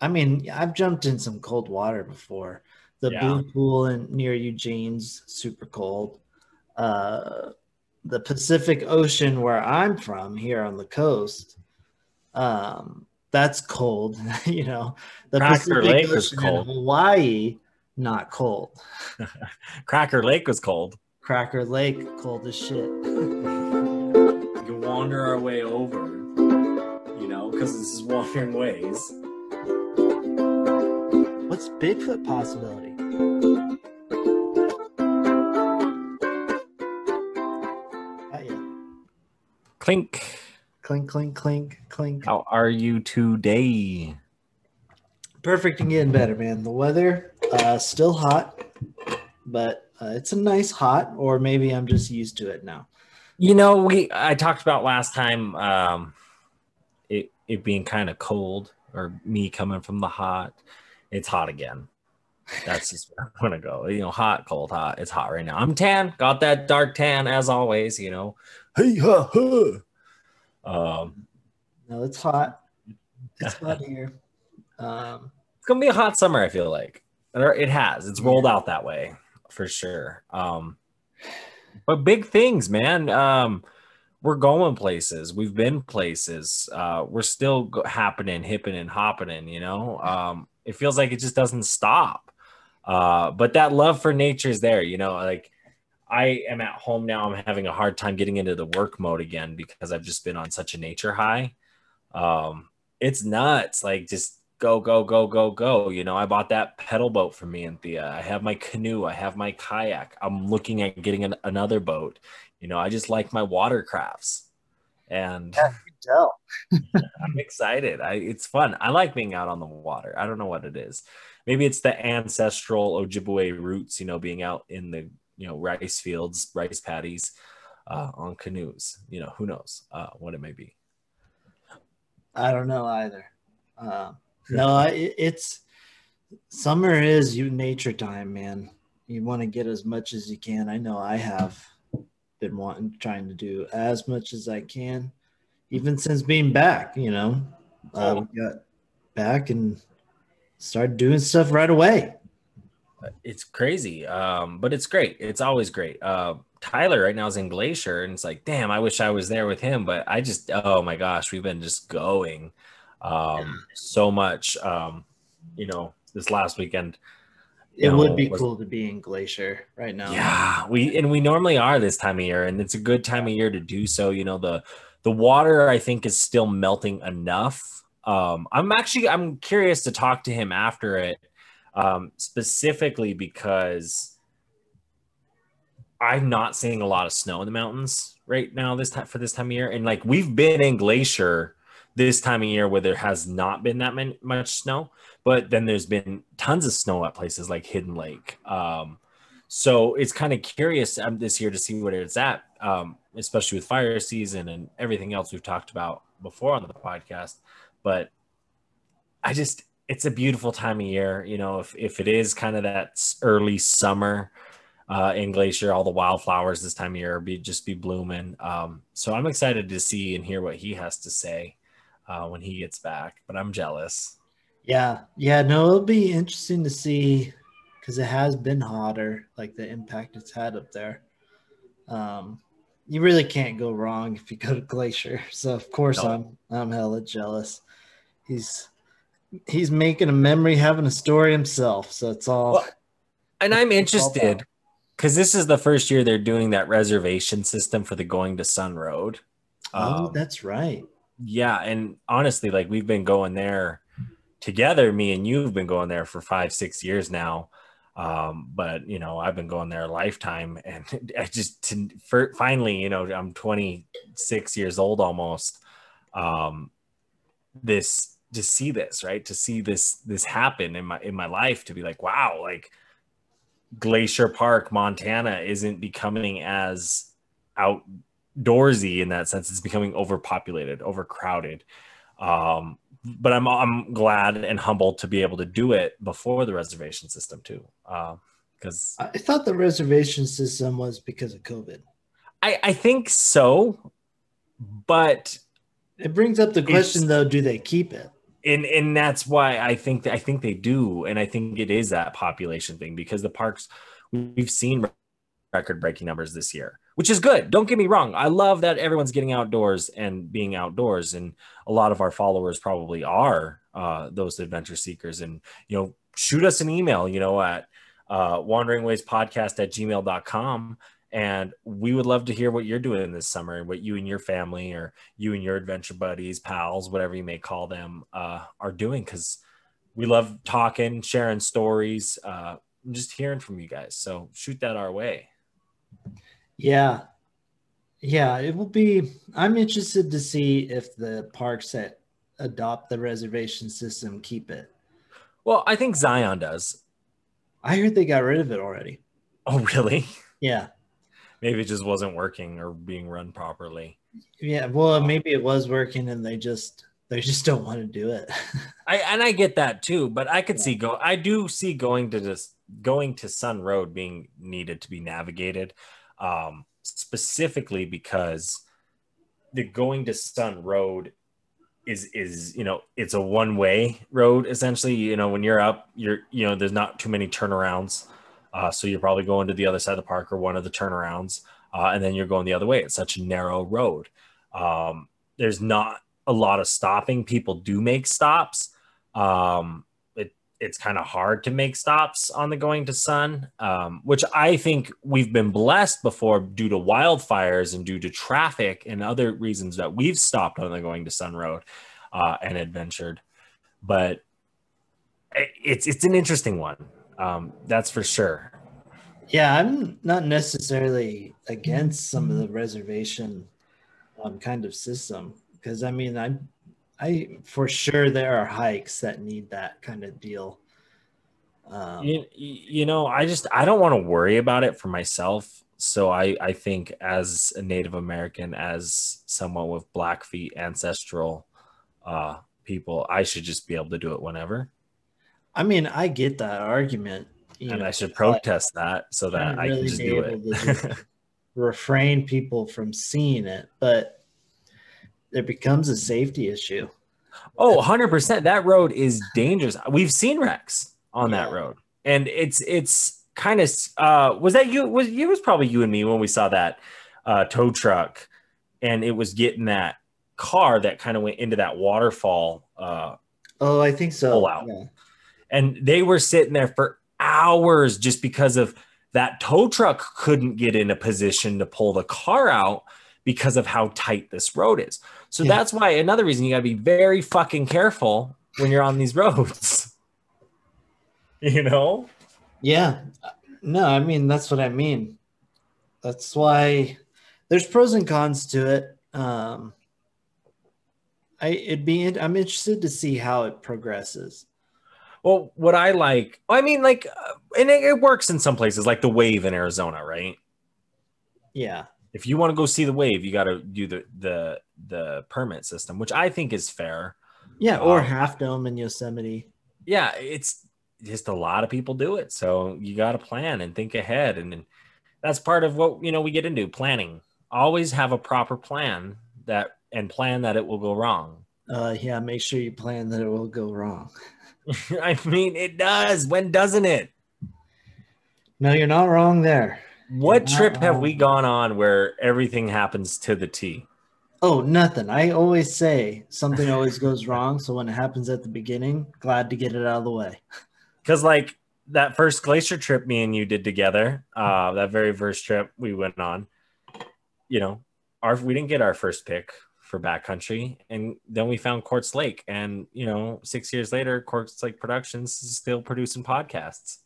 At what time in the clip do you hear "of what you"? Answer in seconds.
515.62-516.10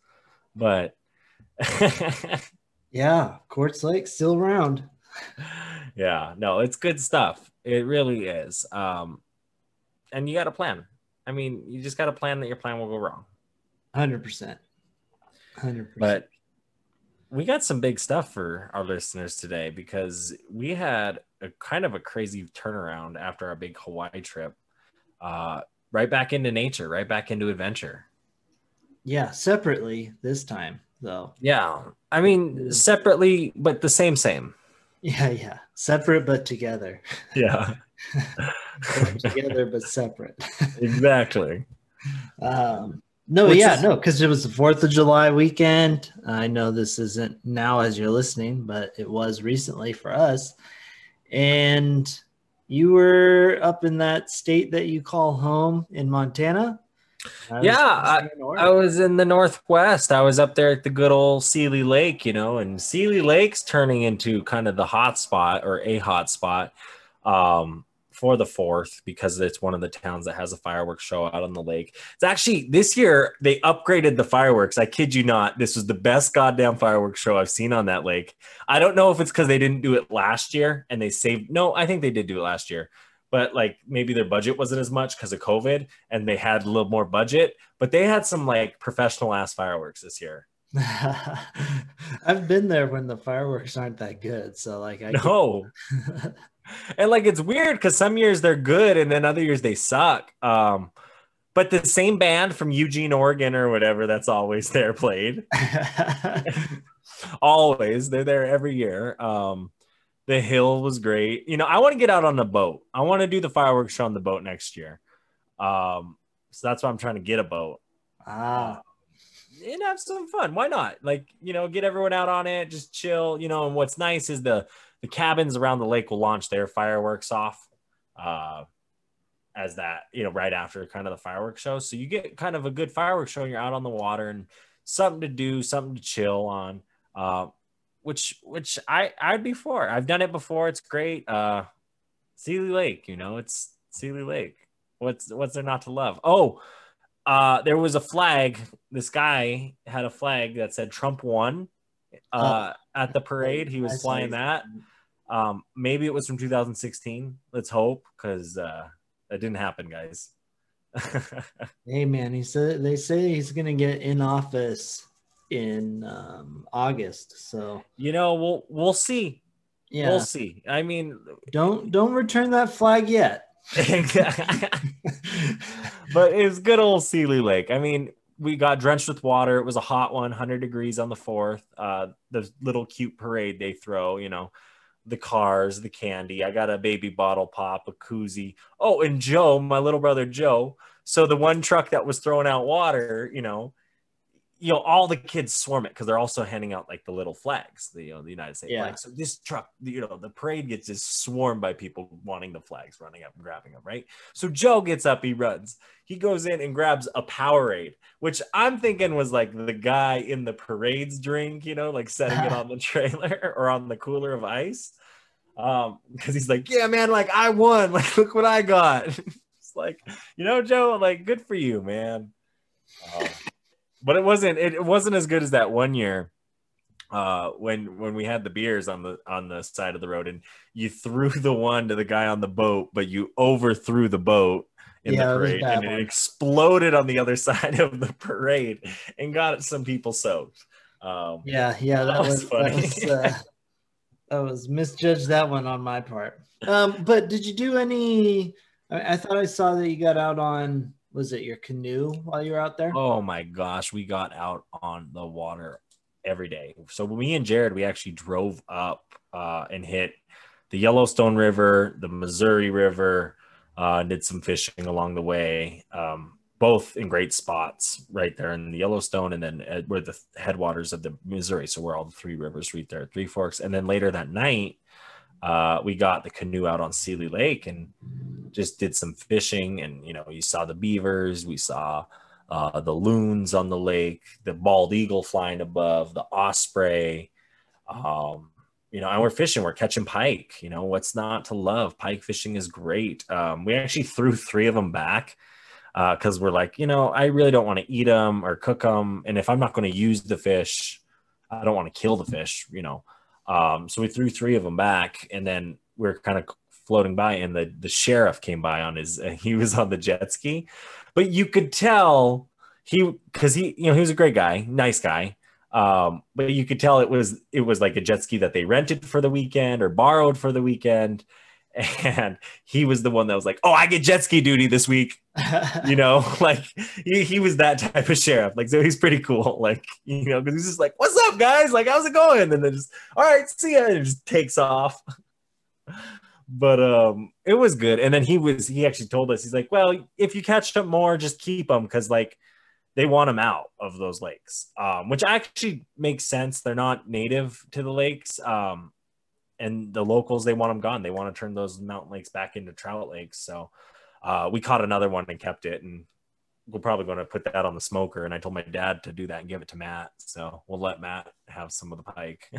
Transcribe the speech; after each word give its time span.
but 0.57 0.97
yeah 2.93 3.37
quartz 3.49 3.83
lake 3.83 4.07
still 4.07 4.35
around. 4.35 4.85
Yeah 5.95 6.33
no 6.39 6.61
it's 6.61 6.77
good 6.77 6.99
stuff. 6.99 7.51
It 7.65 7.85
really 7.85 8.27
is. 8.27 8.65
Um 8.73 9.21
and 10.11 10.27
you 10.27 10.35
got 10.35 10.47
a 10.47 10.53
plan. 10.53 10.87
I 11.27 11.33
mean 11.33 11.65
you 11.69 11.83
just 11.83 11.99
got 11.99 12.09
a 12.09 12.13
plan 12.13 12.41
that 12.41 12.47
your 12.47 12.57
plan 12.57 12.79
will 12.79 12.89
go 12.89 12.97
wrong. 12.97 13.27
100% 13.95 14.57
100% 15.59 15.89
but 15.99 16.29
we 17.33 17.47
got 17.47 17.65
some 17.65 17.81
big 17.81 17.99
stuff 17.99 18.33
for 18.33 18.71
our 18.75 18.85
listeners 18.85 19.37
today 19.37 19.71
because 19.71 20.35
we 20.51 20.75
had 20.75 21.21
a 21.41 21.49
kind 21.59 21.85
of 21.85 21.95
a 21.95 22.01
crazy 22.01 22.45
turnaround 22.55 23.19
after 23.19 23.49
our 23.49 23.57
big 23.57 23.77
Hawaii 23.79 24.21
trip. 24.21 24.55
Uh, 25.19 25.63
right 25.93 26.11
back 26.11 26.33
into 26.33 26.53
nature, 26.53 26.89
right 26.89 27.09
back 27.09 27.31
into 27.31 27.49
adventure. 27.49 28.05
Yeah, 29.05 29.31
separately 29.31 30.13
this 30.23 30.45
time 30.45 30.81
though. 31.03 31.35
Yeah, 31.41 31.83
I 32.11 32.21
mean 32.21 32.73
separately, 32.73 33.53
but 33.57 33.81
the 33.81 33.89
same, 33.89 34.17
same. 34.17 34.55
Yeah, 35.03 35.31
yeah. 35.31 35.59
Separate 35.75 36.25
but 36.25 36.47
together. 36.47 37.03
Yeah. 37.35 37.75
together 39.19 39.67
but 39.67 39.83
separate. 39.83 40.43
exactly. 40.81 41.67
Um, 42.41 43.03
no, 43.29 43.49
Which 43.49 43.59
yeah, 43.59 43.75
is, 43.75 43.83
no, 43.83 43.97
because 43.97 44.21
it 44.21 44.29
was 44.29 44.43
the 44.43 44.49
Fourth 44.49 44.83
of 44.83 44.91
July 44.91 45.31
weekend. 45.31 46.13
I 46.27 46.49
know 46.49 46.71
this 46.71 46.99
isn't 46.99 47.39
now 47.45 47.81
as 47.81 47.99
you're 47.99 48.11
listening, 48.11 48.65
but 48.65 48.93
it 48.99 49.09
was 49.09 49.43
recently 49.43 49.93
for 49.93 50.13
us. 50.13 50.55
And 51.31 52.21
you 52.69 52.93
were 52.93 53.59
up 53.63 53.85
in 53.85 53.99
that 53.99 54.31
state 54.31 54.71
that 54.73 54.87
you 54.87 55.03
call 55.03 55.35
home 55.35 55.87
in 55.91 56.11
Montana. 56.11 56.81
I 57.51 57.61
yeah, 57.61 57.77
I, 57.79 58.29
I, 58.59 58.69
was 58.71 58.99
in 58.99 59.17
the 59.17 59.25
Northwest. 59.25 60.11
I 60.11 60.23
was 60.23 60.39
up 60.39 60.55
there 60.55 60.71
at 60.73 60.83
the 60.83 60.91
good 60.91 61.13
old 61.13 61.45
Seeley 61.45 61.85
Lake, 61.85 62.27
you 62.27 62.33
know, 62.33 62.59
and 62.59 62.83
Seeley 62.83 63.23
Lake's 63.23 63.63
turning 63.63 64.03
into 64.03 64.43
kind 64.43 64.67
of 64.67 64.75
the 64.75 64.87
hot 64.87 65.19
spot 65.19 65.65
or 65.65 65.81
a 65.83 65.99
hot 65.99 66.31
spot. 66.31 66.73
Um, 67.25 67.85
for 68.23 68.37
the 68.37 68.47
fourth 68.47 69.03
because 69.05 69.41
it's 69.41 69.61
one 69.61 69.75
of 69.75 69.81
the 69.81 69.89
towns 69.89 70.27
that 70.27 70.37
has 70.37 70.53
a 70.53 70.57
fireworks 70.57 71.03
show 71.03 71.27
out 71.27 71.43
on 71.43 71.55
the 71.55 71.63
lake. 71.63 71.97
It's 72.15 72.23
actually 72.23 72.69
this 72.71 72.97
year 72.97 73.35
they 73.41 73.59
upgraded 73.61 74.17
the 74.17 74.23
fireworks. 74.23 74.79
I 74.79 74.87
kid 74.87 75.13
you 75.13 75.25
not. 75.25 75.59
This 75.59 75.75
was 75.75 75.87
the 75.87 75.95
best 75.95 76.33
goddamn 76.33 76.77
fireworks 76.77 77.19
show 77.19 77.37
I've 77.37 77.51
seen 77.51 77.73
on 77.73 77.87
that 77.87 78.05
lake. 78.05 78.37
I 78.69 78.79
don't 78.79 78.95
know 78.95 79.11
if 79.11 79.19
it's 79.19 79.33
because 79.33 79.49
they 79.49 79.59
didn't 79.59 79.81
do 79.81 79.95
it 79.95 80.09
last 80.09 80.55
year 80.55 80.87
and 80.89 81.03
they 81.03 81.11
saved. 81.11 81.51
No, 81.51 81.75
I 81.75 81.87
think 81.87 82.01
they 82.01 82.13
did 82.13 82.29
do 82.29 82.39
it 82.39 82.43
last 82.43 82.71
year, 82.71 82.91
but 83.33 83.55
like 83.55 83.79
maybe 83.89 84.13
their 84.13 84.27
budget 84.27 84.59
wasn't 84.59 84.81
as 84.81 84.91
much 84.91 85.17
because 85.17 85.33
of 85.33 85.41
COVID 85.41 85.87
and 86.11 86.29
they 86.29 86.37
had 86.37 86.65
a 86.65 86.67
little 86.67 86.91
more 86.91 87.07
budget. 87.07 87.57
But 87.81 87.91
they 87.91 88.05
had 88.05 88.27
some 88.27 88.47
like 88.47 88.79
professional 88.79 89.33
ass 89.35 89.55
fireworks 89.55 90.03
this 90.03 90.21
year. 90.21 90.47
I've 92.27 92.47
been 92.47 92.69
there 92.69 92.87
when 92.87 93.07
the 93.07 93.17
fireworks 93.17 93.77
aren't 93.79 93.97
that 93.99 94.21
good. 94.21 94.59
So 94.59 94.81
like 94.81 95.03
I 95.03 95.13
know. 95.13 95.67
and 96.99 97.11
like 97.11 97.25
it's 97.25 97.41
weird 97.41 97.77
because 97.77 97.97
some 97.97 98.19
years 98.19 98.43
they're 98.43 98.55
good 98.55 98.99
and 98.99 99.11
then 99.11 99.25
other 99.25 99.43
years 99.43 99.63
they 99.63 99.75
suck. 99.75 100.31
Um, 100.43 100.91
but 101.55 101.71
the 101.71 101.87
same 101.87 102.19
band 102.19 102.55
from 102.55 102.71
Eugene, 102.71 103.15
Oregon, 103.15 103.55
or 103.55 103.71
whatever 103.71 104.07
that's 104.07 104.29
always 104.29 104.71
there 104.71 104.93
played. 104.93 105.45
always, 107.43 108.11
they're 108.11 108.25
there 108.25 108.47
every 108.47 108.75
year. 108.75 109.17
Um, 109.19 109.71
the 110.27 110.41
hill 110.41 110.83
was 110.83 110.99
great. 110.99 111.49
You 111.49 111.57
know, 111.57 111.65
I 111.65 111.79
want 111.79 111.93
to 111.93 111.99
get 111.99 112.11
out 112.11 112.25
on 112.25 112.37
the 112.37 112.45
boat. 112.45 112.83
I 112.95 113.03
want 113.03 113.21
to 113.23 113.27
do 113.27 113.41
the 113.41 113.51
fireworks 113.51 113.95
show 113.95 114.05
on 114.05 114.15
the 114.15 114.21
boat 114.21 114.43
next 114.43 114.77
year. 114.77 115.01
Um, 115.59 116.17
so 116.51 116.69
that's 116.69 116.83
why 116.83 116.91
I'm 116.91 116.99
trying 116.99 117.17
to 117.17 117.21
get 117.21 117.39
a 117.39 117.45
boat. 117.45 117.81
Ah. 118.27 118.79
Uh, 118.79 118.83
and 119.65 119.83
have 119.83 120.01
some 120.01 120.29
fun. 120.29 120.55
Why 120.55 120.67
not? 120.69 120.97
Like, 121.03 121.29
you 121.41 121.53
know, 121.53 121.69
get 121.69 121.85
everyone 121.85 122.13
out 122.13 122.29
on 122.29 122.47
it, 122.47 122.71
just 122.71 122.93
chill. 122.93 123.41
You 123.41 123.49
know, 123.49 123.67
and 123.67 123.77
what's 123.77 123.99
nice 123.99 124.29
is 124.31 124.43
the 124.43 124.67
the 125.03 125.09
cabins 125.09 125.57
around 125.57 125.79
the 125.79 125.87
lake 125.87 126.11
will 126.11 126.19
launch 126.19 126.49
their 126.49 126.67
fireworks 126.67 127.33
off 127.33 127.61
uh, 128.17 128.65
as 129.55 129.77
that, 129.77 130.03
you 130.13 130.23
know, 130.23 130.31
right 130.31 130.53
after 130.53 130.87
kind 130.87 131.07
of 131.07 131.13
the 131.13 131.23
fireworks 131.23 131.61
show. 131.61 131.79
So 131.79 131.97
you 131.97 132.07
get 132.07 132.37
kind 132.37 132.57
of 132.57 132.67
a 132.67 132.71
good 132.71 132.91
fireworks 132.91 133.33
show. 133.33 133.43
And 133.43 133.51
you're 133.51 133.61
out 133.61 133.73
on 133.73 133.83
the 133.83 133.91
water 133.91 134.29
and 134.29 134.47
something 134.85 135.23
to 135.23 135.29
do, 135.29 135.63
something 135.63 135.97
to 135.97 136.03
chill 136.03 136.47
on. 136.47 136.83
Uh, 137.15 137.49
which 138.03 138.39
which 138.43 138.79
I 138.87 139.13
I'd 139.21 139.43
be 139.43 139.55
for. 139.55 139.89
I've 139.89 140.07
done 140.07 140.23
it 140.23 140.33
before. 140.33 140.69
It's 140.69 140.81
great. 140.81 141.29
Uh, 141.29 141.65
Seeley 142.37 142.71
Lake, 142.71 143.09
you 143.09 143.17
know, 143.17 143.37
it's 143.37 143.73
Seeley 143.91 144.23
Lake. 144.23 144.57
What's 144.99 145.33
what's 145.33 145.55
there 145.55 145.63
not 145.63 145.83
to 145.83 145.91
love? 145.91 146.21
Oh, 146.25 146.61
uh, 147.25 147.63
there 147.63 147.79
was 147.79 147.95
a 147.95 148.01
flag. 148.01 148.59
This 148.91 149.11
guy 149.11 149.75
had 149.87 150.05
a 150.05 150.11
flag 150.11 150.57
that 150.57 150.75
said 150.75 150.91
Trump 150.91 151.23
won 151.23 151.69
uh, 152.33 152.73
oh. 152.75 153.01
at 153.01 153.13
the 153.13 153.21
parade. 153.21 153.69
He 153.69 153.81
was 153.81 154.03
flying 154.03 154.31
that. 154.31 154.65
Um, 155.29 155.63
maybe 155.77 156.07
it 156.07 156.15
was 156.15 156.27
from 156.27 156.37
2016. 156.37 157.39
Let's 157.53 157.71
hope, 157.71 158.05
because 158.17 158.59
uh, 158.59 158.89
that 159.31 159.41
didn't 159.41 159.57
happen, 159.57 159.89
guys. 159.89 160.31
hey 161.87 162.05
man, 162.05 162.35
he 162.35 162.43
said 162.43 162.83
they 162.83 162.97
say 162.97 163.29
he's 163.29 163.53
gonna 163.53 163.73
get 163.73 164.03
in 164.03 164.21
office 164.21 165.07
in 165.53 166.03
um, 166.05 166.67
August. 166.73 167.51
So 167.51 167.85
you 167.97 168.13
know, 168.13 168.35
we'll 168.35 168.65
we'll 168.69 168.95
see. 168.95 169.43
Yeah, 169.91 170.09
we'll 170.09 170.21
see. 170.21 170.63
I 170.67 170.83
mean, 170.83 171.19
don't 171.51 171.91
don't 171.91 172.15
return 172.15 172.51
that 172.53 172.71
flag 172.71 173.09
yet. 173.09 173.49
but 176.15 176.33
it's 176.33 176.59
good 176.59 176.79
old 176.81 177.05
Seeley 177.05 177.41
Lake. 177.41 177.71
I 177.71 177.79
mean, 177.79 178.13
we 178.39 178.57
got 178.57 178.81
drenched 178.81 179.09
with 179.09 179.23
water. 179.23 179.59
It 179.59 179.67
was 179.67 179.77
a 179.77 179.81
hot 179.81 180.15
one, 180.15 180.31
100 180.31 180.61
degrees 180.61 180.99
on 180.99 181.11
the 181.11 181.17
fourth. 181.17 181.63
Uh, 181.77 182.09
the 182.31 182.51
little 182.61 182.87
cute 182.87 183.17
parade 183.19 183.59
they 183.61 183.75
throw, 183.75 184.17
you 184.17 184.31
know, 184.31 184.51
the 185.07 185.19
cars, 185.19 185.81
the 185.81 185.91
candy. 185.91 186.43
I 186.43 186.51
got 186.51 186.71
a 186.71 186.79
baby 186.79 187.11
bottle 187.11 187.47
pop, 187.47 187.85
a 187.87 187.93
koozie. 187.93 188.55
Oh, 188.81 189.03
and 189.03 189.21
Joe, 189.21 189.61
my 189.61 189.79
little 189.79 190.01
brother 190.01 190.27
Joe. 190.27 190.77
So 191.05 191.27
the 191.27 191.37
one 191.37 191.61
truck 191.61 191.91
that 191.91 192.07
was 192.07 192.19
throwing 192.19 192.47
out 192.47 192.67
water, 192.67 193.31
you 193.33 193.43
know, 193.43 193.75
you 194.63 194.73
know, 194.73 194.79
all 194.79 195.09
the 195.09 195.17
kids 195.17 195.53
swarm 195.53 195.87
it 195.87 195.89
because 195.89 196.07
they're 196.07 196.21
also 196.21 196.45
handing 196.45 196.73
out 196.73 196.87
like 196.89 197.05
the 197.05 197.11
little 197.11 197.35
flags, 197.35 197.91
the 197.93 198.05
you 198.05 198.15
know, 198.15 198.23
the 198.23 198.31
United 198.31 198.57
States 198.57 198.73
yeah. 198.73 198.85
flag. 198.85 198.97
So 198.97 199.11
this 199.11 199.39
truck, 199.39 199.69
you 199.83 200.01
know, 200.01 200.17
the 200.17 200.29
parade 200.29 200.69
gets 200.69 200.87
just 200.87 201.21
swarmed 201.21 201.61
by 201.61 201.73
people 201.73 202.09
wanting 202.23 202.53
the 202.53 202.61
flags, 202.61 203.01
running 203.01 203.25
up 203.25 203.33
and 203.35 203.43
grabbing 203.43 203.73
them, 203.73 203.83
right? 203.85 204.07
So 204.35 204.49
Joe 204.49 204.81
gets 204.81 205.05
up, 205.05 205.25
he 205.25 205.33
runs, 205.33 205.79
he 206.05 206.15
goes 206.15 206.47
in 206.47 206.61
and 206.61 206.77
grabs 206.77 207.09
a 207.13 207.25
Powerade, 207.25 207.95
which 208.21 208.41
I'm 208.55 208.79
thinking 208.79 209.17
was 209.17 209.33
like 209.33 209.53
the 209.53 209.73
guy 209.73 210.19
in 210.19 210.45
the 210.45 210.53
parade's 210.53 211.19
drink, 211.19 211.67
you 211.67 211.75
know, 211.75 211.91
like 211.91 212.09
setting 212.09 212.39
it 212.39 212.53
on 212.53 212.69
the 212.69 212.77
trailer 212.79 213.53
or 213.57 213.69
on 213.69 213.89
the 213.89 213.97
cooler 213.97 214.33
of 214.33 214.45
ice. 214.45 214.93
Um, 215.59 215.99
because 216.13 216.35
he's 216.35 216.49
like, 216.49 216.71
Yeah, 216.71 216.87
man, 216.87 217.11
like 217.11 217.31
I 217.31 217.51
won, 217.51 217.91
like 217.93 218.17
look 218.17 218.33
what 218.37 218.45
I 218.45 218.63
got. 218.63 219.09
it's 219.19 219.73
like, 219.75 219.99
you 220.37 220.45
know, 220.45 220.63
Joe, 220.63 220.99
like 221.01 221.27
good 221.27 221.41
for 221.41 221.57
you, 221.57 221.83
man. 221.83 222.31
Um, 223.19 223.27
but 224.03 224.17
it 224.17 224.25
wasn't 224.25 224.59
it 224.59 224.85
wasn't 224.85 225.15
as 225.15 225.27
good 225.27 225.43
as 225.43 225.53
that 225.53 225.71
one 225.71 225.95
year 225.95 226.31
uh, 227.13 227.51
when 227.51 227.99
when 227.99 228.15
we 228.15 228.25
had 228.25 228.43
the 228.43 228.51
beers 228.51 228.89
on 228.89 229.03
the 229.03 229.19
on 229.27 229.49
the 229.49 229.63
side 229.63 229.95
of 229.95 230.01
the 230.01 230.09
road 230.09 230.27
and 230.27 230.43
you 230.73 230.89
threw 230.89 231.29
the 231.37 231.53
one 231.53 231.89
to 231.89 231.95
the 231.95 232.05
guy 232.05 232.27
on 232.27 232.41
the 232.41 232.49
boat 232.49 232.89
but 232.93 233.07
you 233.07 233.31
overthrew 233.37 234.09
the 234.09 234.19
boat 234.19 234.67
in 235.05 235.15
yeah, 235.15 235.27
the 235.27 235.39
parade 235.39 235.63
and 235.63 235.85
one. 235.85 235.95
it 235.95 236.01
exploded 236.01 236.95
on 236.95 237.07
the 237.07 237.19
other 237.19 237.37
side 237.49 237.79
of 237.81 238.01
the 238.01 238.13
parade 238.15 238.81
and 239.19 239.35
got 239.35 239.63
some 239.63 239.85
people 239.85 240.13
soaked. 240.13 240.65
Um, 241.01 241.43
yeah 241.45 241.77
yeah 241.81 242.05
that, 242.05 242.13
that 242.13 242.29
was, 242.29 242.45
funny 242.45 242.71
that 242.71 242.77
was, 242.77 243.05
uh, 243.05 243.39
that 244.29 244.39
was 244.39 244.69
misjudged 244.69 245.29
that 245.29 245.51
one 245.51 245.67
on 245.67 245.81
my 245.81 246.01
part. 246.01 246.41
Um, 246.67 247.03
but 247.05 247.29
did 247.29 247.45
you 247.45 247.55
do 247.55 247.77
any 247.77 248.55
I, 248.89 249.15
I 249.15 249.17
thought 249.17 249.37
i 249.37 249.47
saw 249.47 249.75
that 249.75 249.91
you 249.91 249.97
got 249.97 250.17
out 250.17 250.39
on 250.39 250.95
was 251.13 251.33
it 251.33 251.43
your 251.43 251.57
canoe 251.57 252.11
while 252.25 252.43
you 252.43 252.53
were 252.53 252.61
out 252.61 252.77
there? 252.77 252.93
Oh 252.95 253.23
my 253.23 253.43
gosh, 253.43 253.93
we 253.93 254.05
got 254.05 254.35
out 254.35 254.65
on 254.83 255.11
the 255.13 255.27
water 255.27 255.81
every 256.25 256.49
day. 256.49 256.75
So 256.91 257.07
me 257.07 257.35
and 257.35 257.45
Jared, 257.45 257.75
we 257.75 257.85
actually 257.85 258.13
drove 258.13 258.63
up 258.69 259.05
uh, 259.33 259.67
and 259.71 259.85
hit 259.85 260.15
the 260.71 260.79
Yellowstone 260.79 261.37
River, 261.37 261.97
the 262.01 262.09
Missouri 262.09 262.71
River, 262.71 263.37
uh, 263.77 264.03
did 264.03 264.25
some 264.25 264.41
fishing 264.41 264.87
along 264.87 265.15
the 265.15 265.23
way. 265.23 265.85
Um, 265.93 266.39
both 266.59 266.97
in 266.97 267.09
great 267.09 267.33
spots 267.33 268.07
right 268.13 268.37
there 268.37 268.53
in 268.53 268.71
the 268.71 268.79
Yellowstone 268.79 269.33
and 269.33 269.43
then 269.43 269.61
at, 269.63 269.89
where 269.89 270.01
the 270.01 270.17
headwaters 270.37 270.93
of 270.93 271.03
the 271.03 271.19
Missouri. 271.25 271.67
So 271.67 271.81
where 271.81 271.97
all 271.97 272.05
the 272.05 272.13
three 272.13 272.37
rivers 272.37 272.73
right 272.73 272.89
there, 272.89 273.11
Three 273.13 273.27
Forks. 273.27 273.59
And 273.59 273.75
then 273.75 273.89
later 273.89 274.13
that 274.13 274.31
night, 274.31 274.77
uh, 275.43 275.81
we 275.85 275.95
got 275.95 276.23
the 276.23 276.31
canoe 276.31 276.67
out 276.67 276.81
on 276.81 276.93
Seeley 276.93 277.29
Lake 277.29 277.67
and 277.67 277.89
just 278.53 278.79
did 278.79 278.95
some 278.95 279.15
fishing. 279.15 279.81
And, 279.81 280.07
you 280.07 280.13
know, 280.13 280.25
you 280.31 280.43
saw 280.43 280.65
the 280.65 280.75
beavers, 280.75 281.45
we 281.45 281.57
saw 281.57 282.07
uh, 282.49 282.81
the 282.81 282.93
loons 282.93 283.55
on 283.55 283.69
the 283.69 283.79
lake, 283.79 284.23
the 284.45 284.53
bald 284.53 284.93
eagle 284.93 285.23
flying 285.23 285.61
above, 285.61 286.15
the 286.15 286.23
osprey. 286.23 287.31
Um, 287.89 288.51
you 288.91 289.01
know, 289.01 289.09
and 289.09 289.21
we're 289.23 289.31
fishing, 289.31 289.63
we're 289.63 289.73
catching 289.73 290.05
pike. 290.05 290.63
You 290.63 290.71
know, 290.71 290.85
what's 290.85 291.15
not 291.15 291.47
to 291.47 291.55
love? 291.55 291.99
Pike 291.99 292.23
fishing 292.23 292.57
is 292.57 292.69
great. 292.69 293.29
Um, 293.31 293.65
we 293.65 293.75
actually 293.75 294.03
threw 294.05 294.37
three 294.37 294.67
of 294.67 294.75
them 294.75 294.93
back 294.93 295.37
because 295.95 296.39
uh, 296.39 296.41
we're 296.43 296.51
like, 296.51 296.79
you 296.79 296.87
know, 296.87 297.09
I 297.09 297.27
really 297.27 297.51
don't 297.51 297.67
want 297.67 297.79
to 297.79 297.91
eat 297.91 298.05
them 298.05 298.45
or 298.45 298.55
cook 298.55 298.83
them. 298.83 299.23
And 299.27 299.39
if 299.39 299.49
I'm 299.49 299.59
not 299.59 299.73
going 299.73 299.91
to 299.91 299.97
use 299.97 300.23
the 300.23 300.39
fish, 300.39 301.01
I 301.51 301.65
don't 301.65 301.75
want 301.75 301.93
to 301.93 302.01
kill 302.01 302.17
the 302.17 302.31
fish, 302.31 302.67
you 302.71 302.83
know. 302.83 303.03
Um, 303.53 303.89
so 303.91 304.01
we 304.01 304.09
threw 304.09 304.31
three 304.31 304.55
of 304.55 304.63
them 304.63 304.77
back, 304.77 305.29
and 305.31 305.47
then 305.47 305.77
we 305.97 306.09
are 306.09 306.19
kind 306.19 306.39
of 306.39 306.47
floating 306.87 307.15
by, 307.15 307.35
and 307.35 307.55
the 307.55 307.71
the 307.79 307.89
sheriff 307.89 308.41
came 308.41 308.63
by 308.63 308.81
on 308.81 308.97
his. 308.97 309.21
He 309.43 309.55
was 309.55 309.77
on 309.79 309.91
the 309.91 309.99
jet 309.99 310.33
ski, 310.33 310.69
but 311.15 311.31
you 311.31 311.45
could 311.47 311.71
tell 311.71 312.49
he 312.85 313.13
because 313.33 313.55
he 313.55 313.75
you 313.77 313.89
know 313.89 313.95
he 313.95 314.01
was 314.01 314.11
a 314.11 314.15
great 314.15 314.35
guy, 314.35 314.65
nice 314.69 315.01
guy. 315.01 315.37
Um, 315.71 316.23
but 316.35 316.51
you 316.51 316.65
could 316.65 316.81
tell 316.81 317.01
it 317.01 317.11
was 317.11 317.41
it 317.53 317.61
was 317.63 317.81
like 317.81 317.97
a 317.97 318.01
jet 318.01 318.23
ski 318.23 318.39
that 318.39 318.55
they 318.55 318.65
rented 318.65 319.05
for 319.05 319.21
the 319.21 319.31
weekend 319.31 319.83
or 319.83 319.91
borrowed 319.91 320.39
for 320.39 320.51
the 320.51 320.63
weekend. 320.63 321.25
and 322.05 322.37
he 322.65 322.85
was 322.85 323.03
the 323.03 323.11
one 323.11 323.27
that 323.29 323.35
was 323.35 323.47
like, 323.47 323.59
"Oh, 323.65 323.73
I 323.73 323.87
get 323.87 324.03
jet 324.03 324.25
ski 324.25 324.41
duty 324.41 324.67
this 324.67 324.89
week." 324.89 325.19
You 325.87 325.97
know, 325.97 326.25
like 326.41 326.63
he, 327.05 327.25
he 327.25 327.41
was 327.41 327.57
that 327.57 327.79
type 327.79 328.09
of 328.09 328.19
sheriff. 328.19 328.55
Like, 328.57 328.69
so 328.69 328.83
he's 328.83 328.97
pretty 328.97 329.19
cool. 329.19 329.59
Like, 329.61 329.85
you 330.05 330.25
know, 330.27 330.41
because 330.41 330.61
he's 330.61 330.67
just 330.67 330.81
like, 330.81 330.95
"What's 330.99 331.17
up, 331.29 331.39
guys? 331.39 331.73
Like, 331.73 331.89
how's 331.89 332.05
it 332.05 332.13
going?" 332.13 332.53
And 332.53 332.65
then 332.65 332.73
just, 332.73 332.93
"All 333.17 333.25
right, 333.25 333.49
see 333.49 333.73
ya," 333.73 333.87
and 333.87 334.05
just 334.05 334.25
takes 334.27 334.59
off. 334.59 335.01
but 336.49 336.81
um, 336.83 337.33
it 337.45 337.55
was 337.55 337.75
good. 337.75 337.99
And 337.99 338.13
then 338.13 338.23
he 338.23 338.39
was 338.39 338.69
he 338.69 338.87
actually 338.87 339.09
told 339.09 339.31
us 339.31 339.43
he's 339.43 339.55
like, 339.55 339.69
"Well, 339.73 340.09
if 340.19 340.35
you 340.35 340.43
catch 340.43 340.77
up 340.77 340.87
more, 340.87 341.17
just 341.17 341.41
keep 341.41 341.69
them 341.69 341.85
because 341.85 342.11
like." 342.11 342.37
They 342.95 343.07
want 343.07 343.29
them 343.29 343.39
out 343.39 343.71
of 343.81 343.97
those 343.97 344.21
lakes, 344.21 344.71
um, 344.79 345.09
which 345.09 345.25
actually 345.25 345.87
makes 345.97 346.27
sense. 346.27 346.61
They're 346.61 346.75
not 346.75 347.09
native 347.09 347.59
to 347.71 347.83
the 347.83 347.91
lakes. 347.91 348.39
Um, 348.39 348.93
and 349.63 349.95
the 349.95 350.05
locals 350.05 350.45
they 350.45 350.53
want 350.53 350.71
them 350.71 350.81
gone. 350.81 351.03
They 351.03 351.11
want 351.11 351.35
to 351.35 351.39
turn 351.39 351.55
those 351.55 351.81
mountain 351.81 352.11
lakes 352.11 352.29
back 352.29 352.57
into 352.57 352.73
trout 352.73 353.09
lakes. 353.09 353.39
So 353.39 353.71
uh, 354.23 354.51
we 354.53 354.61
caught 354.61 354.83
another 354.83 355.09
one 355.09 355.25
and 355.29 355.39
kept 355.39 355.65
it, 355.65 355.83
and 355.83 356.05
we're 356.67 356.81
probably 356.81 357.07
going 357.07 357.19
to 357.19 357.25
put 357.25 357.45
that 357.45 357.65
on 357.65 357.75
the 357.75 357.81
smoker. 357.81 358.25
And 358.25 358.35
I 358.35 358.39
told 358.39 358.55
my 358.55 358.63
dad 358.63 359.05
to 359.05 359.13
do 359.13 359.29
that 359.29 359.41
and 359.41 359.49
give 359.49 359.63
it 359.63 359.69
to 359.69 359.77
Matt. 359.77 360.11
So 360.19 360.63
we'll 360.67 360.81
let 360.81 361.01
Matt 361.01 361.33
have 361.49 361.73
some 361.73 361.93
of 361.93 361.99
the 361.99 362.05
pike. 362.05 362.51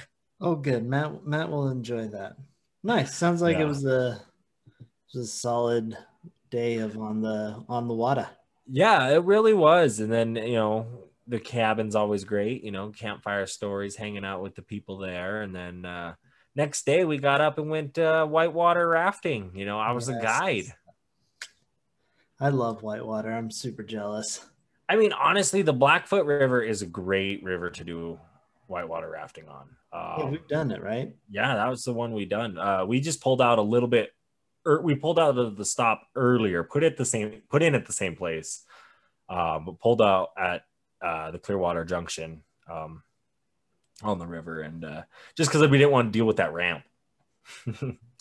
oh, 0.40 0.54
good. 0.54 0.86
Matt 0.86 1.26
Matt 1.26 1.50
will 1.50 1.68
enjoy 1.68 2.08
that. 2.08 2.36
Nice. 2.84 3.14
Sounds 3.16 3.42
like 3.42 3.56
yeah. 3.56 3.64
it 3.64 3.68
was 3.68 3.84
a 3.84 4.20
it 4.68 4.86
was 5.18 5.28
a 5.28 5.32
solid 5.32 5.96
day 6.50 6.76
of 6.78 6.96
on 6.96 7.22
the 7.22 7.64
on 7.68 7.88
the 7.88 7.94
water. 7.94 8.28
Yeah, 8.68 9.08
it 9.08 9.24
really 9.24 9.54
was. 9.54 9.98
And 9.98 10.12
then 10.12 10.36
you 10.36 10.54
know 10.54 10.86
the 11.26 11.40
cabin's 11.40 11.96
always 11.96 12.22
great. 12.22 12.62
You 12.62 12.70
know, 12.70 12.90
campfire 12.90 13.46
stories, 13.46 13.96
hanging 13.96 14.24
out 14.24 14.42
with 14.42 14.54
the 14.54 14.62
people 14.62 14.98
there, 14.98 15.42
and 15.42 15.52
then. 15.52 15.84
uh 15.84 16.14
next 16.54 16.86
day 16.86 17.04
we 17.04 17.18
got 17.18 17.40
up 17.40 17.58
and 17.58 17.70
went 17.70 17.98
uh, 17.98 18.26
whitewater 18.26 18.86
rafting. 18.88 19.52
You 19.54 19.64
know, 19.64 19.78
I 19.78 19.92
was 19.92 20.08
yes. 20.08 20.18
a 20.18 20.22
guide. 20.22 20.64
I 22.40 22.48
love 22.48 22.82
whitewater. 22.82 23.32
I'm 23.32 23.50
super 23.50 23.82
jealous. 23.82 24.44
I 24.88 24.96
mean, 24.96 25.12
honestly, 25.12 25.62
the 25.62 25.72
Blackfoot 25.72 26.26
River 26.26 26.60
is 26.62 26.82
a 26.82 26.86
great 26.86 27.42
river 27.44 27.70
to 27.70 27.84
do 27.84 28.18
whitewater 28.66 29.10
rafting 29.10 29.46
on. 29.48 29.68
Um, 29.92 30.14
yeah, 30.18 30.30
we've 30.30 30.48
done 30.48 30.70
it, 30.70 30.82
right? 30.82 31.14
Yeah, 31.30 31.54
that 31.54 31.68
was 31.68 31.84
the 31.84 31.92
one 31.92 32.12
we 32.12 32.24
done. 32.24 32.58
Uh, 32.58 32.84
we 32.84 33.00
just 33.00 33.22
pulled 33.22 33.40
out 33.40 33.58
a 33.58 33.62
little 33.62 33.88
bit. 33.88 34.10
Er, 34.66 34.80
we 34.82 34.94
pulled 34.94 35.18
out 35.18 35.38
of 35.38 35.56
the 35.56 35.64
stop 35.64 36.02
earlier, 36.16 36.64
put 36.64 36.82
it 36.82 36.96
the 36.96 37.04
same, 37.04 37.42
put 37.48 37.62
in 37.62 37.74
at 37.74 37.86
the 37.86 37.92
same 37.92 38.16
place, 38.16 38.64
um, 39.28 39.64
but 39.64 39.80
pulled 39.80 40.02
out 40.02 40.30
at 40.36 40.62
uh, 41.00 41.30
the 41.30 41.38
Clearwater 41.38 41.84
Junction. 41.84 42.42
Um, 42.70 43.02
on 44.02 44.18
the 44.18 44.26
river, 44.26 44.60
and 44.60 44.84
uh, 44.84 45.02
just 45.36 45.50
because 45.50 45.68
we 45.68 45.78
didn't 45.78 45.92
want 45.92 46.12
to 46.12 46.18
deal 46.18 46.26
with 46.26 46.36
that 46.36 46.52
ramp. 46.52 46.84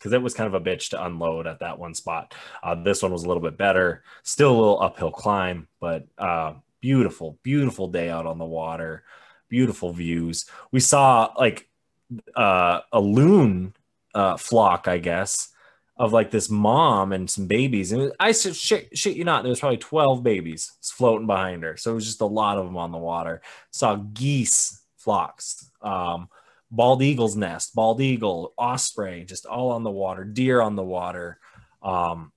because 0.02 0.14
it 0.14 0.22
was 0.22 0.34
kind 0.34 0.48
of 0.52 0.60
a 0.60 0.64
bitch 0.64 0.90
to 0.90 1.06
unload 1.06 1.46
at 1.46 1.60
that 1.60 1.78
one 1.78 1.94
spot. 1.94 2.34
Uh, 2.64 2.74
this 2.74 3.04
one 3.04 3.12
was 3.12 3.24
a 3.24 3.28
little 3.28 3.44
bit 3.44 3.56
better, 3.56 4.04
still 4.24 4.50
a 4.50 4.58
little 4.58 4.82
uphill 4.82 5.12
climb, 5.12 5.68
but 5.80 6.08
uh, 6.18 6.54
beautiful, 6.82 7.38
beautiful 7.44 7.88
day 7.88 8.10
out 8.10 8.26
on 8.26 8.40
the 8.40 8.46
water, 8.46 9.04
beautiful 9.48 9.94
views. 9.94 10.46
We 10.72 10.80
saw 10.80 11.32
like 11.38 11.70
uh, 12.36 12.82
a 12.92 13.00
loon 13.00 13.76
uh, 14.16 14.38
flock, 14.38 14.88
I 14.88 14.98
guess, 14.98 15.50
of 15.98 16.14
like 16.14 16.32
this 16.32 16.50
mom 16.50 17.12
and 17.12 17.30
some 17.30 17.46
babies. 17.46 17.92
And 17.92 18.12
I 18.20 18.32
said, 18.32 18.56
shit, 18.56 18.98
shit 18.98 19.16
you 19.16 19.24
not, 19.24 19.44
there 19.44 19.52
was 19.52 19.60
probably 19.60 19.78
12 19.78 20.24
babies 20.24 20.72
floating 20.82 21.28
behind 21.28 21.62
her. 21.62 21.78
So 21.78 21.92
it 21.92 21.96
was 21.96 22.08
just 22.08 22.22
a 22.22 22.26
lot 22.26 22.58
of 22.58 22.66
them 22.66 22.78
on 22.78 22.92
the 22.92 22.98
water. 22.98 23.42
Saw 23.70 23.98
geese 23.98 24.81
flocks 25.04 25.72
um, 25.82 26.30
bald 26.72 27.02
eagle's 27.02 27.36
nest, 27.36 27.76
bald 27.76 28.02
eagle, 28.02 28.54
osprey, 28.58 29.26
just 29.26 29.46
all 29.46 29.72
on 29.72 29.84
the 29.84 29.92
water, 29.92 30.24
deer 30.24 30.62
on 30.62 30.76
the 30.76 30.84
water. 30.84 31.40
Um, 31.84 32.32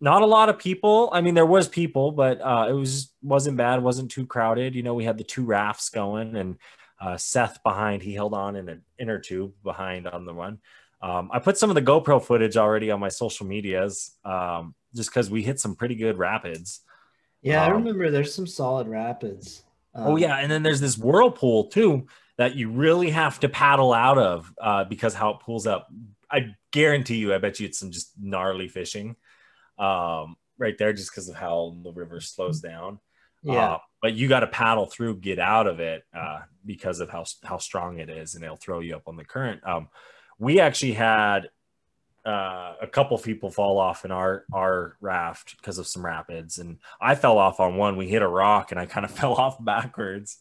not 0.00 0.22
a 0.22 0.26
lot 0.26 0.48
of 0.48 0.58
people. 0.58 1.10
I 1.12 1.20
mean, 1.20 1.34
there 1.34 1.46
was 1.46 1.68
people, 1.68 2.12
but 2.12 2.40
uh, 2.40 2.66
it 2.68 2.72
was 2.72 3.12
wasn't 3.22 3.56
bad, 3.56 3.82
wasn't 3.82 4.10
too 4.10 4.26
crowded. 4.26 4.74
You 4.74 4.82
know, 4.82 4.94
we 4.94 5.04
had 5.04 5.18
the 5.18 5.24
two 5.24 5.44
rafts 5.44 5.90
going, 5.90 6.36
and 6.36 6.56
uh, 7.00 7.16
Seth 7.16 7.62
behind. 7.62 8.02
He 8.02 8.14
held 8.14 8.34
on 8.34 8.56
in 8.56 8.68
an 8.68 8.82
inner 8.98 9.18
tube 9.18 9.52
behind 9.62 10.06
on 10.06 10.24
the 10.24 10.34
one. 10.34 10.58
Um, 11.00 11.30
I 11.32 11.40
put 11.40 11.58
some 11.58 11.70
of 11.70 11.74
the 11.74 11.82
GoPro 11.82 12.22
footage 12.22 12.56
already 12.56 12.90
on 12.92 13.00
my 13.00 13.08
social 13.08 13.46
medias, 13.46 14.16
um, 14.24 14.74
just 14.94 15.10
because 15.10 15.30
we 15.30 15.42
hit 15.42 15.58
some 15.58 15.74
pretty 15.74 15.96
good 15.96 16.16
rapids. 16.18 16.80
Yeah, 17.40 17.64
I 17.64 17.70
um, 17.70 17.78
remember 17.78 18.10
there's 18.10 18.34
some 18.34 18.46
solid 18.46 18.86
rapids. 18.86 19.62
Oh 19.94 20.16
yeah, 20.16 20.36
and 20.36 20.50
then 20.50 20.62
there's 20.62 20.80
this 20.80 20.98
whirlpool 20.98 21.68
too 21.68 22.06
that 22.38 22.56
you 22.56 22.70
really 22.70 23.10
have 23.10 23.38
to 23.40 23.48
paddle 23.48 23.92
out 23.92 24.18
of 24.18 24.52
uh, 24.60 24.84
because 24.84 25.14
how 25.14 25.30
it 25.30 25.40
pulls 25.40 25.66
up. 25.66 25.88
I 26.30 26.54
guarantee 26.70 27.16
you, 27.16 27.34
I 27.34 27.38
bet 27.38 27.60
you 27.60 27.66
it's 27.66 27.78
some 27.78 27.90
just 27.90 28.12
gnarly 28.18 28.68
fishing 28.68 29.16
um, 29.78 30.36
right 30.58 30.76
there 30.78 30.92
just 30.92 31.10
because 31.10 31.28
of 31.28 31.34
how 31.34 31.76
the 31.82 31.92
river 31.92 32.20
slows 32.20 32.60
down. 32.60 32.98
Yeah. 33.42 33.72
Uh, 33.72 33.78
but 34.00 34.14
you 34.14 34.28
got 34.28 34.40
to 34.40 34.46
paddle 34.46 34.86
through, 34.86 35.18
get 35.18 35.38
out 35.38 35.66
of 35.66 35.80
it 35.80 36.04
uh, 36.14 36.40
because 36.64 37.00
of 37.00 37.10
how, 37.10 37.24
how 37.44 37.58
strong 37.58 37.98
it 37.98 38.08
is, 38.08 38.34
and 38.34 38.44
it'll 38.44 38.56
throw 38.56 38.80
you 38.80 38.96
up 38.96 39.08
on 39.08 39.16
the 39.16 39.24
current. 39.24 39.60
Um, 39.66 39.88
we 40.38 40.60
actually 40.60 40.92
had 40.92 41.50
uh, 42.24 42.74
a 42.80 42.86
couple 42.86 43.18
people 43.18 43.50
fall 43.50 43.78
off 43.78 44.04
in 44.04 44.12
our 44.12 44.44
our 44.52 44.96
raft 45.00 45.56
because 45.56 45.78
of 45.78 45.86
some 45.86 46.04
rapids, 46.04 46.58
and 46.58 46.78
I 47.00 47.14
fell 47.14 47.38
off 47.38 47.58
on 47.58 47.76
one. 47.76 47.96
We 47.96 48.08
hit 48.08 48.22
a 48.22 48.28
rock, 48.28 48.70
and 48.70 48.78
I 48.78 48.86
kind 48.86 49.04
of 49.04 49.10
fell 49.18 49.34
off 49.34 49.62
backwards. 49.62 50.38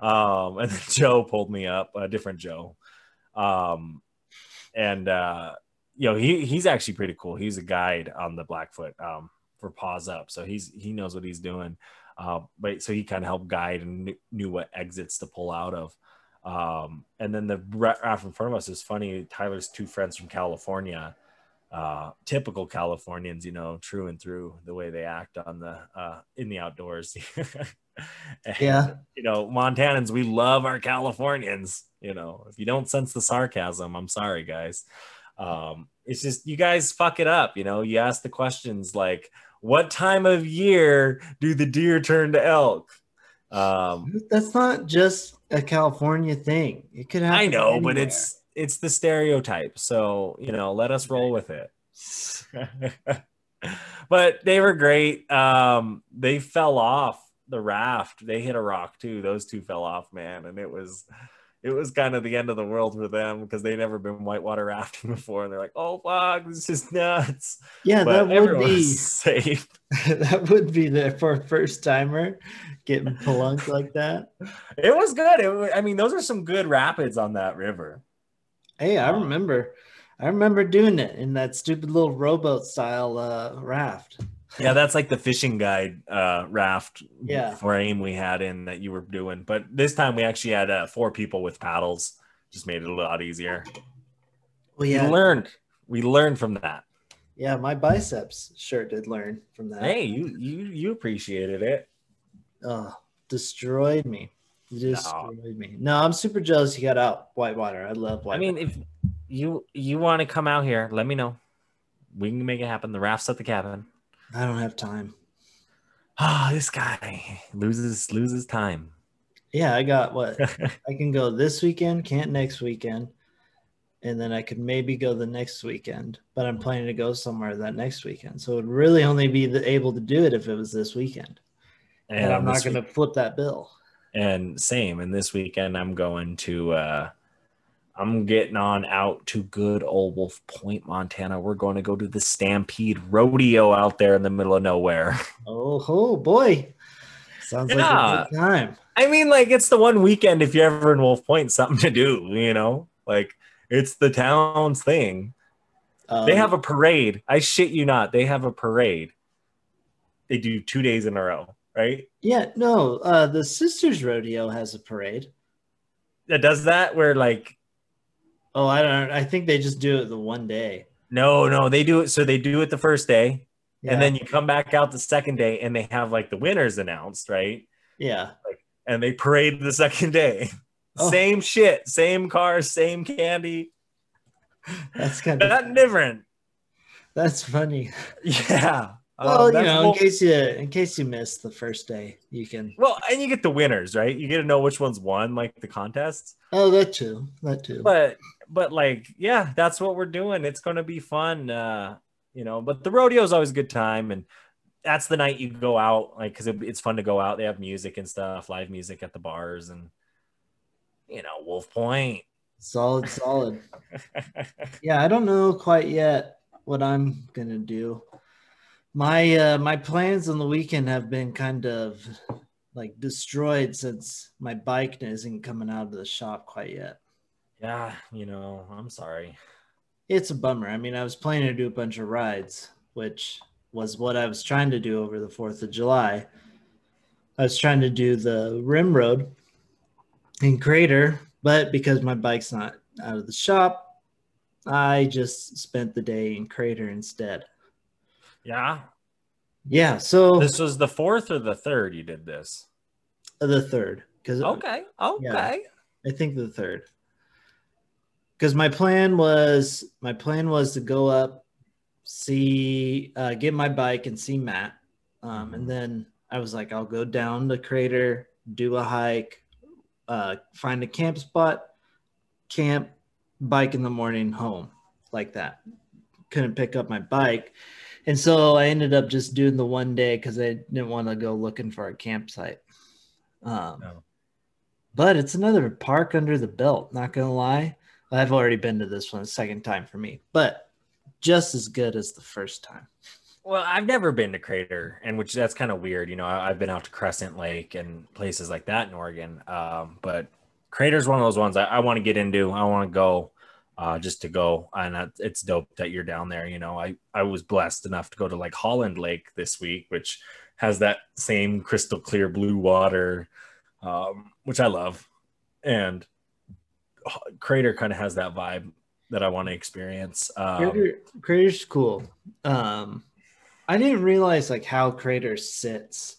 Um, 0.00 0.58
and 0.58 0.70
then 0.70 0.80
Joe 0.90 1.24
pulled 1.24 1.50
me 1.50 1.66
up, 1.66 1.92
a 1.96 2.08
different 2.08 2.40
Joe. 2.40 2.76
Um, 3.34 4.02
and 4.74 5.08
uh, 5.08 5.52
you 5.96 6.10
know, 6.10 6.16
he 6.16 6.44
he's 6.44 6.66
actually 6.66 6.94
pretty 6.94 7.16
cool. 7.18 7.36
He's 7.36 7.58
a 7.58 7.62
guide 7.62 8.12
on 8.14 8.36
the 8.36 8.44
Blackfoot 8.44 8.94
um, 8.98 9.30
for 9.60 9.70
Paws 9.70 10.08
Up, 10.08 10.30
so 10.30 10.44
he's 10.44 10.72
he 10.76 10.92
knows 10.92 11.14
what 11.14 11.24
he's 11.24 11.40
doing. 11.40 11.76
Uh, 12.18 12.40
but 12.60 12.82
so 12.82 12.92
he 12.92 13.02
kind 13.02 13.24
of 13.24 13.28
helped 13.28 13.48
guide 13.48 13.82
and 13.82 14.04
knew, 14.04 14.16
knew 14.30 14.50
what 14.50 14.70
exits 14.72 15.18
to 15.18 15.26
pull 15.26 15.50
out 15.50 15.74
of. 15.74 15.96
Um, 16.44 17.04
and 17.18 17.34
then 17.34 17.46
the 17.46 17.62
raft 17.70 18.24
in 18.24 18.32
front 18.32 18.52
of 18.52 18.58
us 18.58 18.68
is 18.68 18.82
funny. 18.82 19.26
Tyler's 19.30 19.68
two 19.68 19.86
friends 19.86 20.16
from 20.16 20.28
California, 20.28 21.16
uh, 21.72 22.10
typical 22.26 22.66
Californians, 22.66 23.46
you 23.46 23.52
know, 23.52 23.78
true 23.80 24.08
and 24.08 24.20
through 24.20 24.54
the 24.66 24.74
way 24.74 24.90
they 24.90 25.04
act 25.04 25.38
on 25.38 25.58
the 25.58 25.78
uh, 25.96 26.20
in 26.36 26.48
the 26.50 26.58
outdoors. 26.58 27.16
and, 27.36 28.56
yeah, 28.60 28.94
you 29.16 29.22
know, 29.22 29.46
Montanans, 29.48 30.10
we 30.10 30.22
love 30.22 30.66
our 30.66 30.78
Californians. 30.78 31.84
You 32.00 32.12
know, 32.12 32.46
if 32.50 32.58
you 32.58 32.66
don't 32.66 32.90
sense 32.90 33.12
the 33.14 33.22
sarcasm, 33.22 33.96
I'm 33.96 34.08
sorry, 34.08 34.44
guys. 34.44 34.84
Um, 35.38 35.88
it's 36.04 36.22
just 36.22 36.46
you 36.46 36.56
guys 36.56 36.92
fuck 36.92 37.20
it 37.20 37.26
up. 37.26 37.56
You 37.56 37.64
know, 37.64 37.80
you 37.80 37.98
ask 37.98 38.22
the 38.22 38.28
questions 38.28 38.94
like, 38.94 39.30
"What 39.62 39.90
time 39.90 40.26
of 40.26 40.46
year 40.46 41.22
do 41.40 41.54
the 41.54 41.66
deer 41.66 42.00
turn 42.00 42.32
to 42.32 42.46
elk?" 42.46 42.90
Um, 43.54 44.20
That's 44.30 44.52
not 44.52 44.86
just 44.86 45.36
a 45.50 45.62
California 45.62 46.34
thing. 46.34 46.88
It 46.92 47.08
could 47.08 47.22
happen. 47.22 47.38
I 47.38 47.46
know, 47.46 47.74
anywhere. 47.74 47.94
but 47.94 48.02
it's 48.02 48.40
it's 48.54 48.78
the 48.78 48.90
stereotype. 48.90 49.78
So 49.78 50.36
you 50.40 50.52
know, 50.52 50.72
let 50.72 50.90
us 50.90 51.08
roll 51.08 51.30
with 51.30 51.50
it. 51.50 51.70
but 54.08 54.44
they 54.44 54.60
were 54.60 54.74
great. 54.74 55.30
Um, 55.30 56.02
they 56.16 56.40
fell 56.40 56.78
off 56.78 57.22
the 57.48 57.60
raft. 57.60 58.26
They 58.26 58.40
hit 58.40 58.56
a 58.56 58.60
rock 58.60 58.98
too. 58.98 59.22
Those 59.22 59.46
two 59.46 59.60
fell 59.60 59.84
off, 59.84 60.12
man, 60.12 60.46
and 60.46 60.58
it 60.58 60.70
was 60.70 61.04
it 61.64 61.70
was 61.70 61.90
kind 61.90 62.14
of 62.14 62.22
the 62.22 62.36
end 62.36 62.50
of 62.50 62.56
the 62.56 62.64
world 62.64 62.94
for 62.94 63.08
them 63.08 63.40
because 63.40 63.62
they'd 63.62 63.78
never 63.78 63.98
been 63.98 64.22
whitewater 64.22 64.64
rafting 64.66 65.10
before, 65.10 65.44
and 65.44 65.52
they're 65.52 65.58
like, 65.58 65.72
"Oh 65.74 65.98
fuck, 65.98 66.46
this 66.46 66.68
is 66.68 66.92
nuts." 66.92 67.58
Yeah, 67.84 68.04
but 68.04 68.28
that 68.28 68.42
would 68.42 68.58
be 68.60 68.82
safe. 68.82 69.66
that 70.06 70.50
would 70.50 70.72
be 70.72 70.88
there 70.88 71.12
for 71.12 71.32
a 71.32 71.48
first 71.48 71.82
timer 71.82 72.38
getting 72.84 73.16
plunked 73.16 73.66
like 73.66 73.94
that. 73.94 74.32
It 74.76 74.94
was 74.94 75.14
good. 75.14 75.40
It, 75.40 75.72
I 75.74 75.80
mean, 75.80 75.96
those 75.96 76.12
are 76.12 76.20
some 76.20 76.44
good 76.44 76.66
rapids 76.66 77.16
on 77.16 77.32
that 77.32 77.56
river. 77.56 78.02
Hey, 78.78 78.98
I 78.98 79.10
remember. 79.10 79.74
I 80.20 80.26
remember 80.26 80.62
doing 80.62 81.00
it 81.00 81.16
in 81.16 81.32
that 81.32 81.56
stupid 81.56 81.90
little 81.90 82.12
rowboat 82.12 82.64
style 82.64 83.18
uh, 83.18 83.60
raft. 83.60 84.20
Yeah, 84.58 84.72
that's 84.72 84.94
like 84.94 85.08
the 85.08 85.16
fishing 85.16 85.58
guide 85.58 86.02
uh, 86.08 86.46
raft 86.48 87.02
yeah. 87.22 87.54
frame 87.54 88.00
we 88.00 88.14
had 88.14 88.40
in 88.42 88.66
that 88.66 88.80
you 88.80 88.92
were 88.92 89.00
doing. 89.00 89.42
But 89.44 89.64
this 89.70 89.94
time 89.94 90.16
we 90.16 90.22
actually 90.22 90.52
had 90.52 90.70
uh, 90.70 90.86
four 90.86 91.10
people 91.10 91.42
with 91.42 91.58
paddles. 91.58 92.14
Just 92.52 92.66
made 92.66 92.82
it 92.82 92.88
a 92.88 92.94
lot 92.94 93.20
easier. 93.20 93.64
Well, 94.76 94.88
yeah. 94.88 95.06
We 95.06 95.10
learned. 95.10 95.48
We 95.88 96.02
learned 96.02 96.38
from 96.38 96.54
that. 96.54 96.84
Yeah, 97.36 97.56
my 97.56 97.74
biceps 97.74 98.52
sure 98.56 98.84
did 98.84 99.08
learn 99.08 99.40
from 99.54 99.70
that. 99.70 99.82
Hey, 99.82 100.04
you 100.04 100.36
you 100.38 100.66
you 100.66 100.92
appreciated 100.92 101.62
it. 101.62 101.88
Oh, 102.64 102.94
destroyed 103.28 104.06
me. 104.06 104.30
destroyed 104.70 105.38
no. 105.42 105.52
me. 105.52 105.76
No, 105.78 105.96
I'm 105.96 106.12
super 106.12 106.40
jealous 106.40 106.78
you 106.78 106.82
got 106.82 106.96
out 106.96 107.28
whitewater. 107.34 107.86
I 107.86 107.92
love 107.92 108.24
whitewater. 108.24 108.36
I 108.36 108.38
mean, 108.38 108.58
if 108.58 108.78
you 109.28 109.64
you 109.72 109.98
want 109.98 110.20
to 110.20 110.26
come 110.26 110.46
out 110.46 110.64
here, 110.64 110.88
let 110.92 111.06
me 111.06 111.16
know. 111.16 111.36
We 112.16 112.28
can 112.28 112.46
make 112.46 112.60
it 112.60 112.66
happen. 112.66 112.92
The 112.92 113.00
raft's 113.00 113.28
at 113.28 113.36
the 113.36 113.44
cabin. 113.44 113.86
I 114.34 114.46
don't 114.46 114.58
have 114.58 114.74
time. 114.74 115.14
Ah, 116.18 116.48
oh, 116.50 116.54
this 116.54 116.70
guy 116.70 117.40
loses 117.54 118.12
loses 118.12 118.46
time. 118.46 118.90
Yeah, 119.52 119.74
I 119.74 119.82
got 119.84 120.12
what 120.12 120.40
I 120.88 120.94
can 120.94 121.12
go 121.12 121.30
this 121.30 121.62
weekend, 121.62 122.04
can't 122.04 122.32
next 122.32 122.60
weekend, 122.60 123.08
and 124.02 124.20
then 124.20 124.32
I 124.32 124.42
could 124.42 124.58
maybe 124.58 124.96
go 124.96 125.14
the 125.14 125.26
next 125.26 125.62
weekend. 125.62 126.18
But 126.34 126.46
I'm 126.46 126.58
planning 126.58 126.86
to 126.86 126.92
go 126.92 127.12
somewhere 127.12 127.56
that 127.56 127.76
next 127.76 128.04
weekend, 128.04 128.40
so 128.40 128.52
it 128.52 128.56
would 128.56 128.68
really 128.68 129.04
only 129.04 129.28
be 129.28 129.46
the, 129.46 129.68
able 129.68 129.92
to 129.92 130.00
do 130.00 130.24
it 130.24 130.34
if 130.34 130.48
it 130.48 130.54
was 130.54 130.72
this 130.72 130.94
weekend. 130.94 131.40
And, 132.08 132.26
and 132.26 132.32
I'm 132.32 132.44
not 132.44 132.62
going 132.62 132.74
to 132.74 132.82
flip 132.82 133.14
that 133.14 133.36
bill. 133.36 133.70
And 134.14 134.60
same. 134.60 135.00
And 135.00 135.12
this 135.14 135.32
weekend, 135.32 135.76
I'm 135.76 135.94
going 135.94 136.36
to. 136.38 136.72
uh 136.72 137.10
I'm 137.96 138.26
getting 138.26 138.56
on 138.56 138.84
out 138.84 139.24
to 139.26 139.44
good 139.44 139.84
old 139.84 140.16
Wolf 140.16 140.40
Point, 140.48 140.86
Montana. 140.86 141.38
We're 141.38 141.54
going 141.54 141.76
to 141.76 141.82
go 141.82 141.94
to 141.94 142.08
the 142.08 142.20
Stampede 142.20 143.00
Rodeo 143.08 143.72
out 143.72 143.98
there 143.98 144.16
in 144.16 144.22
the 144.22 144.30
middle 144.30 144.54
of 144.54 144.62
nowhere. 144.62 145.18
Oh, 145.46 145.84
oh 145.88 146.16
boy. 146.16 146.72
Sounds 147.42 147.70
yeah. 147.70 147.76
like 147.76 148.26
a 148.26 148.30
good 148.30 148.36
time. 148.38 148.76
I 148.96 149.08
mean, 149.08 149.28
like 149.28 149.50
it's 149.50 149.68
the 149.68 149.76
one 149.76 150.00
weekend 150.00 150.40
if 150.40 150.54
you're 150.54 150.64
ever 150.64 150.94
in 150.94 151.02
Wolf 151.02 151.26
Point, 151.26 151.52
something 151.52 151.76
to 151.78 151.90
do, 151.90 152.28
you 152.30 152.54
know? 152.54 152.88
Like 153.06 153.34
it's 153.68 153.96
the 153.96 154.08
town's 154.08 154.82
thing. 154.82 155.34
Um, 156.08 156.24
they 156.24 156.36
have 156.36 156.54
a 156.54 156.58
parade. 156.58 157.22
I 157.28 157.40
shit 157.40 157.70
you 157.70 157.84
not. 157.84 158.12
They 158.12 158.24
have 158.24 158.44
a 158.44 158.52
parade. 158.52 159.12
They 160.28 160.38
do 160.38 160.60
two 160.60 160.80
days 160.80 161.04
in 161.04 161.16
a 161.16 161.22
row, 161.22 161.54
right? 161.76 162.08
Yeah, 162.22 162.46
no. 162.56 162.96
Uh 162.98 163.26
the 163.26 163.44
Sisters 163.44 164.02
Rodeo 164.02 164.48
has 164.48 164.74
a 164.74 164.78
parade. 164.78 165.30
That 166.28 166.40
does 166.40 166.64
that 166.64 166.96
where 166.96 167.14
like 167.14 167.58
Oh, 168.54 168.66
I 168.66 168.82
don't 168.82 169.10
I 169.10 169.24
think 169.24 169.46
they 169.46 169.58
just 169.58 169.80
do 169.80 169.98
it 169.98 170.08
the 170.08 170.18
one 170.18 170.46
day. 170.46 170.86
No, 171.10 171.48
no, 171.48 171.68
they 171.68 171.84
do 171.84 172.00
it 172.00 172.08
so 172.08 172.24
they 172.24 172.38
do 172.38 172.60
it 172.60 172.70
the 172.70 172.78
first 172.78 173.08
day. 173.08 173.46
Yeah. 173.82 173.92
And 173.92 174.02
then 174.02 174.14
you 174.14 174.24
come 174.24 174.46
back 174.46 174.72
out 174.72 174.92
the 174.92 174.98
second 174.98 175.36
day 175.36 175.60
and 175.60 175.76
they 175.76 175.88
have 175.90 176.10
like 176.10 176.30
the 176.30 176.38
winners 176.38 176.78
announced, 176.78 177.28
right? 177.28 177.68
Yeah. 177.98 178.30
Like, 178.46 178.64
and 178.86 179.02
they 179.02 179.12
parade 179.12 179.60
the 179.60 179.72
second 179.72 180.12
day. 180.12 180.50
Oh. 180.96 181.10
Same 181.10 181.40
shit, 181.40 181.88
same 181.88 182.28
cars, 182.28 182.70
same 182.70 183.04
candy. 183.04 183.72
That's 184.94 185.20
kind 185.20 185.42
of 185.42 185.48
not 185.48 185.74
different. 185.74 186.22
That's 187.14 187.42
funny. 187.42 187.90
Yeah. 188.22 188.92
Well, 189.18 189.46
um, 189.46 189.54
you 189.54 189.62
know, 189.62 189.92
in 189.92 189.98
case 189.98 190.20
you 190.20 190.32
in 190.32 190.68
case 190.68 190.98
you 190.98 191.04
missed 191.04 191.42
the 191.42 191.50
first 191.50 191.86
day, 191.86 192.18
you 192.30 192.46
can. 192.48 192.74
Well, 192.76 192.98
and 193.08 193.22
you 193.22 193.28
get 193.28 193.44
the 193.44 193.50
winners, 193.50 193.94
right? 193.94 194.14
You 194.14 194.26
get 194.26 194.38
to 194.38 194.42
know 194.42 194.60
which 194.60 194.80
ones 194.80 194.98
won, 194.98 195.36
like 195.36 195.54
the 195.60 195.68
contests. 195.68 196.34
Oh, 196.52 196.70
that 196.70 196.92
too. 196.92 197.28
That 197.42 197.62
too. 197.62 197.82
But 197.82 198.18
but 198.54 198.72
like, 198.72 199.08
yeah, 199.18 199.52
that's 199.56 199.80
what 199.80 199.96
we're 199.96 200.06
doing. 200.06 200.44
It's 200.44 200.60
going 200.60 200.76
to 200.76 200.84
be 200.84 201.00
fun. 201.00 201.50
Uh, 201.50 201.96
you 202.32 202.44
know, 202.44 202.62
but 202.62 202.84
the 202.84 202.90
rodeo 202.90 203.22
is 203.22 203.32
always 203.32 203.50
a 203.50 203.54
good 203.54 203.70
time, 203.70 204.10
and 204.10 204.24
that's 204.84 205.08
the 205.08 205.16
night 205.16 205.40
you 205.40 205.50
go 205.50 205.76
out, 205.76 206.14
like, 206.16 206.32
because 206.32 206.46
it, 206.46 206.62
it's 206.62 206.80
fun 206.80 206.96
to 206.96 207.02
go 207.02 207.20
out. 207.20 207.38
They 207.38 207.44
have 207.44 207.58
music 207.58 207.98
and 207.98 208.08
stuff, 208.08 208.48
live 208.48 208.70
music 208.70 209.02
at 209.02 209.12
the 209.12 209.18
bars, 209.18 209.68
and 209.70 209.90
you 211.08 211.22
know, 211.22 211.42
Wolf 211.44 211.70
Point. 211.70 212.22
Solid, 212.60 213.08
solid. 213.08 213.60
yeah, 214.82 215.02
I 215.02 215.08
don't 215.08 215.26
know 215.26 215.52
quite 215.52 215.88
yet 215.88 216.38
what 216.64 216.82
I'm 216.82 217.28
gonna 217.32 217.58
do. 217.58 218.02
My 218.94 219.36
uh, 219.36 219.58
my 219.58 219.76
plans 219.76 220.28
on 220.28 220.38
the 220.38 220.46
weekend 220.46 220.88
have 220.88 221.10
been 221.10 221.32
kind 221.32 221.66
of 221.66 222.06
like 222.74 222.98
destroyed 222.98 223.76
since 223.76 224.30
my 224.40 224.54
bike 224.54 225.02
isn't 225.02 225.42
coming 225.42 225.70
out 225.70 225.86
of 225.86 225.92
the 225.92 226.04
shop 226.04 226.46
quite 226.46 226.70
yet. 226.70 226.98
Yeah, 227.64 227.94
you 228.12 228.26
know, 228.26 228.66
I'm 228.70 228.90
sorry. 228.90 229.38
It's 230.10 230.28
a 230.28 230.34
bummer. 230.34 230.68
I 230.68 230.76
mean, 230.76 230.94
I 230.94 231.02
was 231.02 231.16
planning 231.16 231.48
to 231.48 231.54
do 231.54 231.66
a 231.66 231.70
bunch 231.70 231.96
of 231.96 232.08
rides, 232.08 232.68
which 232.92 233.40
was 233.72 233.96
what 233.96 234.18
I 234.18 234.26
was 234.26 234.42
trying 234.42 234.70
to 234.72 234.78
do 234.78 235.02
over 235.02 235.18
the 235.18 235.28
4th 235.28 235.62
of 235.62 235.70
July. 235.70 236.26
I 237.38 237.42
was 237.42 237.56
trying 237.56 237.80
to 237.80 237.88
do 237.88 238.16
the 238.16 238.60
rim 238.62 238.94
road 238.94 239.34
in 240.42 240.60
Crater, 240.60 241.18
but 241.42 241.72
because 241.72 242.02
my 242.02 242.14
bike's 242.14 242.52
not 242.52 242.74
out 243.02 243.16
of 243.16 243.26
the 243.26 243.32
shop, 243.32 244.02
I 244.66 245.06
just 245.06 245.56
spent 245.56 245.94
the 245.94 246.02
day 246.02 246.36
in 246.36 246.48
Crater 246.48 246.90
instead. 246.90 247.46
Yeah. 248.42 248.80
Yeah. 249.66 249.96
So 249.96 250.38
this 250.38 250.58
was 250.58 250.76
the 250.76 250.86
fourth 250.86 251.30
or 251.30 251.38
the 251.38 251.56
third 251.56 251.94
you 251.94 252.02
did 252.02 252.26
this? 252.26 252.66
The 253.40 253.62
third. 253.62 254.02
Because 254.22 254.42
okay. 254.42 254.82
Okay. 255.00 255.22
Yeah, 255.22 255.56
I 256.06 256.10
think 256.10 256.36
the 256.36 256.48
third 256.48 256.82
because 258.38 258.54
my 258.54 258.68
plan 258.68 259.16
was 259.16 259.84
my 260.00 260.12
plan 260.12 260.48
was 260.48 260.74
to 260.74 260.80
go 260.80 261.06
up, 261.06 261.44
see, 262.04 263.12
uh, 263.16 263.34
get 263.34 263.54
my 263.54 263.68
bike 263.68 264.06
and 264.06 264.18
see 264.18 264.38
Matt, 264.38 264.74
um, 265.22 265.54
and 265.54 265.68
then 265.68 266.06
I 266.30 266.38
was 266.38 266.52
like, 266.52 266.72
I'll 266.72 266.84
go 266.84 267.04
down 267.04 267.48
the 267.48 267.58
crater, 267.58 268.28
do 268.52 268.76
a 268.76 268.82
hike, 268.82 269.42
uh, 270.08 270.36
find 270.54 270.82
a 270.82 270.86
camp 270.86 271.18
spot, 271.18 271.64
camp, 272.48 272.90
bike 273.40 273.74
in 273.74 273.82
the 273.82 273.90
morning, 273.90 274.32
home, 274.32 274.70
like 275.12 275.34
that. 275.34 275.60
Couldn't 276.30 276.56
pick 276.56 276.76
up 276.76 276.90
my 276.90 276.98
bike. 276.98 277.52
And 278.06 278.18
so 278.18 278.56
I 278.56 278.66
ended 278.66 278.92
up 278.92 279.08
just 279.08 279.34
doing 279.34 279.56
the 279.56 279.64
one 279.64 279.94
day 279.94 280.16
because 280.16 280.38
I 280.38 280.54
didn't 280.54 280.88
want 280.88 281.08
to 281.08 281.16
go 281.16 281.34
looking 281.34 281.70
for 281.70 281.88
a 281.88 281.94
campsite. 281.94 282.60
Um, 283.42 283.80
no. 283.80 284.02
But 284.94 285.16
it's 285.16 285.34
another 285.34 285.70
park 285.70 286.14
under 286.14 286.36
the 286.36 286.48
belt, 286.48 286.92
not 286.92 287.12
going 287.12 287.26
to 287.26 287.32
lie. 287.32 287.76
I've 288.14 288.32
already 288.32 288.56
been 288.56 288.78
to 288.78 288.86
this 288.86 289.12
one 289.12 289.22
a 289.22 289.26
second 289.26 289.62
time 289.62 289.86
for 289.86 289.98
me, 289.98 290.20
but 290.32 290.70
just 291.20 291.54
as 291.54 291.68
good 291.68 291.96
as 291.96 292.12
the 292.12 292.20
first 292.20 292.62
time. 292.62 292.86
Well, 293.42 293.64
I've 293.66 293.86
never 293.86 294.10
been 294.12 294.32
to 294.32 294.38
Crater, 294.38 295.00
and 295.04 295.18
which 295.18 295.34
that's 295.34 295.52
kind 295.54 295.70
of 295.70 295.82
weird. 295.82 296.08
You 296.08 296.16
know, 296.16 296.26
I've 296.26 296.58
been 296.58 296.70
out 296.70 296.84
to 296.84 296.90
Crescent 296.90 297.36
Lake 297.36 297.74
and 297.74 298.12
places 298.14 298.48
like 298.48 298.66
that 298.66 298.88
in 298.88 298.94
Oregon. 298.94 299.42
Um, 299.46 299.98
but 300.00 300.28
Crater's 300.70 301.06
one 301.06 301.18
of 301.18 301.24
those 301.24 301.36
ones 301.38 301.56
I, 301.56 301.64
I 301.64 301.78
want 301.80 301.98
to 301.98 302.02
get 302.02 302.16
into. 302.16 302.50
I 302.50 302.64
want 302.64 302.90
to 302.90 302.94
go 302.94 303.32
uh, 303.76 303.98
just 303.98 304.22
to 304.22 304.28
go, 304.28 304.70
and 304.72 305.12
it's 305.18 305.42
dope 305.42 305.68
that 305.76 305.90
you're 305.90 306.04
down 306.04 306.30
there. 306.30 306.46
You 306.46 306.58
know, 306.58 306.78
I 306.78 306.94
I 307.12 307.24
was 307.24 307.42
blessed 307.42 307.84
enough 307.84 308.10
to 308.10 308.16
go 308.16 308.28
to 308.28 308.36
like 308.36 308.54
Holland 308.54 308.98
Lake 308.98 309.26
this 309.34 309.60
week, 309.60 309.86
which 309.90 310.20
has 310.56 310.78
that 310.78 310.98
same 311.16 311.60
crystal 311.60 312.00
clear 312.00 312.28
blue 312.28 312.56
water, 312.56 313.28
um, 313.82 314.30
which 314.44 314.60
I 314.60 314.68
love, 314.68 315.06
and 315.62 316.06
Crater 317.40 317.74
kind 317.74 317.92
of 317.92 317.98
has 317.98 318.14
that 318.16 318.34
vibe 318.34 318.70
that 319.10 319.22
I 319.22 319.28
want 319.28 319.48
to 319.48 319.54
experience. 319.54 320.30
Um, 320.36 320.70
Crater, 320.70 320.98
Crater's 321.20 321.64
cool. 321.64 322.02
Um, 322.44 323.04
I 323.68 323.78
didn't 323.78 324.02
realize 324.02 324.50
like 324.50 324.64
how 324.64 324.90
Crater 324.90 325.36
sits 325.36 326.16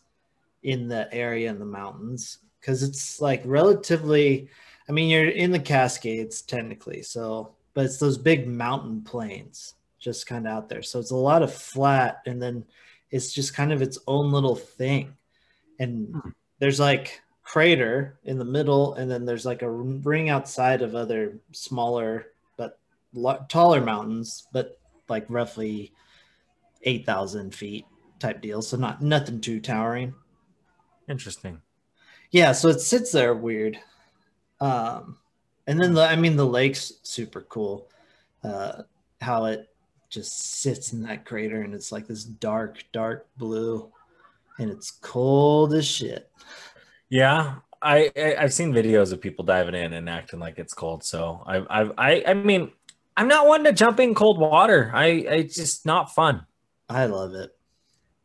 in 0.64 0.88
the 0.88 1.14
area 1.14 1.50
in 1.50 1.60
the 1.60 1.66
mountains 1.66 2.40
because 2.60 2.84
it's 2.84 3.22
like 3.22 3.42
relatively. 3.46 4.50
I 4.88 4.92
mean, 4.92 5.10
you're 5.10 5.30
in 5.30 5.52
the 5.52 5.60
Cascades 5.60 6.42
technically, 6.44 7.02
so 7.02 7.56
but 7.74 7.86
it's 7.86 7.98
those 7.98 8.18
big 8.18 8.48
mountain 8.48 9.02
plains 9.02 9.74
just 10.00 10.28
kind 10.28 10.48
of 10.48 10.54
out 10.54 10.70
there. 10.70 10.84
So 10.84 11.00
it's 11.00 11.12
a 11.12 11.16
lot 11.16 11.44
of 11.44 11.54
flat, 11.54 12.22
and 12.26 12.42
then 12.42 12.66
it's 13.12 13.34
just 13.34 13.54
kind 13.54 13.74
of 13.74 13.82
its 13.82 13.98
own 14.08 14.32
little 14.32 14.56
thing. 14.56 15.16
And 15.80 16.08
hmm. 16.14 16.30
there's 16.60 16.80
like 16.80 17.22
crater 17.46 18.20
in 18.26 18.38
the 18.38 18.44
middle, 18.44 18.96
and 18.96 19.10
then 19.10 19.26
there's 19.26 19.46
like 19.46 19.62
a 19.62 19.70
ring 19.70 20.30
outside 20.30 20.82
of 20.82 20.96
other 20.96 21.40
smaller 21.54 22.28
but 22.58 22.80
taller 23.50 23.82
mountains, 23.82 24.48
but 24.52 24.78
like 25.08 25.26
roughly 25.30 25.94
eight 26.84 27.06
thousand 27.06 27.56
feet 27.56 27.86
type 28.20 28.42
deal. 28.42 28.62
So 28.62 28.78
not 28.78 29.02
nothing 29.02 29.40
too 29.40 29.60
towering. 29.60 30.14
Interesting. 31.08 31.62
Yeah, 32.32 32.52
so 32.52 32.70
it 32.70 32.82
sits 32.82 33.12
there 33.12 33.34
weird. 33.34 33.80
Um, 34.60 35.18
and 35.68 35.80
then 35.80 35.94
the 35.94 36.02
I 36.02 36.16
mean 36.16 36.36
the 36.36 36.46
lake's 36.46 36.94
super 37.04 37.42
cool. 37.42 37.90
Uh, 38.44 38.84
how 39.22 39.46
it 39.46 39.70
just 40.10 40.60
sits 40.62 40.94
in 40.94 41.02
that 41.04 41.26
crater 41.26 41.62
and 41.62 41.74
it's 41.74 41.92
like 41.92 42.08
this 42.08 42.24
dark, 42.24 42.84
dark 42.92 43.28
blue, 43.38 43.92
and 44.60 44.70
it's 44.70 44.92
cold 44.92 45.74
as 45.74 45.86
shit. 45.86 46.30
Yeah, 47.10 47.56
I, 47.82 48.12
I 48.16 48.42
have 48.42 48.54
seen 48.54 48.74
videos 48.74 49.14
of 49.14 49.22
people 49.22 49.46
diving 49.46 49.76
in 49.76 49.94
and 49.94 50.10
acting 50.10 50.40
like 50.40 50.58
it's 50.58 50.74
cold. 50.74 51.04
So 51.04 51.44
I 51.46 51.58
I 51.58 51.92
I 51.98 52.24
I 52.28 52.34
mean 52.34 52.72
I'm 53.16 53.28
not 53.28 53.48
one 53.48 53.64
to 53.66 53.74
jump 53.74 54.00
in 54.00 54.16
cold 54.16 54.40
water. 54.40 54.92
I 54.94 55.08
it's 55.08 55.56
just 55.56 55.86
not 55.86 56.14
fun. 56.14 56.46
I 56.90 57.06
love 57.06 57.34
it. 57.34 57.52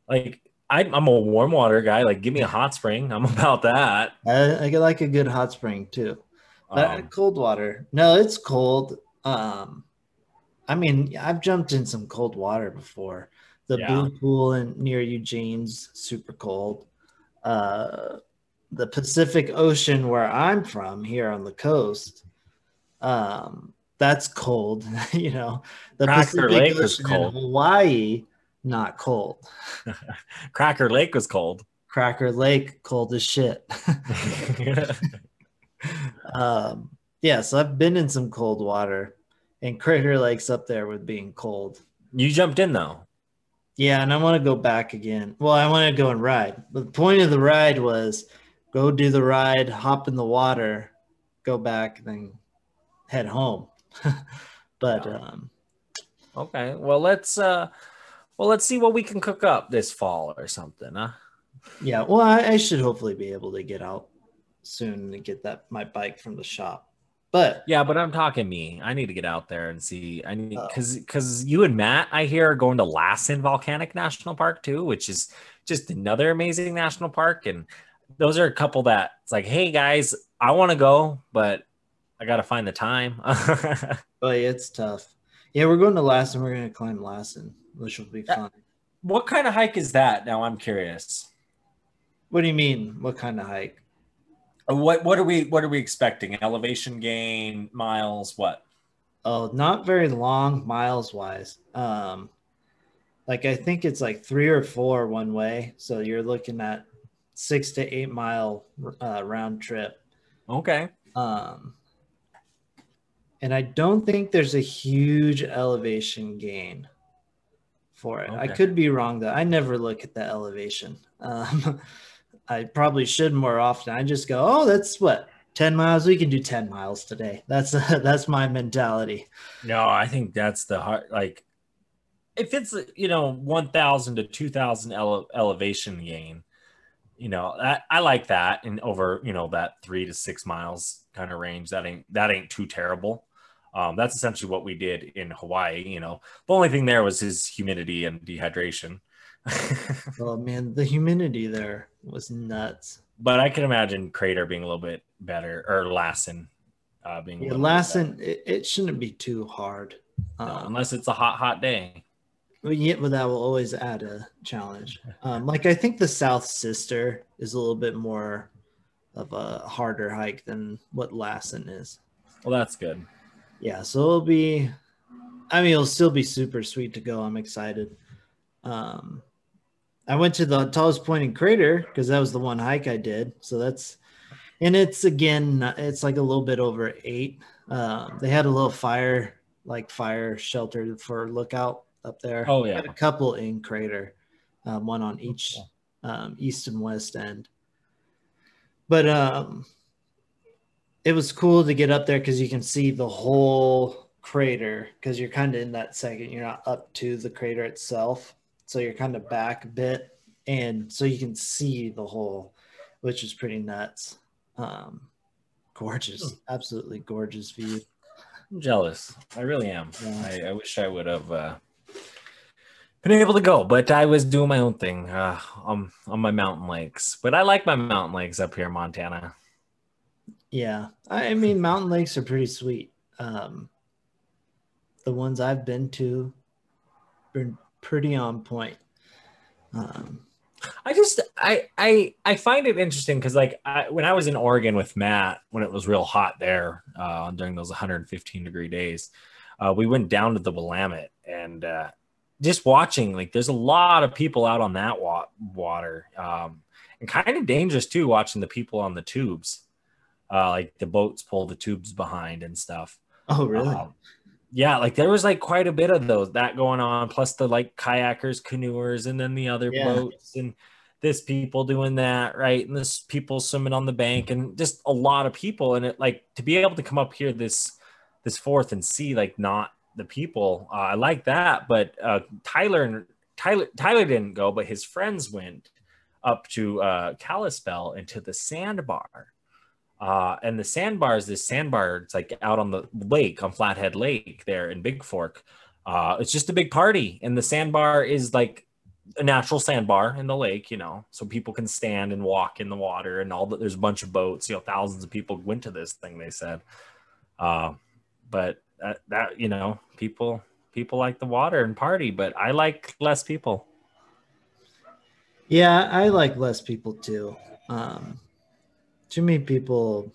Like 0.09 0.41
I, 0.69 0.85
I'm 0.85 1.07
a 1.07 1.21
warm 1.21 1.51
water 1.51 1.83
guy. 1.83 2.05
Like 2.05 2.23
give 2.23 2.33
me 2.33 2.41
a 2.41 2.47
hot 2.47 2.75
spring. 2.75 3.13
I'm 3.13 3.25
about 3.37 3.63
that. 3.63 4.13
I, 4.27 4.67
I 4.67 4.69
like 4.71 5.01
a 5.01 5.09
good 5.09 5.27
hot 5.27 5.53
spring 5.53 5.89
too. 5.91 6.23
But 6.73 6.91
um, 6.91 7.09
cold 7.09 7.37
water. 7.37 7.87
No, 7.93 8.15
it's 8.15 8.39
cold. 8.39 8.99
Um, 9.25 9.85
I 10.69 10.77
mean, 10.77 11.17
I've 11.19 11.41
jumped 11.41 11.73
in 11.73 11.85
some 11.85 12.07
cold 12.07 12.37
water 12.37 12.71
before. 12.71 13.29
The 13.67 13.79
yeah. 13.79 13.89
blue 13.89 14.11
pool 14.11 14.55
in 14.55 14.75
near 14.83 15.01
Eugene's 15.01 15.91
super 15.95 16.33
cold. 16.33 16.87
Uh, 17.43 18.19
the 18.73 18.87
Pacific 18.87 19.51
Ocean 19.53 20.09
where 20.09 20.31
I'm 20.31 20.65
from 20.65 21.05
here 21.05 21.31
on 21.31 21.45
the 21.45 21.53
coast, 21.53 22.25
um, 23.01 23.73
that's 23.99 24.29
cold. 24.29 24.85
you 25.13 25.31
know, 25.31 25.63
the 25.99 26.07
Cracker 26.07 26.25
Pacific 26.25 26.51
Lake 26.51 26.71
Ocean 26.73 26.83
was 26.83 26.99
cold. 26.99 27.35
Hawaii, 27.35 28.25
not 28.65 28.99
cold. 28.99 29.39
Cracker 30.53 30.91
Lake 30.91 31.15
was 31.15 31.27
cold. 31.27 31.65
Cracker 31.89 32.31
Lake, 32.31 32.83
cold 32.83 33.13
as 33.15 33.23
shit. 33.23 33.69
um, 36.35 36.91
yeah, 37.21 37.41
so 37.41 37.59
I've 37.59 37.79
been 37.79 37.97
in 37.97 38.09
some 38.09 38.31
cold 38.31 38.63
water, 38.63 39.17
and 39.61 39.79
Crater 39.81 40.19
Lake's 40.19 40.51
up 40.51 40.67
there 40.67 40.87
with 40.87 41.05
being 41.05 41.33
cold. 41.33 41.83
You 42.13 42.31
jumped 42.31 42.59
in 42.61 42.73
though. 42.73 43.01
Yeah, 43.77 44.03
and 44.03 44.13
I 44.13 44.19
want 44.19 44.39
to 44.39 44.45
go 44.45 44.57
back 44.57 44.93
again. 44.93 45.37
Well, 45.39 45.53
I 45.53 45.67
want 45.67 45.91
to 45.91 46.03
go 46.03 46.11
and 46.11 46.23
ride. 46.23 46.63
But 46.71 46.85
the 46.85 46.91
point 46.91 47.23
of 47.23 47.31
the 47.31 47.41
ride 47.41 47.79
was 47.79 48.27
go 48.73 48.91
do 48.91 49.11
the 49.11 49.23
ride, 49.23 49.69
hop 49.69 50.09
in 50.09 50.15
the 50.15 50.25
water, 50.25 50.91
go 51.45 51.59
back, 51.59 52.05
then 52.05 52.33
head 53.09 53.27
home. 53.27 53.69
but 54.81 55.07
um 55.07 55.51
Okay. 56.37 56.75
Well, 56.75 57.01
let's 57.01 57.39
uh 57.39 57.69
well, 58.37 58.49
let's 58.49 58.65
see 58.65 58.79
what 58.79 58.95
we 58.95 59.03
can 59.03 59.21
cook 59.21 59.45
up 59.45 59.71
this 59.71 59.93
fall 59.93 60.35
or 60.37 60.49
something, 60.49 60.95
huh? 60.95 61.11
yeah, 61.83 62.03
well, 62.03 62.23
I, 62.23 62.39
I 62.41 62.57
should 62.57 62.81
hopefully 62.81 63.15
be 63.15 63.33
able 63.33 63.53
to 63.53 63.63
get 63.63 63.83
out 63.83 64.09
soon 64.63 65.13
and 65.13 65.25
get 65.25 65.43
that 65.43 65.67
my 65.69 65.85
bike 65.85 66.19
from 66.19 66.37
the 66.37 66.45
shop. 66.45 66.87
But 67.33 67.65
Yeah, 67.67 67.85
but 67.85 67.97
I'm 67.97 68.11
talking 68.11 68.49
me. 68.49 68.81
I 68.83 68.95
need 68.95 69.07
to 69.07 69.13
get 69.13 69.25
out 69.25 69.49
there 69.49 69.71
and 69.71 69.83
see. 69.83 70.23
I 70.27 70.35
need 70.35 70.59
Oh. 70.59 70.67
because 70.67 70.97
because 70.97 71.45
you 71.45 71.65
and 71.65 71.77
Matt, 71.77 72.09
I 72.11 72.25
hear, 72.25 72.51
are 72.51 72.55
going 72.55 72.79
to 72.79 72.85
Lassen 72.85 73.43
Volcanic 73.43 73.95
National 73.95 74.35
Park 74.35 74.63
too, 74.63 74.85
which 74.85 75.09
is 75.09 75.33
just 75.67 75.91
another 75.91 76.31
amazing 76.31 76.75
national 76.75 77.11
park. 77.11 77.47
And 77.47 77.67
those 78.19 78.39
are 78.39 78.47
a 78.47 78.53
couple 78.53 78.85
that 78.85 79.13
it's 79.23 79.33
like, 79.33 79.45
hey 79.47 79.71
guys, 79.71 80.15
I 80.41 80.53
want 80.53 80.71
to 80.71 80.77
go, 80.77 81.23
but 81.33 81.63
I 82.21 82.25
got 82.25 82.37
to 82.37 82.43
find 82.43 82.67
the 82.67 82.73
time. 82.73 83.21
but 84.21 84.37
it's 84.37 84.71
tough. 84.71 85.07
Yeah, 85.53 85.67
we're 85.67 85.77
going 85.77 85.95
to 85.95 86.03
Lassen. 86.03 86.43
We're 86.43 86.55
going 86.55 86.69
to 86.69 86.75
climb 86.75 87.03
Lassen, 87.03 87.55
which 87.77 87.99
will 87.99 88.07
be 88.07 88.23
fun. 88.23 88.51
what 89.03 89.27
kind 89.27 89.47
of 89.47 89.55
hike 89.55 89.77
is 89.77 89.93
that? 89.93 90.27
Now 90.27 90.43
I'm 90.45 90.57
curious. 90.57 91.29
What 92.29 92.43
do 92.43 92.47
you 92.49 92.55
mean? 92.55 92.99
What 93.01 93.17
kind 93.17 93.41
of 93.41 93.47
hike? 93.47 93.81
Uh, 94.71 94.77
What 94.77 95.03
what 95.05 95.19
are 95.19 95.25
we 95.25 95.45
what 95.45 95.65
are 95.65 95.69
we 95.69 95.79
expecting? 95.79 96.41
Elevation 96.43 97.01
gain, 97.01 97.69
miles, 97.73 98.39
what? 98.39 98.63
Oh, 99.25 99.51
not 99.53 99.85
very 99.85 100.09
long 100.09 100.67
miles 100.67 101.13
wise. 101.13 101.59
Um, 101.75 102.31
like 103.27 103.45
I 103.45 103.57
think 103.57 103.85
it's 103.85 104.01
like 104.01 104.25
three 104.25 104.49
or 104.49 104.63
four 104.63 105.07
one 105.09 105.33
way. 105.33 105.75
So 105.77 105.99
you're 106.01 106.23
looking 106.23 106.61
at 106.61 106.85
six 107.41 107.73
to 107.73 107.95
eight 107.95 108.11
mile 108.11 108.67
uh, 109.01 109.23
round 109.25 109.63
trip. 109.63 110.01
Okay. 110.49 110.89
Um, 111.17 111.75
and 113.41 113.55
I 113.55 113.63
don't 113.63 114.05
think 114.05 114.31
there's 114.31 114.55
a 114.55 114.61
huge 114.61 115.43
elevation 115.43 116.37
gain 116.37 116.87
for 117.95 118.21
it. 118.21 118.31
I 118.31 118.47
could 118.47 118.75
be 118.75 118.91
wrong 118.91 119.21
though. 119.21 119.33
I 119.33 119.45
never 119.45 119.79
look 119.79 120.05
at 120.05 120.13
the 120.15 120.23
elevation. 120.23 120.99
Um, 121.21 121.81
I 122.49 122.65
probably 122.65 123.07
should 123.07 123.33
more 123.33 123.59
often. 123.59 123.95
I 123.95 124.03
just 124.03 124.29
go, 124.29 124.45
oh, 124.45 124.67
that's 124.67 125.01
what 125.01 125.29
10 125.55 125.75
miles. 125.75 126.07
We 126.07 126.17
can 126.17 126.29
do 126.29 126.41
10 126.41 126.69
miles 126.69 127.05
today. 127.05 127.43
That's 127.49 127.71
that's 127.89 128.29
my 128.29 128.49
mentality. 128.49 129.29
No, 129.65 129.89
I 129.89 130.07
think 130.07 130.35
that's 130.35 130.67
the 130.67 130.81
hard 130.81 131.05
like 131.11 131.45
if 132.37 132.53
it's 132.53 132.75
you 132.97 133.09
know 133.09 133.33
1000 133.33 134.17
to 134.17 134.25
2000 134.25 134.93
ele- 134.93 135.29
elevation 135.35 136.05
gain, 136.05 136.43
you 137.21 137.29
know, 137.29 137.49
I, 137.61 137.81
I 137.91 138.01
like 138.01 138.29
that 138.29 138.65
and 138.65 138.81
over, 138.81 139.21
you 139.25 139.33
know, 139.35 139.49
that 139.49 139.75
3 139.83 140.07
to 140.07 140.15
6 140.15 140.47
miles 140.47 141.05
kind 141.15 141.33
of 141.33 141.39
range. 141.39 141.71
That 141.71 141.87
ain't 141.87 142.07
that 142.15 142.31
ain't 142.33 142.51
too 142.51 142.67
terrible. 142.67 143.27
Um, 143.75 143.97
that's 143.97 144.17
essentially 144.17 144.51
what 144.51 144.65
we 144.65 144.75
did 144.75 145.05
in 145.05 145.31
Hawaii, 145.31 145.85
you 145.89 146.01
know. 146.01 146.23
The 146.49 146.55
only 146.55 146.71
thing 146.71 146.87
there 146.87 147.05
was 147.05 147.21
his 147.21 147.47
humidity 147.47 148.05
and 148.07 148.21
dehydration. 148.23 149.01
Oh 150.21 150.37
man, 150.37 150.75
the 150.75 150.85
humidity 150.85 151.47
there 151.49 151.89
was 152.05 152.31
nuts. 152.31 153.03
but 153.19 153.41
I 153.41 153.51
can 153.51 153.65
imagine 153.65 154.11
Crater 154.11 154.47
being 154.47 154.63
a 154.63 154.67
little 154.67 154.81
bit 154.81 155.03
better 155.21 155.65
or 155.69 155.93
Lassen 155.93 156.49
uh, 157.05 157.21
being 157.23 157.41
Yeah, 157.45 157.55
Lassen, 157.55 158.19
it, 158.21 158.43
it 158.47 158.67
shouldn't 158.67 158.99
be 159.01 159.13
too 159.13 159.47
hard. 159.47 159.97
better. 160.39 160.53
No, 160.53 160.59
Um, 160.59 160.67
unless 160.69 160.93
it's 160.93 161.09
a 161.09 161.13
hot, 161.13 161.39
hot 161.39 161.61
day. 161.63 162.05
Yet, 162.63 163.01
but 163.01 163.11
that 163.13 163.25
will 163.25 163.43
always 163.43 163.73
add 163.73 164.03
a 164.03 164.29
challenge. 164.45 165.01
Um, 165.23 165.47
like 165.47 165.65
I 165.65 165.73
think 165.73 165.97
the 165.97 166.07
South 166.07 166.45
Sister 166.45 167.25
is 167.39 167.55
a 167.55 167.59
little 167.59 167.75
bit 167.75 167.97
more 167.97 168.51
of 169.15 169.33
a 169.33 169.61
harder 169.61 170.11
hike 170.11 170.45
than 170.45 170.79
what 170.93 171.13
Lassen 171.13 171.69
is. 171.69 172.01
Well, 172.45 172.59
that's 172.59 172.77
good. 172.77 173.05
Yeah, 173.61 173.83
so 173.83 174.01
it'll 174.01 174.21
be. 174.21 174.71
I 175.51 175.63
mean, 175.63 175.73
it'll 175.73 175.87
still 175.87 176.11
be 176.11 176.23
super 176.23 176.63
sweet 176.63 176.95
to 176.95 177.01
go. 177.01 177.23
I'm 177.23 177.37
excited. 177.37 177.97
Um, 178.63 179.23
I 180.07 180.17
went 180.17 180.35
to 180.35 180.47
the 180.47 180.67
tallest 180.67 181.05
point 181.05 181.25
in 181.25 181.35
Crater 181.35 181.79
because 181.89 182.09
that 182.09 182.19
was 182.19 182.33
the 182.33 182.39
one 182.39 182.59
hike 182.59 182.87
I 182.87 182.97
did. 182.97 183.33
So 183.41 183.59
that's, 183.59 183.97
and 184.61 184.77
it's 184.77 185.05
again, 185.05 185.63
it's 185.79 186.03
like 186.03 186.19
a 186.19 186.23
little 186.23 186.45
bit 186.45 186.61
over 186.61 186.95
eight. 187.05 187.41
Um, 187.69 188.19
they 188.21 188.29
had 188.29 188.47
a 188.47 188.51
little 188.51 188.71
fire, 188.71 189.41
like 189.65 189.91
fire 189.91 190.37
shelter 190.37 190.97
for 190.97 191.31
lookout 191.31 191.85
up 192.05 192.21
there. 192.21 192.45
Oh, 192.49 192.65
yeah. 192.65 192.79
a 192.79 192.93
couple 192.93 193.35
in 193.35 193.63
Crater, 193.63 194.15
um, 194.67 194.87
one 194.87 195.03
on 195.03 195.21
each 195.21 195.57
um, 196.03 196.37
east 196.39 196.69
and 196.69 196.81
west 196.81 197.17
end. 197.17 197.49
But 198.89 199.09
um, 199.09 199.65
it 201.05 201.13
was 201.13 201.33
cool 201.33 201.65
to 201.65 201.75
get 201.75 201.91
up 201.91 202.07
there 202.07 202.19
because 202.19 202.41
you 202.41 202.49
can 202.49 202.63
see 202.63 202.91
the 202.91 203.09
whole 203.09 204.11
crater 204.23 204.89
because 205.01 205.19
you're 205.19 205.31
kind 205.31 205.55
of 205.55 205.61
in 205.61 205.73
that 205.73 205.97
second. 205.97 206.31
You're 206.31 206.45
not 206.45 206.63
up 206.67 206.93
to 206.95 207.17
the 207.17 207.31
crater 207.31 207.65
itself, 207.65 208.35
so 208.67 208.79
you're 208.79 208.93
kind 208.93 209.17
of 209.17 209.29
back 209.29 209.65
a 209.65 209.69
bit, 209.69 210.19
and 210.47 210.93
so 210.93 211.05
you 211.05 211.19
can 211.19 211.35
see 211.35 211.91
the 211.91 212.05
whole, 212.05 212.55
which 213.01 213.25
is 213.25 213.33
pretty 213.33 213.59
nuts. 213.59 214.19
Um, 214.59 215.01
gorgeous, 215.75 216.37
absolutely 216.49 216.99
gorgeous 217.01 217.53
view. 217.53 217.81
I'm 218.51 218.61
jealous. 218.61 219.15
I 219.37 219.43
really 219.43 219.71
am. 219.71 219.93
Yeah. 220.03 220.23
I, 220.27 220.49
I 220.49 220.53
wish 220.53 220.79
I 220.79 220.89
would 220.89 221.07
have 221.07 221.31
uh, 221.31 221.55
been 223.03 223.13
able 223.13 223.35
to 223.35 223.41
go, 223.41 223.65
but 223.65 223.91
I 223.91 224.07
was 224.07 224.25
doing 224.25 224.49
my 224.49 224.59
own 224.59 224.75
thing 224.75 225.09
uh, 225.09 225.41
on 225.63 225.91
on 226.07 226.21
my 226.21 226.31
mountain 226.31 226.69
lakes. 226.69 227.17
But 227.23 227.35
I 227.35 227.43
like 227.43 227.67
my 227.67 227.77
mountain 227.77 228.15
lakes 228.15 228.41
up 228.41 228.55
here 228.55 228.67
in 228.67 228.73
Montana. 228.73 229.35
Yeah, 230.51 230.89
I 231.09 231.35
mean 231.35 231.61
mountain 231.61 231.91
lakes 231.91 232.17
are 232.17 232.23
pretty 232.23 232.47
sweet. 232.47 232.93
Um, 233.19 233.69
the 235.05 235.13
ones 235.13 235.41
I've 235.41 235.65
been 235.65 235.89
to, 235.91 236.33
been 237.33 237.57
pretty 237.81 238.15
on 238.15 238.43
point. 238.43 238.77
Um, 239.73 240.27
I 240.85 240.93
just 240.93 241.21
I 241.39 241.69
I 241.79 242.15
I 242.25 242.37
find 242.37 242.67
it 242.67 242.79
interesting 242.79 243.19
because 243.19 243.35
like 243.35 243.61
I, 243.65 243.89
when 243.89 244.05
I 244.05 244.13
was 244.13 244.27
in 244.27 244.37
Oregon 244.37 244.77
with 244.77 244.97
Matt 244.97 245.41
when 245.51 245.63
it 245.63 245.73
was 245.73 245.89
real 245.89 246.05
hot 246.05 246.35
there 246.39 246.83
uh, 246.99 247.31
during 247.31 247.55
those 247.55 247.71
115 247.71 248.45
degree 248.45 248.69
days, 248.69 249.11
uh, 249.59 249.73
we 249.75 249.87
went 249.87 250.09
down 250.09 250.35
to 250.35 250.41
the 250.41 250.53
Willamette 250.53 251.13
and 251.27 251.65
uh, 251.65 251.91
just 252.41 252.65
watching 252.65 253.15
like 253.15 253.33
there's 253.33 253.49
a 253.49 253.53
lot 253.53 254.03
of 254.03 254.15
people 254.15 254.47
out 254.47 254.61
on 254.61 254.73
that 254.75 255.01
wa- 255.01 255.27
water 255.55 256.07
um, 256.17 256.63
and 257.01 257.09
kind 257.09 257.37
of 257.37 257.47
dangerous 257.47 257.87
too 257.87 258.07
watching 258.07 258.41
the 258.41 258.47
people 258.47 258.81
on 258.81 258.95
the 258.95 259.03
tubes, 259.03 259.65
uh, 260.33 260.51
like 260.51 260.79
the 260.79 260.87
boats 260.87 261.23
pull 261.23 261.47
the 261.47 261.55
tubes 261.57 261.93
behind 261.93 262.43
and 262.43 262.57
stuff. 262.57 262.99
oh, 263.29 263.47
really? 263.47 263.69
Um, 263.69 263.95
yeah, 264.53 264.79
like 264.79 264.95
there 264.97 265.09
was 265.09 265.23
like 265.23 265.39
quite 265.39 265.67
a 265.67 265.73
bit 265.73 265.91
of 265.91 266.07
those 266.07 266.33
that 266.33 266.57
going 266.57 266.81
on, 266.81 267.09
plus 267.09 267.35
the 267.35 267.47
like 267.49 267.77
kayakers, 267.77 268.43
canoers, 268.43 269.07
and 269.07 269.19
then 269.21 269.35
the 269.35 269.49
other 269.49 269.71
Yeah. 269.73 269.85
boats, 269.85 270.35
and 270.35 270.55
this 271.01 271.21
people 271.23 271.65
doing 271.65 271.95
that, 271.97 272.37
right? 272.37 272.67
And 272.67 272.77
this 272.77 273.01
people 273.01 273.41
swimming 273.41 273.73
on 273.73 273.87
the 273.87 273.93
bank, 273.93 274.31
and 274.31 274.59
just 274.59 274.81
a 274.87 274.93
lot 274.93 275.27
of 275.27 275.33
people. 275.33 275.77
And 275.77 275.87
it 275.87 276.01
like 276.01 276.25
to 276.35 276.43
be 276.43 276.57
able 276.57 276.75
to 276.77 276.83
come 276.83 276.99
up 276.99 277.13
here 277.15 277.33
this 277.33 277.79
this 278.25 278.37
fourth 278.39 278.73
and 278.73 278.85
see 278.85 279.15
like 279.15 279.39
not 279.39 279.71
the 280.01 280.05
people. 280.05 280.69
Uh, 280.73 280.77
I 280.77 280.95
like 280.95 281.25
that, 281.25 281.69
but 281.69 281.95
uh, 282.03 282.21
Tyler 282.43 282.83
and 282.83 283.07
Tyler 283.37 283.67
Tyler 283.77 284.05
didn't 284.05 284.35
go, 284.35 284.51
but 284.51 284.67
his 284.67 284.83
friends 284.83 285.31
went 285.31 285.71
up 286.25 286.49
to 286.49 286.83
uh, 286.83 287.15
Kalispell 287.15 287.93
into 287.93 288.21
the 288.21 288.35
sandbar. 288.35 289.33
Uh, 290.01 290.37
and 290.43 290.59
the 290.59 290.65
sandbar 290.65 291.19
is 291.19 291.27
this 291.27 291.47
sandbar. 291.47 291.99
It's 291.99 292.15
like 292.15 292.37
out 292.41 292.59
on 292.59 292.71
the 292.71 292.85
lake 292.95 293.43
on 293.43 293.53
Flathead 293.53 293.95
Lake 293.95 294.45
there 294.47 294.71
in 294.71 294.83
Bigfork. 294.83 295.43
Uh, 295.85 296.17
it's 296.19 296.33
just 296.33 296.49
a 296.49 296.55
big 296.55 296.71
party, 296.71 297.21
and 297.23 297.37
the 297.37 297.43
sandbar 297.43 298.03
is 298.03 298.33
like 298.33 298.67
a 299.19 299.23
natural 299.23 299.61
sandbar 299.61 300.17
in 300.17 300.27
the 300.27 300.37
lake, 300.37 300.71
you 300.71 300.77
know, 300.77 301.05
so 301.11 301.27
people 301.27 301.53
can 301.53 301.67
stand 301.67 302.13
and 302.13 302.23
walk 302.23 302.61
in 302.61 302.69
the 302.69 302.77
water, 302.77 303.21
and 303.21 303.33
all 303.33 303.47
that. 303.47 303.61
There's 303.61 303.75
a 303.75 303.79
bunch 303.79 304.03
of 304.03 304.13
boats, 304.13 304.49
you 304.49 304.55
know, 304.55 304.61
thousands 304.61 305.05
of 305.05 305.11
people 305.11 305.37
went 305.37 305.65
to 305.65 305.71
this 305.71 305.93
thing. 305.93 306.17
They 306.17 306.31
said, 306.31 306.61
uh, 307.39 307.75
but 308.31 308.63
that, 308.81 309.01
that 309.09 309.41
you 309.41 309.49
know, 309.49 309.79
people 309.97 310.43
people 310.73 310.99
like 310.99 311.19
the 311.19 311.27
water 311.27 311.65
and 311.65 311.77
party, 311.77 312.11
but 312.11 312.37
I 312.37 312.53
like 312.53 312.95
less 313.01 313.23
people. 313.23 313.67
Yeah, 315.49 315.89
I 315.91 316.09
like 316.09 316.37
less 316.37 316.61
people 316.61 316.95
too. 316.95 317.37
Um, 317.69 318.21
too 319.09 319.23
many 319.23 319.41
people, 319.41 320.13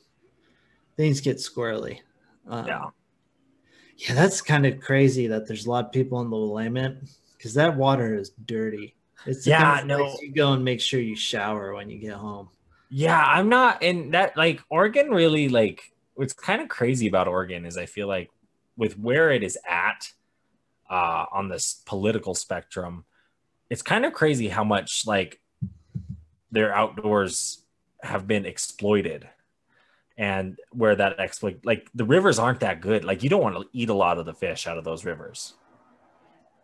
things 0.98 1.22
get 1.22 1.38
squirrely. 1.38 2.00
Um, 2.48 2.66
Yeah. 2.68 2.90
Yeah, 3.98 4.14
that's 4.14 4.42
kind 4.42 4.66
of 4.66 4.82
crazy 4.82 5.28
that 5.28 5.48
there's 5.48 5.66
a 5.66 5.70
lot 5.70 5.86
of 5.86 5.92
people 5.92 6.20
in 6.22 6.30
the 6.30 6.36
Willamette 6.36 6.98
because 7.38 7.54
that 7.54 7.78
water 7.78 8.16
is 8.16 8.32
dirty. 8.46 8.96
It's 9.26 9.48
Yeah, 9.48 9.80
kind 9.80 9.92
of 9.92 9.98
place 9.98 10.18
no. 10.18 10.20
you 10.22 10.34
go 10.34 10.54
and 10.54 10.64
make 10.66 10.82
sure 10.82 11.00
you 11.00 11.16
shower 11.16 11.74
when 11.74 11.90
you 11.90 11.98
get 12.00 12.14
home. 12.14 12.50
Yeah, 12.90 13.22
I'm 13.22 13.50
not 13.50 13.82
in 13.84 14.12
that 14.12 14.38
like 14.38 14.62
Oregon 14.70 15.10
really 15.10 15.50
like 15.50 15.92
what's 16.16 16.34
kind 16.34 16.62
of 16.62 16.68
crazy 16.70 17.08
about 17.08 17.28
Oregon 17.28 17.66
is 17.66 17.78
I 17.78 17.86
feel 17.86 18.08
like 18.08 18.30
with 18.78 18.98
where 18.98 19.32
it 19.32 19.44
is 19.44 19.58
at 19.68 20.12
uh, 20.90 21.26
on 21.32 21.50
this 21.50 21.82
political 21.86 22.36
spectrum, 22.36 23.06
it's 23.70 23.82
kind 23.82 24.06
of 24.06 24.14
crazy 24.14 24.48
how 24.48 24.64
much 24.64 25.06
like 25.08 25.40
their 26.52 26.74
outdoors 26.74 27.64
have 28.02 28.28
been 28.28 28.46
exploited 28.46 29.28
and 30.18 30.58
where 30.72 30.96
that 30.96 31.20
exploit 31.20 31.60
like 31.66 31.90
the 31.94 32.06
rivers 32.06 32.40
aren't 32.40 32.62
that 32.62 32.80
good. 32.82 33.04
Like 33.04 33.24
you 33.24 33.30
don't 33.30 33.42
want 33.42 33.56
to 33.56 33.68
eat 33.74 33.90
a 33.90 33.94
lot 33.94 34.18
of 34.18 34.26
the 34.26 34.34
fish 34.34 34.68
out 34.68 34.78
of 34.78 34.84
those 34.84 35.04
rivers. 35.04 35.54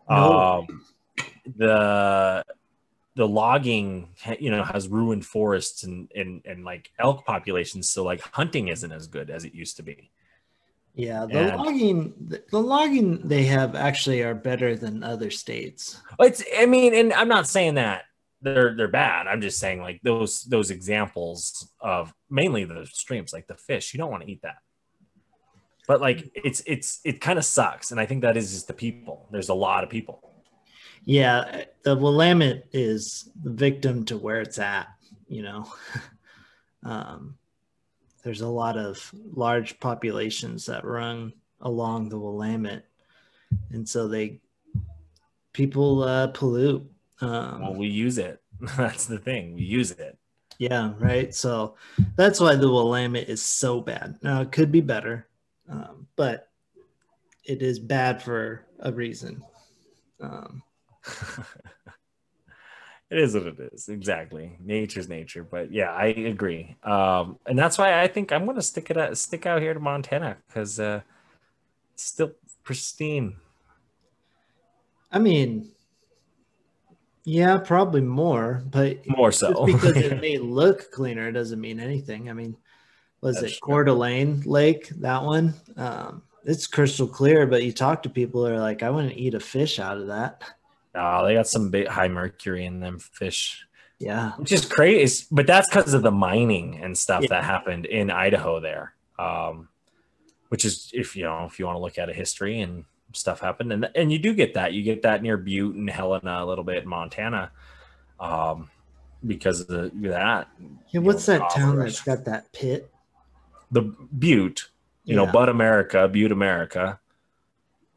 No. 0.09 0.67
um 0.67 0.85
the 1.57 2.43
the 3.15 3.27
logging 3.27 4.09
you 4.39 4.49
know 4.49 4.63
has 4.63 4.87
ruined 4.87 5.25
forests 5.25 5.83
and 5.83 6.11
and 6.15 6.41
and 6.45 6.63
like 6.63 6.91
elk 6.99 7.25
populations 7.25 7.89
so 7.89 8.03
like 8.03 8.21
hunting 8.33 8.69
isn't 8.69 8.91
as 8.91 9.07
good 9.07 9.29
as 9.29 9.43
it 9.43 9.53
used 9.53 9.77
to 9.77 9.83
be 9.83 10.09
yeah 10.93 11.25
the 11.25 11.53
and, 11.53 11.57
logging 11.57 12.13
the, 12.27 12.59
logging 12.59 13.27
they 13.27 13.43
have 13.43 13.75
actually 13.75 14.21
are 14.21 14.35
better 14.35 14.75
than 14.75 15.03
other 15.03 15.31
states 15.31 16.01
it's 16.19 16.43
i 16.57 16.65
mean 16.65 16.93
and 16.93 17.13
i'm 17.13 17.29
not 17.29 17.47
saying 17.47 17.75
that 17.75 18.03
they're 18.41 18.75
they're 18.75 18.87
bad. 18.87 19.27
I'm 19.27 19.41
just 19.41 19.59
saying 19.59 19.81
like 19.81 20.01
those 20.03 20.43
those 20.43 20.71
examples 20.71 21.71
of 21.79 22.13
mainly 22.29 22.65
the 22.65 22.87
streams, 22.91 23.33
like 23.33 23.47
the 23.47 23.55
fish, 23.55 23.93
you 23.93 23.99
don't 23.99 24.11
want 24.11 24.23
to 24.23 24.31
eat 24.31 24.41
that. 24.41 24.57
But 25.87 26.01
like 26.01 26.31
it's 26.33 26.61
it's 26.65 26.99
it 27.03 27.21
kind 27.21 27.37
of 27.37 27.45
sucks, 27.45 27.91
and 27.91 27.99
I 27.99 28.05
think 28.05 28.21
that 28.23 28.37
is 28.37 28.51
just 28.51 28.67
the 28.67 28.73
people. 28.73 29.27
There's 29.31 29.49
a 29.49 29.53
lot 29.53 29.83
of 29.83 29.89
people. 29.89 30.27
Yeah, 31.03 31.65
the 31.83 31.95
Willamette 31.95 32.67
is 32.71 33.29
the 33.41 33.51
victim 33.51 34.05
to 34.05 34.17
where 34.17 34.41
it's 34.41 34.59
at. 34.59 34.87
You 35.27 35.43
know, 35.43 35.73
um, 36.83 37.35
there's 38.23 38.41
a 38.41 38.47
lot 38.47 38.77
of 38.77 39.11
large 39.33 39.79
populations 39.79 40.65
that 40.65 40.85
run 40.85 41.33
along 41.61 42.09
the 42.09 42.19
Willamette, 42.19 42.85
and 43.71 43.87
so 43.87 44.07
they 44.07 44.39
people 45.53 46.03
uh, 46.03 46.27
pollute 46.27 46.91
um, 47.21 47.61
well, 47.61 47.73
we 47.75 47.87
use 47.87 48.17
it. 48.17 48.41
That's 48.77 49.05
the 49.05 49.19
thing. 49.19 49.53
We 49.53 49.61
use 49.61 49.91
it. 49.91 50.17
Yeah, 50.57 50.93
right. 50.99 51.33
So 51.33 51.75
that's 52.15 52.39
why 52.39 52.55
the 52.55 52.69
Willamette 52.69 53.29
is 53.29 53.41
so 53.41 53.81
bad. 53.81 54.19
Now 54.21 54.41
it 54.41 54.51
could 54.51 54.71
be 54.71 54.81
better, 54.81 55.27
um, 55.67 56.05
but 56.15 56.49
it 57.45 57.63
is 57.63 57.79
bad 57.79 58.21
for 58.21 58.63
a 58.79 58.91
reason. 58.91 59.41
Um, 60.19 60.61
it 63.11 63.19
is 63.19 63.33
what 63.33 63.45
it 63.45 63.59
is. 63.73 63.89
Exactly. 63.89 64.55
Nature's 64.63 65.09
nature. 65.09 65.43
But 65.43 65.71
yeah, 65.71 65.91
I 65.91 66.05
agree. 66.05 66.77
Um, 66.81 67.37
and 67.45 67.59
that's 67.59 67.77
why 67.77 68.01
I 68.01 68.07
think 68.07 68.31
I'm 68.31 68.45
going 68.45 68.55
to 68.55 68.61
stick 68.61 68.89
it 68.89 68.97
out, 68.97 69.17
stick 69.17 69.45
out 69.45 69.61
here 69.61 69.73
to 69.73 69.81
Montana 69.81 70.37
because 70.47 70.79
uh, 70.79 71.01
it's 71.93 72.05
still 72.05 72.31
pristine. 72.63 73.35
I 75.11 75.19
mean, 75.19 75.71
yeah, 77.25 77.57
probably 77.57 77.99
more, 77.99 78.63
but 78.65 79.05
more 79.05 79.33
so 79.33 79.65
because 79.65 79.97
it 79.97 80.21
may 80.21 80.37
look 80.37 80.89
cleaner 80.91 81.27
it 81.27 81.33
doesn't 81.33 81.59
mean 81.59 81.81
anything. 81.81 82.29
I 82.29 82.33
mean, 82.33 82.55
was 83.19 83.41
That's 83.41 83.57
it 83.57 83.61
Coeur 83.61 83.83
d'Alene 83.83 84.41
Lake? 84.45 84.87
That 85.01 85.23
one, 85.23 85.53
um, 85.75 86.23
it's 86.45 86.65
crystal 86.65 87.07
clear, 87.07 87.45
but 87.45 87.63
you 87.63 87.73
talk 87.73 88.03
to 88.03 88.09
people 88.09 88.45
who 88.45 88.53
are 88.53 88.59
like, 88.59 88.83
I 88.83 88.89
wouldn't 88.89 89.17
eat 89.17 89.33
a 89.33 89.39
fish 89.41 89.79
out 89.79 89.97
of 89.97 90.07
that. 90.07 90.43
Oh, 90.93 91.25
they 91.25 91.35
got 91.35 91.47
some 91.47 91.69
big 91.69 91.87
high 91.87 92.07
mercury 92.07 92.65
in 92.65 92.79
them 92.79 92.99
fish. 92.99 93.65
Yeah, 93.99 94.31
which 94.31 94.51
is 94.51 94.65
crazy, 94.65 95.25
but 95.31 95.45
that's 95.45 95.69
because 95.69 95.93
of 95.93 96.01
the 96.01 96.11
mining 96.11 96.79
and 96.81 96.97
stuff 96.97 97.21
yeah. 97.21 97.29
that 97.29 97.43
happened 97.43 97.85
in 97.85 98.09
Idaho 98.09 98.59
there. 98.59 98.93
Um, 99.19 99.69
which 100.49 100.65
is 100.65 100.89
if 100.93 101.15
you 101.15 101.23
know 101.23 101.45
if 101.45 101.59
you 101.59 101.65
want 101.65 101.77
to 101.77 101.81
look 101.81 101.97
at 101.97 102.09
a 102.09 102.13
history 102.13 102.61
and 102.61 102.83
stuff 103.13 103.39
happened, 103.39 103.71
and 103.71 103.89
and 103.95 104.11
you 104.11 104.19
do 104.19 104.33
get 104.33 104.55
that. 104.55 104.73
You 104.73 104.83
get 104.83 105.03
that 105.03 105.21
near 105.21 105.37
Butte 105.37 105.75
and 105.75 105.89
Helena 105.89 106.43
a 106.43 106.45
little 106.45 106.63
bit 106.63 106.83
in 106.83 106.89
Montana, 106.89 107.51
um, 108.19 108.69
because 109.25 109.61
of 109.61 109.67
the, 109.67 109.91
that. 110.09 110.47
Yeah, 110.89 111.01
what's 111.01 111.27
know, 111.27 111.39
that 111.39 111.49
town 111.51 111.79
that's 111.79 112.01
got 112.01 112.25
that 112.25 112.51
pit? 112.53 112.91
The 113.71 113.81
Butte, 113.81 114.69
you 115.05 115.15
yeah. 115.15 115.25
know, 115.25 115.31
Butt 115.31 115.49
America, 115.49 116.07
Butte 116.07 116.31
America. 116.31 116.99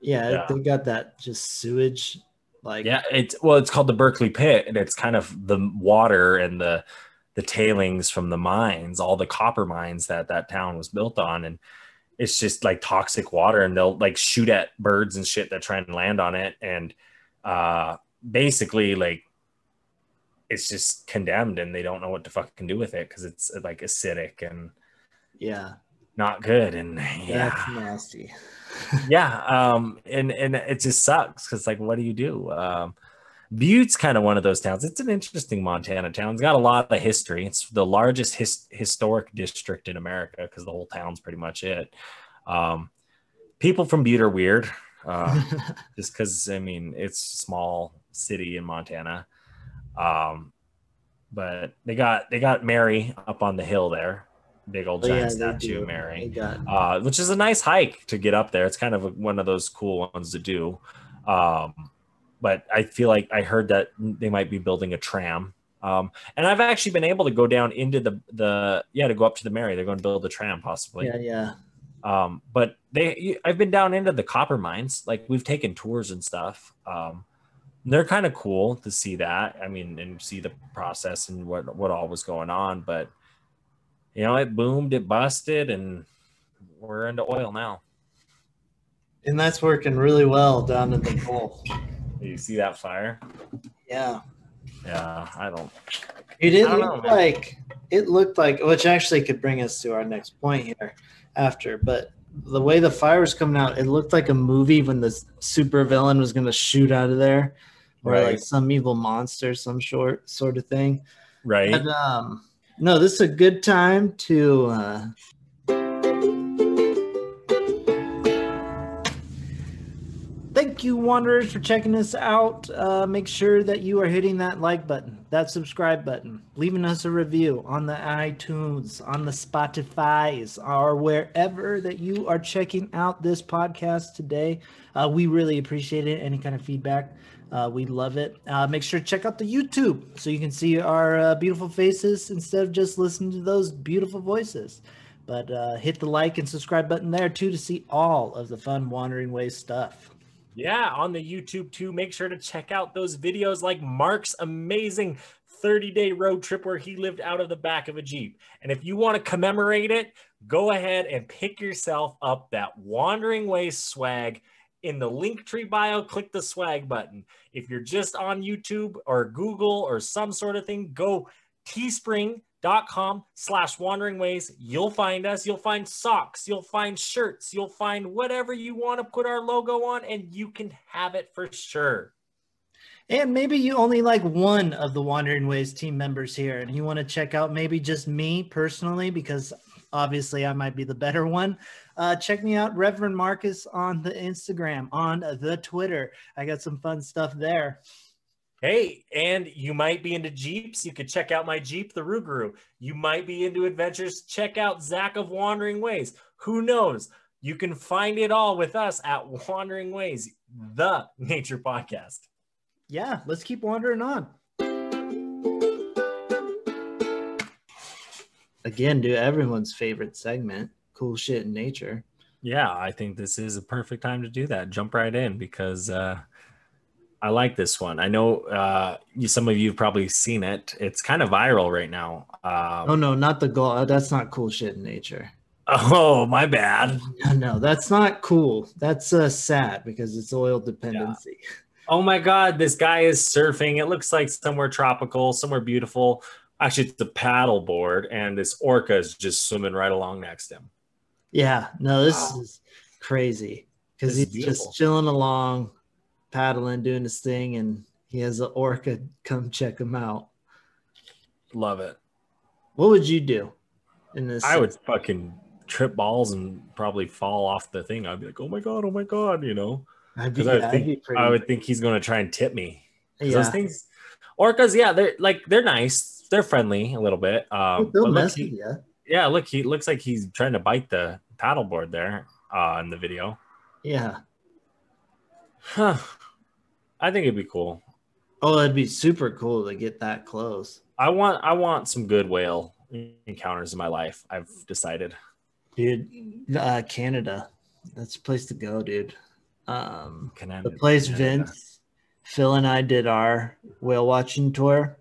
Yeah, 0.00 0.30
yeah, 0.30 0.46
they 0.48 0.60
got 0.60 0.84
that 0.84 1.18
just 1.18 1.58
sewage. 1.58 2.18
Like 2.64 2.86
yeah, 2.86 3.02
it's 3.12 3.36
well, 3.42 3.58
it's 3.58 3.70
called 3.70 3.86
the 3.86 3.92
Berkeley 3.92 4.30
Pit, 4.30 4.64
and 4.66 4.76
it's 4.76 4.94
kind 4.94 5.14
of 5.14 5.46
the 5.46 5.70
water 5.76 6.36
and 6.36 6.60
the 6.60 6.84
the 7.34 7.42
tailings 7.42 8.10
from 8.10 8.30
the 8.30 8.38
mines, 8.38 9.00
all 9.00 9.16
the 9.16 9.26
copper 9.26 9.66
mines 9.66 10.06
that 10.06 10.28
that 10.28 10.48
town 10.48 10.78
was 10.78 10.88
built 10.88 11.18
on, 11.18 11.44
and 11.44 11.58
it's 12.18 12.38
just 12.38 12.64
like 12.64 12.80
toxic 12.80 13.32
water 13.32 13.62
and 13.62 13.76
they'll 13.76 13.96
like 13.98 14.16
shoot 14.16 14.48
at 14.48 14.76
birds 14.78 15.16
and 15.16 15.26
shit 15.26 15.50
that 15.50 15.62
try 15.62 15.78
and 15.78 15.94
land 15.94 16.20
on 16.20 16.34
it 16.34 16.56
and 16.62 16.94
uh 17.44 17.96
basically 18.28 18.94
like 18.94 19.24
it's 20.48 20.68
just 20.68 21.06
condemned 21.06 21.58
and 21.58 21.74
they 21.74 21.82
don't 21.82 22.00
know 22.00 22.10
what 22.10 22.24
to 22.24 22.30
fucking 22.30 22.66
do 22.66 22.78
with 22.78 22.94
it 22.94 23.08
because 23.08 23.24
it's 23.24 23.50
like 23.62 23.80
acidic 23.80 24.48
and 24.48 24.70
yeah 25.38 25.74
not 26.16 26.42
good 26.42 26.74
and 26.74 26.96
yeah 27.26 27.48
that's 27.48 27.70
nasty 27.70 28.32
yeah 29.08 29.42
um 29.44 29.98
and 30.04 30.30
and 30.32 30.54
it 30.54 30.80
just 30.80 31.04
sucks 31.04 31.46
because 31.46 31.66
like 31.66 31.78
what 31.78 31.96
do 31.96 32.04
you 32.04 32.12
do 32.12 32.50
um 32.50 32.94
Butte's 33.50 33.96
kind 33.96 34.16
of 34.16 34.24
one 34.24 34.36
of 34.36 34.42
those 34.42 34.60
towns. 34.60 34.84
It's 34.84 35.00
an 35.00 35.08
interesting 35.08 35.62
Montana 35.62 36.10
town. 36.10 36.32
It's 36.32 36.40
got 36.40 36.54
a 36.54 36.58
lot 36.58 36.90
of 36.90 37.00
history. 37.00 37.46
It's 37.46 37.68
the 37.68 37.86
largest 37.86 38.34
his, 38.34 38.66
historic 38.70 39.32
district 39.34 39.88
in 39.88 39.96
America 39.96 40.42
because 40.42 40.64
the 40.64 40.70
whole 40.70 40.86
town's 40.86 41.20
pretty 41.20 41.38
much 41.38 41.62
it. 41.62 41.94
Um, 42.46 42.90
people 43.58 43.84
from 43.84 44.02
Butte 44.02 44.22
are 44.22 44.28
weird, 44.28 44.68
uh, 45.06 45.40
just 45.96 46.12
because 46.12 46.48
I 46.48 46.58
mean 46.58 46.94
it's 46.96 47.34
a 47.34 47.36
small 47.36 47.94
city 48.12 48.56
in 48.56 48.64
Montana. 48.64 49.26
Um, 49.96 50.52
but 51.32 51.74
they 51.84 51.94
got 51.94 52.30
they 52.30 52.40
got 52.40 52.64
Mary 52.64 53.14
up 53.26 53.42
on 53.42 53.56
the 53.56 53.64
hill 53.64 53.90
there, 53.90 54.26
big 54.70 54.86
old 54.86 55.04
oh, 55.04 55.08
giant 55.08 55.38
yeah, 55.38 55.56
statue 55.56 55.86
Mary, 55.86 56.34
uh, 56.38 57.00
which 57.00 57.18
is 57.18 57.30
a 57.30 57.36
nice 57.36 57.60
hike 57.60 58.04
to 58.06 58.18
get 58.18 58.34
up 58.34 58.50
there. 58.50 58.66
It's 58.66 58.76
kind 58.76 58.94
of 58.94 59.04
a, 59.04 59.08
one 59.08 59.38
of 59.38 59.46
those 59.46 59.68
cool 59.68 60.10
ones 60.14 60.32
to 60.32 60.38
do. 60.38 60.78
Um, 61.26 61.74
but 62.40 62.66
I 62.72 62.82
feel 62.82 63.08
like 63.08 63.28
I 63.32 63.42
heard 63.42 63.68
that 63.68 63.88
they 63.98 64.28
might 64.28 64.50
be 64.50 64.58
building 64.58 64.92
a 64.92 64.98
tram. 64.98 65.54
Um, 65.82 66.12
and 66.36 66.46
I've 66.46 66.60
actually 66.60 66.92
been 66.92 67.04
able 67.04 67.26
to 67.26 67.30
go 67.30 67.46
down 67.46 67.72
into 67.72 68.00
the 68.00 68.20
the 68.32 68.84
yeah 68.92 69.08
to 69.08 69.14
go 69.14 69.24
up 69.24 69.36
to 69.36 69.44
the 69.44 69.50
Mary. 69.50 69.76
They're 69.76 69.84
going 69.84 69.98
to 69.98 70.02
build 70.02 70.24
a 70.24 70.28
tram 70.28 70.62
possibly. 70.62 71.06
Yeah, 71.06 71.16
yeah. 71.16 71.52
Um, 72.04 72.42
but 72.52 72.76
they, 72.92 73.38
I've 73.44 73.56
been 73.56 73.70
down 73.70 73.94
into 73.94 74.12
the 74.12 74.22
copper 74.22 74.58
mines. 74.58 75.04
Like 75.06 75.24
we've 75.28 75.44
taken 75.44 75.74
tours 75.74 76.10
and 76.10 76.22
stuff. 76.22 76.74
Um, 76.86 77.24
they're 77.86 78.04
kind 78.04 78.26
of 78.26 78.34
cool 78.34 78.76
to 78.76 78.90
see 78.90 79.16
that. 79.16 79.56
I 79.62 79.68
mean, 79.68 79.98
and 79.98 80.20
see 80.20 80.40
the 80.40 80.52
process 80.74 81.28
and 81.28 81.46
what 81.46 81.74
what 81.76 81.90
all 81.90 82.08
was 82.08 82.22
going 82.22 82.50
on. 82.50 82.82
But 82.82 83.10
you 84.14 84.22
know, 84.24 84.36
it 84.36 84.54
boomed, 84.54 84.94
it 84.94 85.08
busted, 85.08 85.70
and 85.70 86.04
we're 86.80 87.08
into 87.08 87.24
oil 87.24 87.52
now. 87.52 87.82
And 89.26 89.38
that's 89.38 89.62
working 89.62 89.96
really 89.96 90.24
well 90.24 90.62
down 90.62 90.92
in 90.92 91.00
the 91.00 91.22
bowl. 91.26 91.62
You 92.20 92.36
see 92.36 92.56
that 92.56 92.78
fire? 92.78 93.20
Yeah. 93.88 94.20
Yeah, 94.84 95.28
I 95.36 95.50
don't. 95.50 95.70
It 96.40 96.50
didn't 96.50 96.78
look 96.78 97.04
know, 97.04 97.10
like 97.10 97.56
it 97.90 98.08
looked 98.08 98.38
like, 98.38 98.60
which 98.62 98.86
actually 98.86 99.22
could 99.22 99.40
bring 99.40 99.62
us 99.62 99.80
to 99.82 99.92
our 99.94 100.04
next 100.04 100.38
point 100.40 100.66
here 100.66 100.94
after. 101.36 101.78
But 101.78 102.10
the 102.34 102.60
way 102.60 102.80
the 102.80 102.90
fire 102.90 103.20
was 103.20 103.32
coming 103.32 103.60
out, 103.60 103.78
it 103.78 103.86
looked 103.86 104.12
like 104.12 104.28
a 104.28 104.34
movie 104.34 104.82
when 104.82 105.00
the 105.00 105.18
super 105.38 105.84
villain 105.84 106.18
was 106.18 106.32
going 106.32 106.46
to 106.46 106.52
shoot 106.52 106.92
out 106.92 107.08
of 107.08 107.18
there, 107.18 107.54
or 108.04 108.12
right. 108.12 108.24
like 108.24 108.38
some 108.40 108.70
evil 108.70 108.94
monster, 108.94 109.54
some 109.54 109.80
short 109.80 110.28
sort 110.28 110.58
of 110.58 110.66
thing. 110.66 111.02
Right. 111.44 111.72
But, 111.72 111.86
um, 111.86 112.44
no, 112.78 112.98
this 112.98 113.14
is 113.14 113.20
a 113.22 113.28
good 113.28 113.62
time 113.62 114.14
to 114.18 114.66
uh, 114.66 115.06
you, 120.84 120.96
Wanderers, 120.96 121.52
for 121.52 121.58
checking 121.58 121.94
us 121.94 122.14
out. 122.14 122.68
Uh, 122.70 123.06
make 123.06 123.26
sure 123.26 123.64
that 123.64 123.80
you 123.80 124.00
are 124.00 124.06
hitting 124.06 124.36
that 124.38 124.60
like 124.60 124.86
button, 124.86 125.24
that 125.30 125.50
subscribe 125.50 126.04
button, 126.04 126.42
leaving 126.56 126.84
us 126.84 127.04
a 127.04 127.10
review 127.10 127.64
on 127.66 127.86
the 127.86 127.94
iTunes, 127.94 129.00
on 129.06 129.24
the 129.24 129.32
Spotify's, 129.32 130.58
or 130.58 130.96
wherever 130.96 131.80
that 131.80 131.98
you 131.98 132.28
are 132.28 132.38
checking 132.38 132.88
out 132.92 133.22
this 133.22 133.40
podcast 133.40 134.14
today. 134.14 134.60
Uh, 134.94 135.08
we 135.10 135.26
really 135.26 135.58
appreciate 135.58 136.06
it. 136.06 136.22
Any 136.22 136.38
kind 136.38 136.54
of 136.54 136.62
feedback, 136.62 137.12
uh, 137.50 137.70
we 137.72 137.86
love 137.86 138.16
it. 138.16 138.36
Uh, 138.46 138.66
make 138.66 138.82
sure 138.82 139.00
to 139.00 139.06
check 139.06 139.24
out 139.24 139.38
the 139.38 139.52
YouTube 139.52 140.18
so 140.20 140.30
you 140.30 140.38
can 140.38 140.50
see 140.50 140.78
our 140.78 141.18
uh, 141.18 141.34
beautiful 141.34 141.68
faces 141.68 142.30
instead 142.30 142.62
of 142.62 142.72
just 142.72 142.98
listening 142.98 143.32
to 143.32 143.40
those 143.40 143.72
beautiful 143.72 144.20
voices. 144.20 144.82
But 145.26 145.50
uh, 145.50 145.76
hit 145.76 146.00
the 146.00 146.06
like 146.06 146.38
and 146.38 146.48
subscribe 146.48 146.88
button 146.88 147.10
there 147.10 147.28
too 147.28 147.50
to 147.50 147.58
see 147.58 147.84
all 147.88 148.34
of 148.34 148.48
the 148.48 148.58
fun 148.58 148.90
Wandering 148.90 149.32
Ways 149.32 149.56
stuff. 149.56 150.13
Yeah, 150.54 150.88
on 150.90 151.12
the 151.12 151.20
YouTube 151.20 151.72
too. 151.72 151.92
Make 151.92 152.12
sure 152.12 152.28
to 152.28 152.38
check 152.38 152.70
out 152.70 152.94
those 152.94 153.16
videos 153.16 153.60
like 153.60 153.82
Mark's 153.82 154.36
amazing 154.38 155.18
30 155.62 155.90
day 155.90 156.12
road 156.12 156.42
trip 156.42 156.64
where 156.64 156.78
he 156.78 156.96
lived 156.96 157.20
out 157.20 157.40
of 157.40 157.48
the 157.48 157.56
back 157.56 157.88
of 157.88 157.96
a 157.96 158.02
Jeep. 158.02 158.38
And 158.62 158.70
if 158.70 158.84
you 158.84 158.96
want 158.96 159.16
to 159.16 159.30
commemorate 159.30 159.90
it, 159.90 160.12
go 160.46 160.70
ahead 160.70 161.06
and 161.06 161.26
pick 161.26 161.60
yourself 161.60 162.16
up 162.22 162.50
that 162.52 162.78
Wandering 162.78 163.46
Ways 163.46 163.82
swag 163.82 164.42
in 164.82 164.98
the 164.98 165.10
Linktree 165.10 165.68
bio. 165.68 166.02
Click 166.02 166.30
the 166.30 166.42
swag 166.42 166.88
button. 166.88 167.24
If 167.52 167.68
you're 167.68 167.80
just 167.80 168.14
on 168.14 168.42
YouTube 168.42 168.96
or 169.06 169.24
Google 169.24 169.80
or 169.88 169.98
some 169.98 170.30
sort 170.30 170.56
of 170.56 170.66
thing, 170.66 170.90
go 170.92 171.28
teespring.com 172.64 173.24
slash 173.34 173.78
wandering 173.78 174.18
ways. 174.18 174.52
You'll 174.58 174.90
find 174.90 175.26
us. 175.26 175.46
You'll 175.46 175.56
find 175.56 175.86
socks. 175.86 176.46
You'll 176.48 176.62
find 176.62 176.98
shirts. 176.98 177.52
You'll 177.52 177.68
find 177.68 178.06
whatever 178.06 178.52
you 178.52 178.74
want 178.74 179.00
to 179.00 179.04
put 179.04 179.26
our 179.26 179.40
logo 179.40 179.84
on, 179.84 180.04
and 180.04 180.24
you 180.30 180.50
can 180.50 180.72
have 180.86 181.14
it 181.14 181.30
for 181.34 181.50
sure. 181.52 182.12
And 183.10 183.34
maybe 183.34 183.58
you 183.58 183.76
only 183.76 184.00
like 184.00 184.22
one 184.22 184.72
of 184.72 184.94
the 184.94 185.02
Wandering 185.02 185.46
Ways 185.46 185.74
team 185.74 185.96
members 185.96 186.34
here, 186.34 186.60
and 186.60 186.74
you 186.74 186.84
want 186.84 186.98
to 186.98 187.04
check 187.04 187.34
out 187.34 187.52
maybe 187.52 187.78
just 187.78 188.08
me 188.08 188.42
personally, 188.42 189.10
because 189.10 189.52
obviously 189.92 190.46
I 190.46 190.54
might 190.54 190.74
be 190.74 190.84
the 190.84 190.94
better 190.94 191.26
one. 191.26 191.58
Uh, 191.96 192.16
check 192.16 192.42
me 192.42 192.56
out, 192.56 192.74
Reverend 192.74 193.16
Marcus, 193.16 193.66
on 193.66 194.02
the 194.02 194.10
Instagram, 194.10 194.88
on 194.90 195.20
the 195.20 195.58
Twitter. 195.58 196.12
I 196.36 196.46
got 196.46 196.62
some 196.62 196.78
fun 196.78 197.02
stuff 197.02 197.34
there. 197.34 197.80
Hey, 198.64 199.04
and 199.14 199.46
you 199.54 199.74
might 199.74 200.02
be 200.02 200.14
into 200.14 200.30
Jeeps. 200.30 200.86
You 200.86 200.92
could 200.92 201.08
check 201.08 201.30
out 201.30 201.44
my 201.44 201.58
Jeep, 201.58 201.92
the 201.92 202.00
Rougarou. 202.00 202.54
You 202.78 202.94
might 202.94 203.26
be 203.26 203.44
into 203.44 203.66
adventures. 203.66 204.22
Check 204.22 204.56
out 204.56 204.82
Zach 204.82 205.16
of 205.16 205.28
Wandering 205.28 205.80
Ways. 205.80 206.14
Who 206.36 206.62
knows? 206.62 207.10
You 207.42 207.56
can 207.56 207.74
find 207.74 208.18
it 208.18 208.30
all 208.30 208.56
with 208.56 208.74
us 208.74 209.02
at 209.04 209.26
Wandering 209.28 209.90
Ways, 209.90 210.30
the 210.74 211.06
nature 211.18 211.58
podcast 211.58 212.20
yeah, 212.88 213.20
let's 213.26 213.42
keep 213.42 213.62
wandering 213.62 214.02
on. 214.02 214.28
Again, 218.64 219.00
do 219.00 219.14
everyone's 219.14 219.74
favorite 219.74 220.16
segment, 220.16 220.70
cool 220.94 221.16
shit 221.16 221.42
in 221.42 221.52
nature. 221.52 222.04
Yeah, 222.40 222.72
I 222.72 222.92
think 222.92 223.16
this 223.16 223.38
is 223.38 223.56
a 223.56 223.62
perfect 223.62 224.02
time 224.02 224.22
to 224.22 224.28
do 224.28 224.46
that. 224.46 224.70
Jump 224.70 224.94
right 224.94 225.14
in 225.14 225.38
because 225.38 225.90
uh, 225.90 226.20
I 227.24 227.30
like 227.30 227.56
this 227.56 227.80
one. 227.80 228.00
I 228.00 228.08
know 228.08 228.40
uh, 228.40 228.98
you, 229.16 229.28
some 229.28 229.48
of 229.48 229.56
you 229.56 229.70
have 229.70 229.78
probably 229.78 230.08
seen 230.10 230.44
it. 230.44 230.74
It's 230.78 231.00
kind 231.00 231.22
of 231.22 231.30
viral 231.30 231.72
right 231.72 231.88
now. 231.88 232.26
Um, 232.44 232.90
oh 232.90 232.96
no, 232.96 233.14
not 233.14 233.40
the 233.40 233.48
goal. 233.48 233.86
That's 233.86 234.10
not 234.10 234.30
cool 234.30 234.50
shit 234.50 234.76
in 234.76 234.82
nature. 234.82 235.32
Oh, 235.66 236.26
my 236.26 236.44
bad. 236.44 237.00
No, 237.24 237.32
no 237.32 237.58
that's 237.58 237.88
not 237.88 238.20
cool. 238.20 238.68
That's 238.76 239.14
uh, 239.14 239.30
sad 239.30 239.82
because 239.86 240.14
it's 240.18 240.34
oil 240.34 240.60
dependency. 240.60 241.38
Yeah. 241.40 241.48
Oh 241.88 242.02
my 242.02 242.18
God, 242.18 242.58
this 242.58 242.76
guy 242.76 243.00
is 243.00 243.22
surfing. 243.22 243.78
It 243.78 243.86
looks 243.86 244.12
like 244.12 244.28
somewhere 244.28 244.68
tropical, 244.68 245.32
somewhere 245.32 245.62
beautiful. 245.62 246.22
Actually, 246.60 246.88
it's 246.88 247.00
a 247.00 247.06
paddle 247.06 247.62
board, 247.62 248.06
and 248.10 248.36
this 248.36 248.58
orca 248.60 248.98
is 248.98 249.14
just 249.16 249.48
swimming 249.48 249.72
right 249.72 249.92
along 249.92 250.20
next 250.20 250.48
to 250.48 250.56
him. 250.56 250.68
Yeah, 251.32 251.68
no, 251.80 252.04
this 252.04 252.32
wow. 252.34 252.42
is 252.42 252.60
crazy 253.00 253.66
because 253.96 254.18
he's 254.18 254.44
just 254.44 254.74
chilling 254.74 255.06
along, 255.06 255.70
paddling, 256.34 256.82
doing 256.82 257.04
his 257.04 257.20
thing, 257.20 257.56
and 257.56 257.84
he 258.08 258.18
has 258.20 258.40
an 258.40 258.50
orca 258.54 258.98
come 259.22 259.50
check 259.50 259.78
him 259.78 259.94
out. 259.94 260.28
Love 261.54 261.78
it. 261.78 261.96
What 262.74 262.90
would 262.90 263.08
you 263.08 263.20
do 263.20 263.52
in 264.16 264.26
this? 264.26 264.44
I 264.44 264.58
would 264.58 264.74
fucking 264.84 265.32
trip 265.68 265.94
balls 265.94 266.32
and 266.32 266.60
probably 266.74 267.06
fall 267.06 267.46
off 267.46 267.70
the 267.70 267.84
thing. 267.84 268.04
I'd 268.06 268.18
be 268.18 268.26
like, 268.26 268.40
oh 268.40 268.48
my 268.48 268.58
God, 268.58 268.84
oh 268.84 268.90
my 268.90 269.04
God, 269.04 269.44
you 269.44 269.54
know? 269.54 269.86
Because 270.16 270.48
I, 270.48 270.70
think, 270.70 271.02
I 271.16 271.30
would 271.30 271.46
think 271.46 271.62
he's 271.62 271.80
going 271.80 271.94
to 271.94 272.04
try 272.04 272.18
and 272.18 272.32
tip 272.32 272.52
me. 272.52 272.82
Yeah. 273.20 273.34
Those 273.34 273.50
things, 273.50 273.86
orcas, 274.38 274.74
yeah, 274.74 274.92
they're 274.92 275.14
like 275.20 275.42
they're 275.46 275.62
nice, 275.62 276.26
they're 276.30 276.42
friendly 276.42 276.94
a 276.94 277.00
little 277.00 277.18
bit. 277.18 277.50
Um, 277.52 277.90
they'll 277.94 278.10
mess 278.10 278.36
with 278.36 278.52
you. 278.52 278.76
Yeah, 279.06 279.26
look, 279.26 279.46
he 279.46 279.62
looks 279.62 279.86
like 279.86 280.00
he's 280.00 280.30
trying 280.32 280.52
to 280.54 280.58
bite 280.58 280.90
the 280.90 281.20
paddleboard 281.36 281.90
there 281.92 282.26
uh, 282.52 282.80
in 282.82 282.90
the 282.90 282.96
video. 282.96 283.38
Yeah. 283.84 284.18
Huh. 285.60 285.96
I 287.00 287.10
think 287.10 287.24
it'd 287.24 287.36
be 287.36 287.44
cool. 287.44 287.82
Oh, 288.42 288.58
it'd 288.58 288.74
be 288.74 288.86
super 288.86 289.30
cool 289.30 289.66
to 289.66 289.74
get 289.74 290.00
that 290.00 290.26
close. 290.26 290.82
I 290.98 291.08
want 291.08 291.42
I 291.42 291.52
want 291.52 291.88
some 291.88 292.06
good 292.06 292.28
whale 292.28 292.74
encounters 293.26 293.72
in 293.72 293.78
my 293.78 293.86
life. 293.86 294.24
I've 294.30 294.50
decided. 294.66 295.14
Dude, 295.76 296.08
uh, 296.56 296.82
Canada. 296.88 297.48
That's 297.96 298.16
a 298.16 298.20
place 298.20 298.46
to 298.46 298.54
go, 298.54 298.82
dude. 298.82 299.14
Um, 299.66 300.30
the 300.38 300.76
place 300.78 301.08
Vince, 301.08 301.80
Phil, 302.22 302.54
and 302.54 302.66
I 302.66 302.82
did 302.82 303.06
our 303.06 303.56
whale 303.80 304.06
watching 304.06 304.52
tour. 304.52 304.98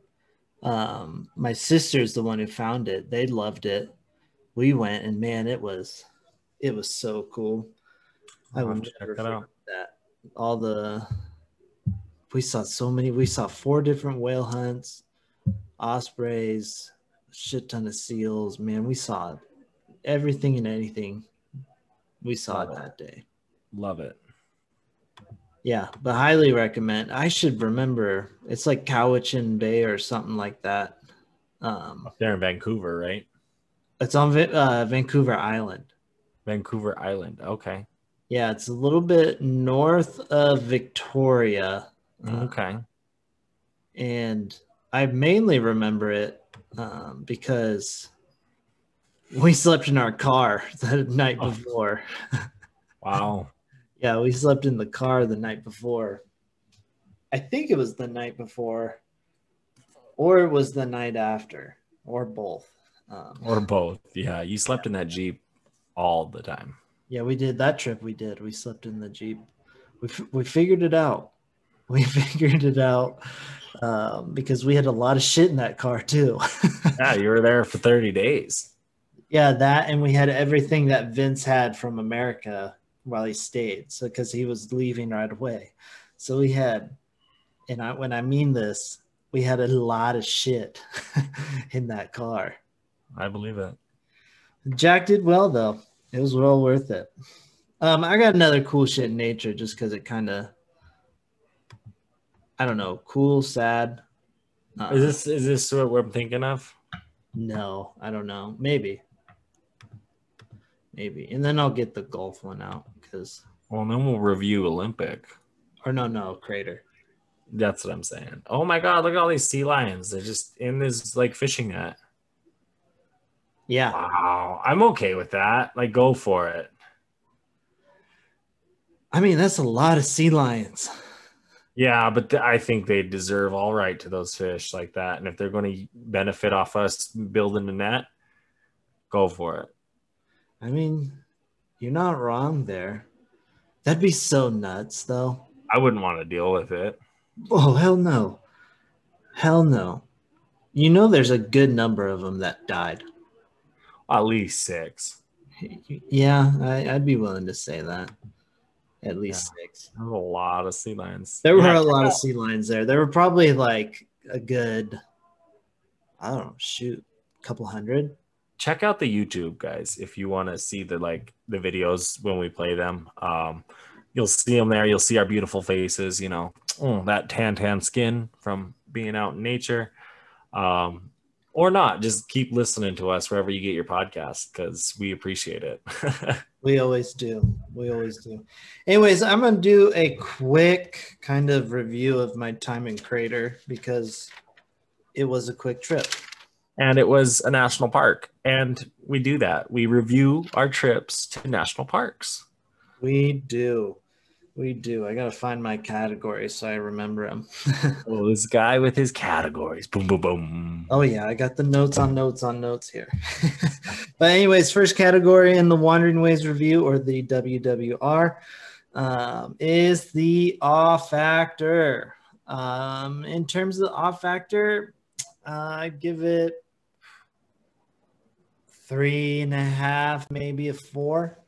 Um, 0.64 1.28
my 1.36 1.54
sister's 1.54 2.14
the 2.14 2.24
one 2.24 2.40
who 2.40 2.48
found 2.48 2.88
it. 2.88 3.12
They 3.12 3.28
loved 3.28 3.66
it. 3.66 3.94
We 4.56 4.74
went, 4.74 5.04
and 5.04 5.20
man, 5.20 5.48
it 5.48 5.60
was 5.60 6.06
it 6.62 6.74
was 6.74 6.90
so 6.90 7.28
cool. 7.32 7.68
I 8.56 8.64
will 8.64 8.76
never 8.76 9.16
forget 9.16 9.44
that. 9.68 9.90
All 10.38 10.56
the 10.56 11.06
we 12.34 12.42
saw 12.42 12.64
so 12.64 12.90
many. 12.90 13.12
We 13.12 13.26
saw 13.26 13.48
four 13.48 13.82
different 13.82 14.20
whale 14.20 14.44
hunts, 14.44 15.04
ospreys, 15.80 16.92
shit 17.32 17.70
ton 17.70 17.88
of 17.88 17.96
seals. 17.96 18.60
Man, 18.60 18.84
we 18.86 18.96
saw 18.96 19.38
everything 20.04 20.58
and 20.58 20.68
anything. 20.68 21.24
We 22.24 22.36
saw 22.36 22.64
it 22.64 22.76
that 22.76 22.98
day. 22.98 23.26
Love 23.76 24.00
it. 24.00 24.18
Yeah, 25.64 25.88
but 26.02 26.16
highly 26.16 26.52
recommend. 26.52 27.12
I 27.12 27.30
should 27.30 27.62
remember. 27.62 28.32
It's 28.48 28.66
like 28.66 28.86
Cowichan 28.86 29.60
Bay 29.60 29.84
or 29.84 29.98
something 29.98 30.36
like 30.36 30.62
that. 30.64 30.98
Um, 31.62 32.06
Up 32.06 32.20
there 32.20 32.34
in 32.34 32.40
Vancouver, 32.40 32.98
right? 32.98 33.26
It's 34.02 34.16
on 34.16 34.38
uh, 34.38 34.86
Vancouver 34.86 35.36
Island. 35.36 35.86
Vancouver 36.46 37.00
Island. 37.00 37.40
Okay. 37.42 37.86
Yeah, 38.28 38.52
it's 38.52 38.68
a 38.68 38.74
little 38.74 39.00
bit 39.00 39.42
north 39.42 40.20
of 40.32 40.64
Victoria. 40.64 41.93
Okay. 42.28 42.76
Uh, 42.76 42.80
and 43.96 44.58
I 44.92 45.06
mainly 45.08 45.60
remember 45.60 46.12
it 46.12 46.42
um, 46.78 47.24
because 47.26 48.10
we 49.36 49.54
slept 49.54 49.88
in 49.88 49.98
our 49.98 50.12
car 50.12 50.64
the 50.80 51.04
night 51.04 51.38
oh. 51.40 51.52
before. 51.52 52.04
wow. 53.02 53.48
Yeah, 53.98 54.20
we 54.20 54.32
slept 54.32 54.66
in 54.66 54.78
the 54.78 54.86
car 54.86 55.26
the 55.26 55.36
night 55.36 55.64
before. 55.64 56.24
I 57.32 57.40
think 57.40 57.72
it 57.72 57.78
was 57.78 57.96
the 57.96 58.08
night 58.08 58.38
before, 58.38 59.02
or 60.18 60.40
it 60.40 60.50
was 60.50 60.74
the 60.74 60.86
night 60.86 61.16
after, 61.16 61.78
or 62.06 62.26
both. 62.26 62.70
Um, 63.10 63.40
or 63.42 63.60
both. 63.60 64.00
Yeah, 64.14 64.42
you 64.42 64.58
slept 64.58 64.86
in 64.86 64.92
that 64.92 65.08
Jeep 65.08 65.42
all 65.96 66.26
the 66.26 66.44
time. 66.44 66.76
Yeah, 67.08 67.22
we 67.22 67.36
did 67.36 67.58
that 67.58 67.80
trip. 67.80 68.02
We 68.04 68.14
did. 68.14 68.40
We 68.40 68.52
slept 68.52 68.86
in 68.86 69.00
the 69.00 69.10
Jeep. 69.10 69.40
We, 70.02 70.10
we 70.32 70.44
figured 70.44 70.84
it 70.84 70.94
out. 70.94 71.33
We 71.90 72.04
figured 72.04 72.64
it 72.64 72.78
out 72.78 73.20
um, 73.82 74.34
because 74.34 74.66
we 74.66 74.76
had 74.76 74.86
a 74.86 74.92
lot 74.92 75.18
of 75.18 75.24
shit 75.24 75.50
in 75.50 75.58
that 75.58 75.78
car 75.78 76.02
too. 76.02 76.40
yeah, 77.00 77.16
you 77.16 77.30
were 77.30 77.42
there 77.42 77.64
for 77.66 77.78
30 77.78 78.12
days. 78.12 78.70
Yeah, 79.30 79.54
that 79.54 79.90
and 79.90 80.02
we 80.02 80.14
had 80.14 80.30
everything 80.30 80.88
that 80.88 81.10
Vince 81.10 81.44
had 81.44 81.76
from 81.76 82.00
America 82.00 82.76
while 83.04 83.26
he 83.26 83.34
stayed. 83.34 83.92
So 83.92 84.08
because 84.08 84.32
he 84.32 84.46
was 84.46 84.72
leaving 84.72 85.10
right 85.10 85.32
away. 85.32 85.74
So 86.18 86.40
we 86.40 86.52
had, 86.52 86.96
and 87.68 87.82
I 87.82 87.94
when 87.94 88.14
I 88.14 88.22
mean 88.22 88.54
this, 88.54 89.02
we 89.32 89.42
had 89.42 89.60
a 89.60 89.68
lot 89.68 90.16
of 90.16 90.26
shit 90.26 90.82
in 91.72 91.88
that 91.88 92.14
car. 92.14 92.56
I 93.18 93.28
believe 93.28 93.58
it. 93.58 93.76
Jack 94.76 95.08
did 95.08 95.26
well 95.26 95.50
though. 95.50 95.80
It 96.12 96.20
was 96.20 96.36
well 96.36 96.62
worth 96.62 96.92
it. 96.92 97.12
Um, 97.82 98.04
I 98.04 98.18
got 98.18 98.36
another 98.36 98.64
cool 98.64 98.86
shit 98.86 99.06
in 99.06 99.18
nature 99.18 99.54
just 99.54 99.76
because 99.76 99.92
it 99.92 100.06
kind 100.06 100.30
of, 100.30 100.50
I 102.60 102.66
don't 102.66 102.78
know, 102.78 103.02
cool, 103.06 103.42
sad. 103.42 104.02
Uh, 104.80 104.90
is 104.94 105.02
this 105.02 105.28
is 105.28 105.46
this 105.46 105.72
what 105.72 106.06
I'm 106.06 106.12
thinking 106.12 106.44
of? 106.44 106.74
No, 107.36 107.94
I 108.02 108.12
don't 108.12 108.28
know. 108.28 108.56
Maybe, 108.60 109.02
maybe, 110.94 111.28
and 111.32 111.44
then 111.44 111.60
I'll 111.60 111.70
get 111.70 111.94
the 111.94 112.04
golf 112.04 112.44
one 112.44 112.62
out 112.62 112.86
because. 113.02 113.44
Well, 113.70 113.86
then 113.86 114.06
we'll 114.06 114.20
review 114.20 114.68
Olympic. 114.68 115.26
Or 115.84 115.92
no, 115.92 116.06
no, 116.06 116.36
Crater. 116.36 116.84
That's 117.52 117.84
what 117.84 117.92
I'm 117.92 118.04
saying. 118.04 118.44
Oh 118.48 118.64
my 118.66 118.80
God, 118.80 119.04
look 119.04 119.14
at 119.14 119.18
all 119.18 119.30
these 119.30 119.48
sea 119.48 119.64
lions. 119.64 120.12
They're 120.12 120.22
just 120.22 120.58
in 120.58 120.78
this 120.78 121.16
like 121.16 121.34
fishing 121.34 121.70
net. 121.70 121.98
Yeah. 123.68 123.92
Wow. 123.92 124.62
I'm 124.64 124.84
okay 124.84 125.16
with 125.16 125.32
that. 125.32 125.72
Like, 125.76 125.92
go 125.92 126.14
for 126.14 126.50
it. 126.50 126.70
I 129.12 129.20
mean, 129.20 129.38
that's 129.38 129.58
a 129.58 129.64
lot 129.64 129.98
of 129.98 130.06
sea 130.06 130.30
lions. 130.30 130.90
Yeah, 131.76 132.10
but 132.12 132.30
th- 132.30 132.42
I 132.42 132.60
think 132.60 132.86
they 132.86 133.02
deserve 133.02 133.54
all 133.54 133.74
right 133.74 134.00
to 134.02 134.10
those 134.10 134.36
fish 134.36 134.74
like 134.74 134.94
that. 134.94 135.18
And 135.18 135.28
if 135.28 135.38
they're 135.38 135.50
going 135.50 135.74
to 135.74 135.88
benefit 135.94 136.54
off 136.54 136.76
us 136.76 137.08
building 137.08 137.68
a 137.70 137.72
net, 137.72 138.06
go 139.10 139.28
for 139.28 139.58
it. 139.62 139.70
I 140.62 140.70
mean, 140.70 141.12
you're 141.80 141.92
not 141.92 142.20
wrong 142.20 142.66
there. 142.66 143.08
That'd 143.84 144.02
be 144.02 144.12
so 144.12 144.50
nuts, 144.50 145.04
though. 145.04 145.48
I 145.70 145.80
wouldn't 145.80 146.04
want 146.04 146.20
to 146.20 146.26
deal 146.26 146.52
with 146.52 146.72
it. 146.72 147.00
Oh 147.50 147.74
hell 147.74 147.96
no, 147.96 148.40
hell 149.36 149.64
no. 149.64 150.04
You 150.72 150.90
know, 150.90 151.08
there's 151.08 151.32
a 151.32 151.38
good 151.38 151.72
number 151.72 152.08
of 152.08 152.22
them 152.22 152.40
that 152.40 152.68
died. 152.68 153.04
At 154.10 154.22
least 154.22 154.62
six. 154.62 155.22
Yeah, 155.88 156.52
I, 156.62 156.94
would 156.94 157.06
be 157.06 157.16
willing 157.16 157.48
to 157.48 157.54
say 157.54 157.82
that. 157.82 158.12
At 159.06 159.18
least 159.18 159.52
yeah. 159.58 159.66
six. 159.66 159.92
There's 159.98 160.12
a 160.12 160.16
lot 160.16 160.66
of 160.66 160.74
sea 160.74 160.94
lions. 160.94 161.42
There 161.44 161.56
were 161.56 161.74
a 161.74 161.82
lot 161.82 162.06
of 162.06 162.14
sea 162.14 162.34
lions 162.34 162.68
there. 162.68 162.86
There 162.86 163.00
were 163.00 163.08
probably 163.08 163.54
like 163.54 164.08
a 164.30 164.40
good, 164.40 165.00
I 166.20 166.30
don't 166.30 166.40
know, 166.40 166.56
shoot, 166.58 167.04
a 167.40 167.48
couple 167.48 167.66
hundred. 167.66 168.16
Check 168.58 168.84
out 168.84 169.00
the 169.00 169.26
YouTube 169.26 169.58
guys 169.58 169.98
if 170.00 170.18
you 170.18 170.30
want 170.30 170.50
to 170.50 170.58
see 170.58 170.84
the 170.84 170.98
like 170.98 171.34
the 171.48 171.58
videos 171.58 172.24
when 172.24 172.38
we 172.38 172.50
play 172.50 172.76
them. 172.76 173.10
Um, 173.22 173.64
you'll 174.14 174.28
see 174.28 174.58
them 174.58 174.70
there. 174.70 174.86
You'll 174.86 175.00
see 175.00 175.18
our 175.18 175.26
beautiful 175.26 175.62
faces. 175.62 176.22
You 176.22 176.30
know 176.30 176.54
mm, 176.80 177.06
that 177.06 177.30
tan 177.30 177.56
tan 177.56 177.82
skin 177.82 178.30
from 178.40 178.74
being 178.92 179.16
out 179.16 179.34
in 179.34 179.44
nature. 179.44 179.92
Um, 180.54 181.10
or 181.54 181.72
not. 181.72 182.02
Just 182.02 182.28
keep 182.28 182.52
listening 182.52 182.96
to 182.96 183.10
us 183.10 183.30
wherever 183.30 183.50
you 183.50 183.62
get 183.62 183.76
your 183.76 183.84
podcast 183.84 184.52
because 184.52 184.96
we 185.00 185.12
appreciate 185.12 185.64
it. 185.64 185.82
we 186.62 186.80
always 186.80 187.14
do. 187.14 187.56
We 187.74 187.92
always 187.92 188.18
do. 188.18 188.44
Anyways, 188.88 189.22
I'm 189.22 189.40
going 189.40 189.56
to 189.56 189.62
do 189.62 189.92
a 189.96 190.16
quick 190.16 191.18
kind 191.22 191.50
of 191.50 191.72
review 191.72 192.20
of 192.20 192.36
my 192.36 192.52
time 192.54 192.88
in 192.88 192.98
Crater 192.98 193.60
because 193.68 194.30
it 195.14 195.26
was 195.26 195.48
a 195.48 195.54
quick 195.54 195.82
trip. 195.82 196.08
And 196.78 196.98
it 196.98 197.08
was 197.08 197.40
a 197.42 197.52
national 197.52 197.90
park. 197.90 198.32
And 198.44 198.92
we 199.06 199.20
do 199.20 199.38
that. 199.38 199.70
We 199.70 199.86
review 199.86 200.46
our 200.56 200.68
trips 200.68 201.28
to 201.28 201.48
national 201.48 201.86
parks. 201.86 202.46
We 203.00 203.34
do. 203.34 203.98
We 204.56 204.74
do. 204.74 205.08
I 205.08 205.16
gotta 205.16 205.32
find 205.32 205.64
my 205.64 205.78
categories 205.78 206.54
so 206.54 206.68
I 206.68 206.76
remember 206.76 207.28
them. 207.28 207.48
oh, 208.08 208.30
this 208.30 208.46
guy 208.46 208.78
with 208.78 208.96
his 208.96 209.12
categories. 209.12 209.88
Boom, 209.88 210.06
boom, 210.06 210.22
boom. 210.22 210.88
Oh 210.92 211.02
yeah, 211.02 211.26
I 211.26 211.34
got 211.34 211.56
the 211.56 211.64
notes 211.64 211.98
on 211.98 212.14
notes 212.14 212.44
on 212.44 212.62
notes 212.62 212.88
here. 212.88 213.12
but 214.20 214.30
anyways, 214.30 214.72
first 214.72 214.96
category 214.96 215.58
in 215.58 215.70
the 215.70 215.76
Wandering 215.76 216.22
Ways 216.22 216.46
review 216.46 216.86
or 216.86 217.00
the 217.00 217.24
WWR 217.24 218.36
um, 218.94 219.56
is 219.60 220.12
the 220.12 220.60
awe 220.62 220.98
factor. 220.98 222.14
Um, 222.46 223.26
in 223.26 223.48
terms 223.48 223.80
of 223.80 223.90
the 223.90 223.96
awe 223.96 224.12
factor, 224.12 224.94
uh, 225.48 225.78
I 225.80 225.90
give 225.90 226.24
it 226.24 226.54
three 228.86 229.42
and 229.42 229.54
a 229.54 229.64
half, 229.64 230.30
maybe 230.30 230.68
a 230.68 230.76
four. 230.76 231.40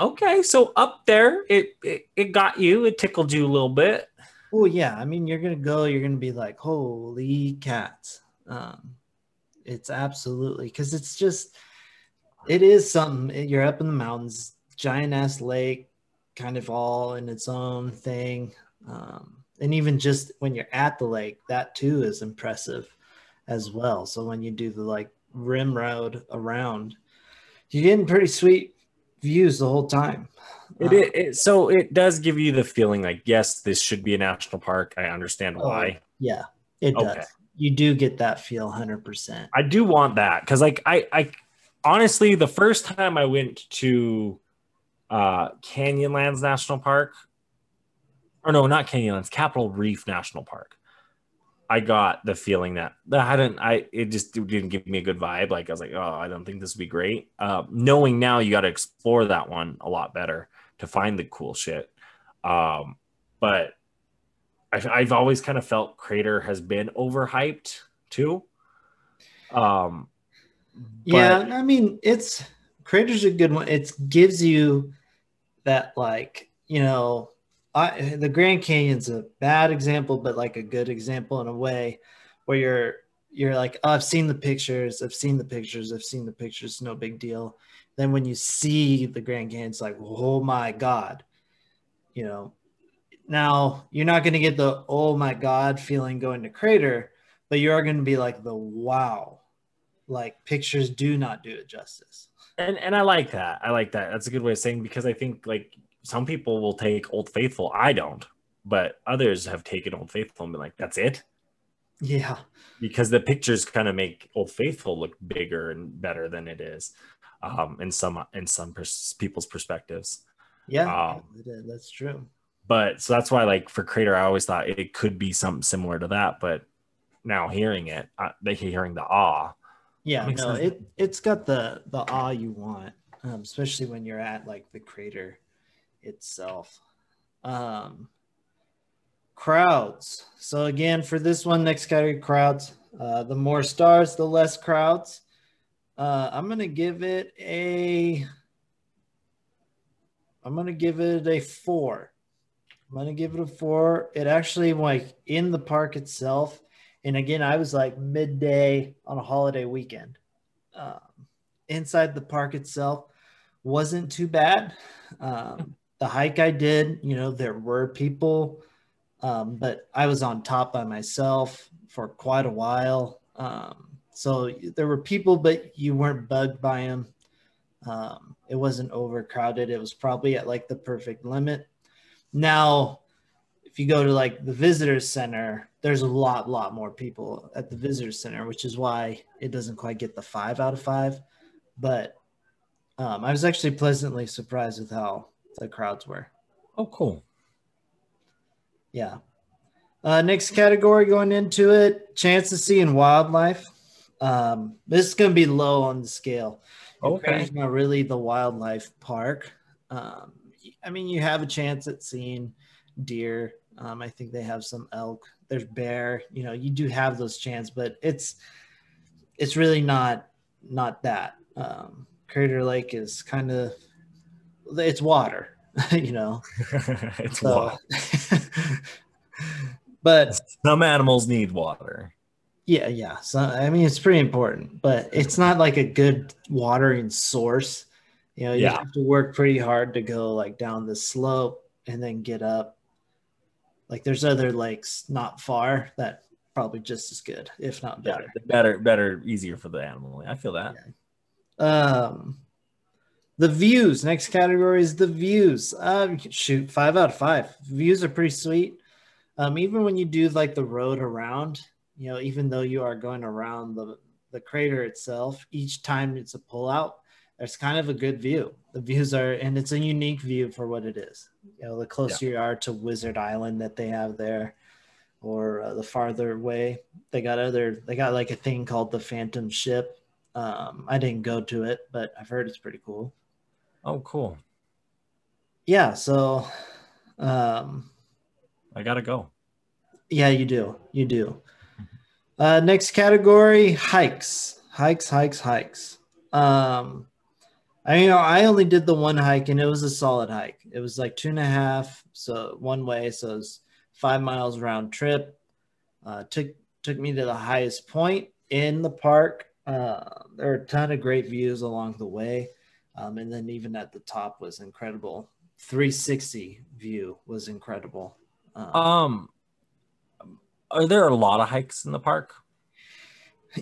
Okay, 0.00 0.42
so 0.42 0.72
up 0.74 1.06
there, 1.06 1.44
it, 1.48 1.76
it 1.84 2.08
it 2.16 2.32
got 2.32 2.58
you. 2.58 2.84
It 2.84 2.98
tickled 2.98 3.32
you 3.32 3.46
a 3.46 3.48
little 3.48 3.68
bit. 3.68 4.08
Oh 4.52 4.64
yeah, 4.64 4.96
I 4.96 5.04
mean, 5.04 5.26
you're 5.26 5.38
gonna 5.38 5.54
go. 5.54 5.84
You're 5.84 6.02
gonna 6.02 6.16
be 6.16 6.32
like, 6.32 6.58
holy 6.58 7.52
cats! 7.60 8.20
Um, 8.48 8.96
it's 9.64 9.90
absolutely 9.90 10.66
because 10.66 10.94
it's 10.94 11.14
just, 11.16 11.56
it 12.48 12.62
is 12.62 12.90
something. 12.90 13.48
You're 13.48 13.64
up 13.64 13.80
in 13.80 13.86
the 13.86 13.92
mountains, 13.92 14.56
giant 14.76 15.14
ass 15.14 15.40
lake, 15.40 15.88
kind 16.34 16.56
of 16.56 16.70
all 16.70 17.14
in 17.14 17.28
its 17.28 17.48
own 17.48 17.92
thing. 17.92 18.52
Um, 18.88 19.44
and 19.60 19.72
even 19.72 19.98
just 19.98 20.32
when 20.40 20.54
you're 20.56 20.68
at 20.72 20.98
the 20.98 21.06
lake, 21.06 21.38
that 21.48 21.74
too 21.76 22.02
is 22.02 22.20
impressive 22.20 22.88
as 23.46 23.70
well. 23.70 24.06
So 24.06 24.24
when 24.24 24.42
you 24.42 24.50
do 24.50 24.70
the 24.70 24.82
like 24.82 25.08
rim 25.32 25.76
road 25.76 26.24
around, 26.32 26.96
you're 27.70 27.84
getting 27.84 28.06
pretty 28.06 28.26
sweet 28.26 28.73
views 29.24 29.58
the 29.58 29.68
whole 29.68 29.88
time. 29.88 30.28
It, 30.78 30.86
uh, 30.86 30.94
it, 30.94 31.14
it, 31.14 31.36
so 31.36 31.68
it 31.68 31.92
does 31.92 32.20
give 32.20 32.38
you 32.38 32.52
the 32.52 32.62
feeling 32.62 33.02
like 33.02 33.22
yes, 33.24 33.62
this 33.62 33.82
should 33.82 34.04
be 34.04 34.14
a 34.14 34.18
national 34.18 34.60
park. 34.60 34.94
I 34.96 35.04
understand 35.04 35.56
oh, 35.58 35.68
why. 35.68 36.00
Yeah, 36.20 36.44
it 36.80 36.94
okay. 36.94 37.14
does. 37.16 37.26
You 37.56 37.70
do 37.70 37.94
get 37.94 38.18
that 38.18 38.40
feel, 38.40 38.70
hundred 38.70 39.04
percent. 39.04 39.50
I 39.54 39.62
do 39.62 39.84
want 39.84 40.16
that 40.16 40.42
because, 40.42 40.60
like, 40.60 40.82
I, 40.86 41.06
I 41.12 41.30
honestly, 41.84 42.34
the 42.34 42.48
first 42.48 42.84
time 42.86 43.16
I 43.16 43.24
went 43.26 43.68
to 43.70 44.40
uh, 45.10 45.50
Canyonlands 45.62 46.42
National 46.42 46.78
Park, 46.78 47.14
or 48.44 48.52
no, 48.52 48.66
not 48.66 48.86
Canyonlands, 48.86 49.30
Capitol 49.30 49.70
Reef 49.70 50.06
National 50.06 50.44
Park. 50.44 50.76
I 51.68 51.80
got 51.80 52.24
the 52.24 52.34
feeling 52.34 52.74
that 52.74 52.94
I 53.12 53.36
didn't. 53.36 53.58
I 53.58 53.86
it 53.92 54.06
just 54.06 54.34
didn't 54.34 54.68
give 54.68 54.86
me 54.86 54.98
a 54.98 55.02
good 55.02 55.18
vibe. 55.18 55.50
Like 55.50 55.68
I 55.68 55.72
was 55.72 55.80
like, 55.80 55.92
oh, 55.94 56.14
I 56.14 56.28
don't 56.28 56.44
think 56.44 56.60
this 56.60 56.74
would 56.74 56.80
be 56.80 56.86
great. 56.86 57.30
Uh, 57.38 57.64
knowing 57.70 58.18
now, 58.18 58.38
you 58.38 58.50
got 58.50 58.62
to 58.62 58.68
explore 58.68 59.26
that 59.26 59.48
one 59.48 59.78
a 59.80 59.88
lot 59.88 60.14
better 60.14 60.48
to 60.78 60.86
find 60.86 61.18
the 61.18 61.24
cool 61.24 61.54
shit. 61.54 61.90
Um, 62.42 62.96
but 63.40 63.74
I've, 64.72 64.86
I've 64.86 65.12
always 65.12 65.40
kind 65.40 65.56
of 65.56 65.64
felt 65.64 65.96
Crater 65.96 66.40
has 66.40 66.60
been 66.60 66.90
overhyped 66.96 67.80
too. 68.10 68.42
Um, 69.50 70.08
yeah, 71.04 71.38
I 71.50 71.62
mean, 71.62 71.98
it's 72.02 72.44
Crater's 72.82 73.24
a 73.24 73.30
good 73.30 73.52
one. 73.52 73.68
It 73.68 73.92
gives 74.08 74.42
you 74.42 74.92
that 75.64 75.94
like 75.96 76.50
you 76.66 76.82
know 76.82 77.30
I, 77.74 78.16
the 78.16 78.28
Grand 78.28 78.62
Canyon's 78.62 79.08
a 79.08 79.24
bad 79.40 79.72
example, 79.72 80.18
but 80.18 80.36
like 80.36 80.56
a 80.56 80.62
good 80.62 80.88
example 80.88 81.40
in 81.40 81.48
a 81.48 81.52
way 81.52 82.00
where 82.46 82.58
you're 82.58 82.94
you're 83.32 83.56
like, 83.56 83.78
oh, 83.82 83.90
I've 83.90 84.04
seen 84.04 84.28
the 84.28 84.34
pictures, 84.34 85.02
I've 85.02 85.12
seen 85.12 85.38
the 85.38 85.44
pictures, 85.44 85.92
I've 85.92 86.04
seen 86.04 86.24
the 86.24 86.32
pictures, 86.32 86.80
no 86.80 86.94
big 86.94 87.18
deal. 87.18 87.58
Then 87.96 88.12
when 88.12 88.24
you 88.24 88.36
see 88.36 89.06
the 89.06 89.20
Grand 89.20 89.50
Canyon, 89.50 89.70
it's 89.70 89.80
like, 89.80 89.96
oh 90.00 90.40
my 90.40 90.70
God, 90.72 91.24
you 92.14 92.24
know. 92.24 92.52
Now 93.26 93.88
you're 93.90 94.04
not 94.04 94.22
going 94.22 94.34
to 94.34 94.38
get 94.38 94.58
the 94.58 94.84
oh 94.86 95.16
my 95.16 95.32
God 95.32 95.80
feeling 95.80 96.18
going 96.18 96.42
to 96.42 96.50
crater, 96.50 97.10
but 97.48 97.58
you 97.58 97.72
are 97.72 97.82
going 97.82 97.96
to 97.96 98.02
be 98.02 98.18
like 98.18 98.44
the 98.44 98.54
wow, 98.54 99.40
like 100.06 100.44
pictures 100.44 100.90
do 100.90 101.16
not 101.16 101.42
do 101.42 101.50
it 101.50 101.66
justice. 101.66 102.28
And 102.58 102.78
and 102.78 102.94
I 102.94 103.00
like 103.00 103.30
that. 103.30 103.60
I 103.64 103.70
like 103.70 103.92
that. 103.92 104.10
That's 104.10 104.26
a 104.26 104.30
good 104.30 104.42
way 104.42 104.52
of 104.52 104.58
saying 104.58 104.82
because 104.82 105.06
I 105.06 105.14
think 105.14 105.46
like 105.46 105.74
some 106.04 106.26
people 106.26 106.60
will 106.60 106.74
take 106.74 107.12
Old 107.12 107.30
Faithful. 107.30 107.72
I 107.74 107.92
don't, 107.94 108.24
but 108.64 108.96
others 109.06 109.46
have 109.46 109.64
taken 109.64 109.94
Old 109.94 110.10
Faithful 110.10 110.44
and 110.44 110.52
been 110.52 110.60
like, 110.60 110.76
"That's 110.76 110.98
it." 110.98 111.22
Yeah, 112.00 112.38
because 112.80 113.10
the 113.10 113.20
pictures 113.20 113.64
kind 113.64 113.88
of 113.88 113.94
make 113.94 114.28
Old 114.34 114.50
Faithful 114.50 115.00
look 115.00 115.16
bigger 115.26 115.70
and 115.70 116.00
better 116.00 116.28
than 116.28 116.46
it 116.46 116.60
is, 116.60 116.92
um, 117.42 117.78
in 117.80 117.90
some 117.90 118.24
in 118.34 118.46
some 118.46 118.74
pers- 118.74 119.14
people's 119.18 119.46
perspectives. 119.46 120.24
Yeah, 120.68 121.12
um, 121.14 121.22
that's 121.66 121.90
true. 121.90 122.26
But 122.66 123.00
so 123.00 123.14
that's 123.14 123.30
why, 123.30 123.44
like 123.44 123.70
for 123.70 123.82
Crater, 123.82 124.14
I 124.14 124.24
always 124.24 124.44
thought 124.44 124.68
it 124.68 124.92
could 124.92 125.18
be 125.18 125.32
something 125.32 125.62
similar 125.62 125.98
to 125.98 126.08
that. 126.08 126.38
But 126.38 126.66
now 127.24 127.48
hearing 127.48 127.86
it, 127.86 128.08
uh, 128.18 128.30
they 128.42 128.54
hearing 128.54 128.94
the 128.94 129.02
awe. 129.02 129.52
Yeah, 130.04 130.26
no, 130.26 130.36
sense. 130.36 130.58
it 130.58 130.82
it's 130.98 131.20
got 131.20 131.46
the 131.46 131.82
the 131.86 132.00
awe 132.00 132.30
you 132.30 132.50
want, 132.50 132.92
um, 133.22 133.40
especially 133.40 133.86
when 133.86 134.04
you're 134.04 134.20
at 134.20 134.46
like 134.46 134.70
the 134.72 134.80
crater 134.80 135.38
itself. 136.04 136.80
Um, 137.42 138.08
crowds. 139.34 140.24
So 140.38 140.66
again, 140.66 141.02
for 141.02 141.18
this 141.18 141.44
one, 141.44 141.64
next 141.64 141.86
category, 141.86 142.20
crowds. 142.20 142.72
Uh, 142.98 143.24
the 143.24 143.34
more 143.34 143.62
stars, 143.62 144.14
the 144.16 144.26
less 144.26 144.56
crowds. 144.56 145.20
Uh, 145.98 146.30
I'm 146.32 146.48
gonna 146.48 146.66
give 146.66 147.02
it 147.02 147.32
a. 147.38 148.26
I'm 150.44 150.54
gonna 150.54 150.72
give 150.72 151.00
it 151.00 151.26
a 151.26 151.40
four. 151.40 152.12
I'm 152.90 152.96
gonna 152.96 153.14
give 153.14 153.34
it 153.34 153.40
a 153.40 153.46
four. 153.46 154.10
It 154.14 154.26
actually 154.26 154.72
like 154.72 155.16
in 155.26 155.50
the 155.50 155.58
park 155.58 155.96
itself, 155.96 156.60
and 157.04 157.16
again, 157.16 157.42
I 157.42 157.56
was 157.56 157.74
like 157.74 157.98
midday 157.98 158.94
on 159.06 159.18
a 159.18 159.22
holiday 159.22 159.64
weekend. 159.64 160.18
Um, 160.74 161.00
inside 161.68 162.14
the 162.14 162.20
park 162.20 162.54
itself 162.54 163.06
wasn't 163.62 164.12
too 164.12 164.28
bad. 164.28 164.74
Um, 165.20 165.76
the 165.98 166.06
hike 166.06 166.38
I 166.38 166.50
did, 166.50 167.00
you 167.02 167.16
know, 167.16 167.30
there 167.30 167.54
were 167.54 167.88
people, 167.88 168.62
um, 169.20 169.56
but 169.56 169.88
I 169.94 170.06
was 170.06 170.22
on 170.22 170.42
top 170.42 170.72
by 170.72 170.84
myself 170.84 171.68
for 171.88 172.08
quite 172.08 172.46
a 172.46 172.50
while. 172.50 173.20
Um, 173.36 173.88
so 174.12 174.50
there 174.76 174.86
were 174.86 174.98
people, 174.98 175.36
but 175.36 175.78
you 175.78 175.94
weren't 175.94 176.28
bugged 176.28 176.60
by 176.60 176.82
them. 176.82 177.06
Um, 177.86 178.36
it 178.48 178.56
wasn't 178.56 178.92
overcrowded. 178.92 179.70
It 179.70 179.80
was 179.80 179.94
probably 179.94 180.36
at 180.36 180.46
like 180.46 180.68
the 180.68 180.76
perfect 180.76 181.24
limit. 181.24 181.66
Now, 182.32 183.00
if 183.64 183.78
you 183.78 183.86
go 183.86 184.04
to 184.04 184.12
like 184.12 184.44
the 184.44 184.52
visitor 184.52 185.00
center, 185.00 185.68
there's 185.80 186.02
a 186.02 186.06
lot, 186.06 186.48
lot 186.48 186.74
more 186.74 186.90
people 186.90 187.50
at 187.56 187.70
the 187.70 187.76
visitor 187.76 188.12
center, 188.12 188.46
which 188.46 188.64
is 188.64 188.78
why 188.78 189.22
it 189.40 189.50
doesn't 189.50 189.76
quite 189.76 189.98
get 189.98 190.14
the 190.14 190.22
five 190.22 190.60
out 190.60 190.72
of 190.72 190.82
five. 190.82 191.20
But 191.78 192.14
um, 192.98 193.24
I 193.24 193.32
was 193.32 193.44
actually 193.44 193.72
pleasantly 193.72 194.26
surprised 194.26 194.80
with 194.80 194.90
how 194.90 195.28
the 195.58 195.68
crowds 195.68 196.06
were. 196.06 196.28
Oh, 196.76 196.86
cool. 196.86 197.24
Yeah. 198.92 199.18
Uh, 200.02 200.22
next 200.22 200.50
category 200.50 201.06
going 201.06 201.32
into 201.32 201.70
it 201.70 202.14
chance 202.14 202.50
to 202.50 202.58
see 202.58 202.80
in 202.80 202.94
wildlife. 202.94 203.66
Um, 204.20 204.76
this 204.86 205.06
is 205.06 205.14
going 205.14 205.30
to 205.30 205.34
be 205.34 205.46
low 205.46 205.82
on 205.82 206.02
the 206.02 206.08
scale. 206.08 206.60
Okay. 207.02 207.42
It's 207.42 207.52
not 207.52 207.70
really 207.70 208.02
the 208.02 208.16
wildlife 208.16 208.88
park. 209.00 209.52
Um, 209.90 210.32
I 210.84 210.90
mean, 210.90 211.08
you 211.08 211.20
have 211.20 211.42
a 211.42 211.46
chance 211.46 211.86
at 211.86 212.02
seeing 212.02 212.52
deer. 213.04 213.54
Um, 213.78 214.02
I 214.02 214.08
think 214.08 214.32
they 214.32 214.42
have 214.42 214.64
some 214.64 214.88
elk. 214.92 215.24
There's 215.48 215.64
bear. 215.64 216.22
You 216.32 216.44
know, 216.44 216.52
you 216.52 216.70
do 216.70 216.88
have 216.88 217.18
those 217.18 217.38
chances, 217.38 217.70
but 217.70 217.96
it's 218.02 218.36
it's 219.36 219.56
really 219.56 219.82
not 219.82 220.28
not 220.62 221.02
that. 221.02 221.34
Um, 221.56 222.06
Crater 222.28 222.64
Lake 222.64 222.94
is 222.94 223.22
kind 223.22 223.50
of 223.50 223.74
it's 224.72 225.02
water, 225.02 225.56
you 225.92 226.12
know. 226.12 226.42
it's 227.18 227.42
water. 227.42 227.76
but 230.02 230.40
Some 230.64 230.82
animals 230.82 231.26
need 231.26 231.52
water. 231.52 232.14
yeah, 232.66 232.88
yeah. 232.88 233.16
So 233.20 233.38
I 233.40 233.70
mean, 233.70 233.84
it's 233.86 233.98
pretty 233.98 234.18
important, 234.20 234.80
but 234.82 235.08
it's 235.12 235.38
not 235.38 235.58
like 235.58 235.76
a 235.76 235.84
good 235.84 236.34
watering 236.50 237.10
source. 237.10 237.86
You 238.36 238.46
know, 238.46 238.52
you 238.54 238.62
Yeah. 238.64 238.78
have 238.78 238.92
to 238.92 239.00
work 239.00 239.34
pretty 239.34 239.58
hard 239.58 239.94
to 239.94 240.02
go 240.02 240.34
like 240.34 240.58
down 240.58 240.86
the 240.86 240.96
slope 240.96 241.62
and 241.86 242.02
then 242.02 242.22
get 242.22 242.42
up. 242.42 242.76
Like 243.88 244.02
there's 244.02 244.24
other 244.24 244.50
lakes 244.52 245.04
not 245.08 245.40
far 245.40 245.90
that 245.98 246.24
probably 246.54 246.80
just 246.80 247.12
as 247.12 247.20
good, 247.20 247.50
if 247.58 247.82
not 247.82 248.02
better. 248.02 248.22
Yeah, 248.22 248.28
better. 248.34 248.46
better, 248.46 248.78
better, 248.78 249.22
easier 249.24 249.56
for 249.56 249.68
the 249.68 249.78
animal. 249.78 250.22
I 250.26 250.34
feel 250.34 250.52
that. 250.52 250.74
Um, 251.58 252.38
the 253.38 253.48
views. 253.48 254.04
Next 254.04 254.28
category 254.28 254.80
is 254.80 254.96
the 254.96 255.06
views. 255.06 255.74
Um, 255.78 256.18
shoot, 256.18 256.70
five 256.70 256.96
out 256.96 257.10
of 257.10 257.16
five. 257.16 257.54
Views 257.64 258.04
are 258.04 258.08
pretty 258.08 258.30
sweet. 258.30 258.80
Um, 259.36 259.58
even 259.58 259.82
when 259.82 259.96
you 259.96 260.04
do 260.04 260.28
like 260.28 260.54
the 260.54 260.64
road 260.64 261.00
around, 261.00 261.60
you 261.96 262.10
know, 262.10 262.20
even 262.20 262.48
though 262.48 262.62
you 262.62 262.82
are 262.82 262.94
going 262.94 263.24
around 263.24 263.74
the 263.74 263.98
the 264.30 264.40
crater 264.40 264.82
itself, 264.82 265.46
each 265.52 265.82
time 265.82 266.16
it's 266.16 266.34
a 266.34 266.40
pullout, 266.40 266.94
there's 267.38 267.56
kind 267.56 267.78
of 267.78 267.88
a 267.88 267.94
good 267.94 268.20
view. 268.20 268.52
The 268.72 268.80
views 268.80 269.14
are, 269.14 269.34
and 269.34 269.56
it's 269.56 269.70
a 269.70 269.78
unique 269.78 270.20
view 270.20 270.50
for 270.50 270.66
what 270.66 270.84
it 270.84 270.96
is. 270.96 271.28
You 271.58 271.68
know, 271.68 271.78
the 271.78 271.86
closer 271.86 272.26
you 272.26 272.36
are 272.36 272.56
to 272.56 272.72
Wizard 272.72 273.16
Island 273.16 273.60
that 273.60 273.76
they 273.76 273.88
have 273.88 274.16
there, 274.16 274.54
or 275.20 275.62
uh, 275.62 275.74
the 275.74 275.84
farther 275.84 276.32
away, 276.32 276.80
they 277.12 277.22
got 277.22 277.38
other. 277.38 277.82
They 277.86 277.94
got 277.94 278.12
like 278.12 278.32
a 278.32 278.36
thing 278.36 278.64
called 278.64 278.90
the 278.90 279.00
Phantom 279.00 279.48
Ship. 279.48 280.00
Um, 280.34 280.84
I 280.88 280.98
didn't 280.98 281.22
go 281.22 281.40
to 281.42 281.64
it, 281.64 281.80
but 281.92 282.12
I've 282.18 282.28
heard 282.28 282.48
it's 282.48 282.58
pretty 282.58 282.80
cool. 282.84 283.12
Oh, 283.84 284.00
cool. 284.00 284.38
Yeah, 285.66 285.94
so 285.94 286.46
um, 287.18 287.90
I 288.74 288.82
gotta 288.82 289.02
go. 289.02 289.30
Yeah, 290.10 290.28
you 290.28 290.44
do. 290.44 290.76
You 290.92 291.04
do. 291.04 291.42
Uh, 292.38 292.60
next 292.60 292.92
category 292.92 293.72
hikes. 293.72 294.60
Hikes, 294.70 295.08
hikes, 295.08 295.40
hikes. 295.40 295.98
Um, 296.32 297.06
I 297.86 297.96
you 297.96 298.08
know 298.08 298.18
I 298.18 298.46
only 298.46 298.64
did 298.64 298.86
the 298.86 298.94
one 298.94 299.16
hike 299.16 299.48
and 299.48 299.60
it 299.60 299.66
was 299.66 299.82
a 299.82 299.90
solid 299.90 300.30
hike. 300.30 300.60
It 300.72 300.80
was 300.80 300.98
like 300.98 301.16
two 301.16 301.28
and 301.28 301.38
a 301.38 301.44
half, 301.44 302.02
so 302.12 302.56
one 302.58 302.86
way, 302.86 303.10
so 303.10 303.32
it 303.32 303.36
was 303.36 303.60
five 303.92 304.22
miles 304.22 304.58
round 304.58 304.92
trip. 304.92 305.38
Uh, 306.04 306.24
took 306.24 306.48
took 306.82 306.98
me 306.98 307.12
to 307.12 307.24
the 307.24 307.34
highest 307.34 307.86
point 307.88 308.28
in 308.50 308.82
the 308.82 308.90
park. 308.90 309.46
Uh, 309.66 310.04
there 310.36 310.50
are 310.50 310.54
a 310.54 310.66
ton 310.66 310.92
of 310.92 311.00
great 311.00 311.28
views 311.28 311.62
along 311.62 311.96
the 311.98 312.06
way, 312.06 312.50
um, 312.96 313.18
and 313.18 313.32
then 313.32 313.50
even 313.50 313.74
at 313.76 313.92
the 313.92 314.00
top 314.00 314.40
was 314.40 314.60
incredible. 314.60 315.28
360 315.58 316.60
view 316.76 317.18
was 317.26 317.48
incredible. 317.48 318.16
Um, 318.54 318.74
Um, 318.74 319.28
are 320.70 320.86
there 320.86 321.08
a 321.08 321.14
lot 321.14 321.40
of 321.40 321.48
hikes 321.48 321.84
in 321.84 321.92
the 321.92 322.00
park? 322.00 322.34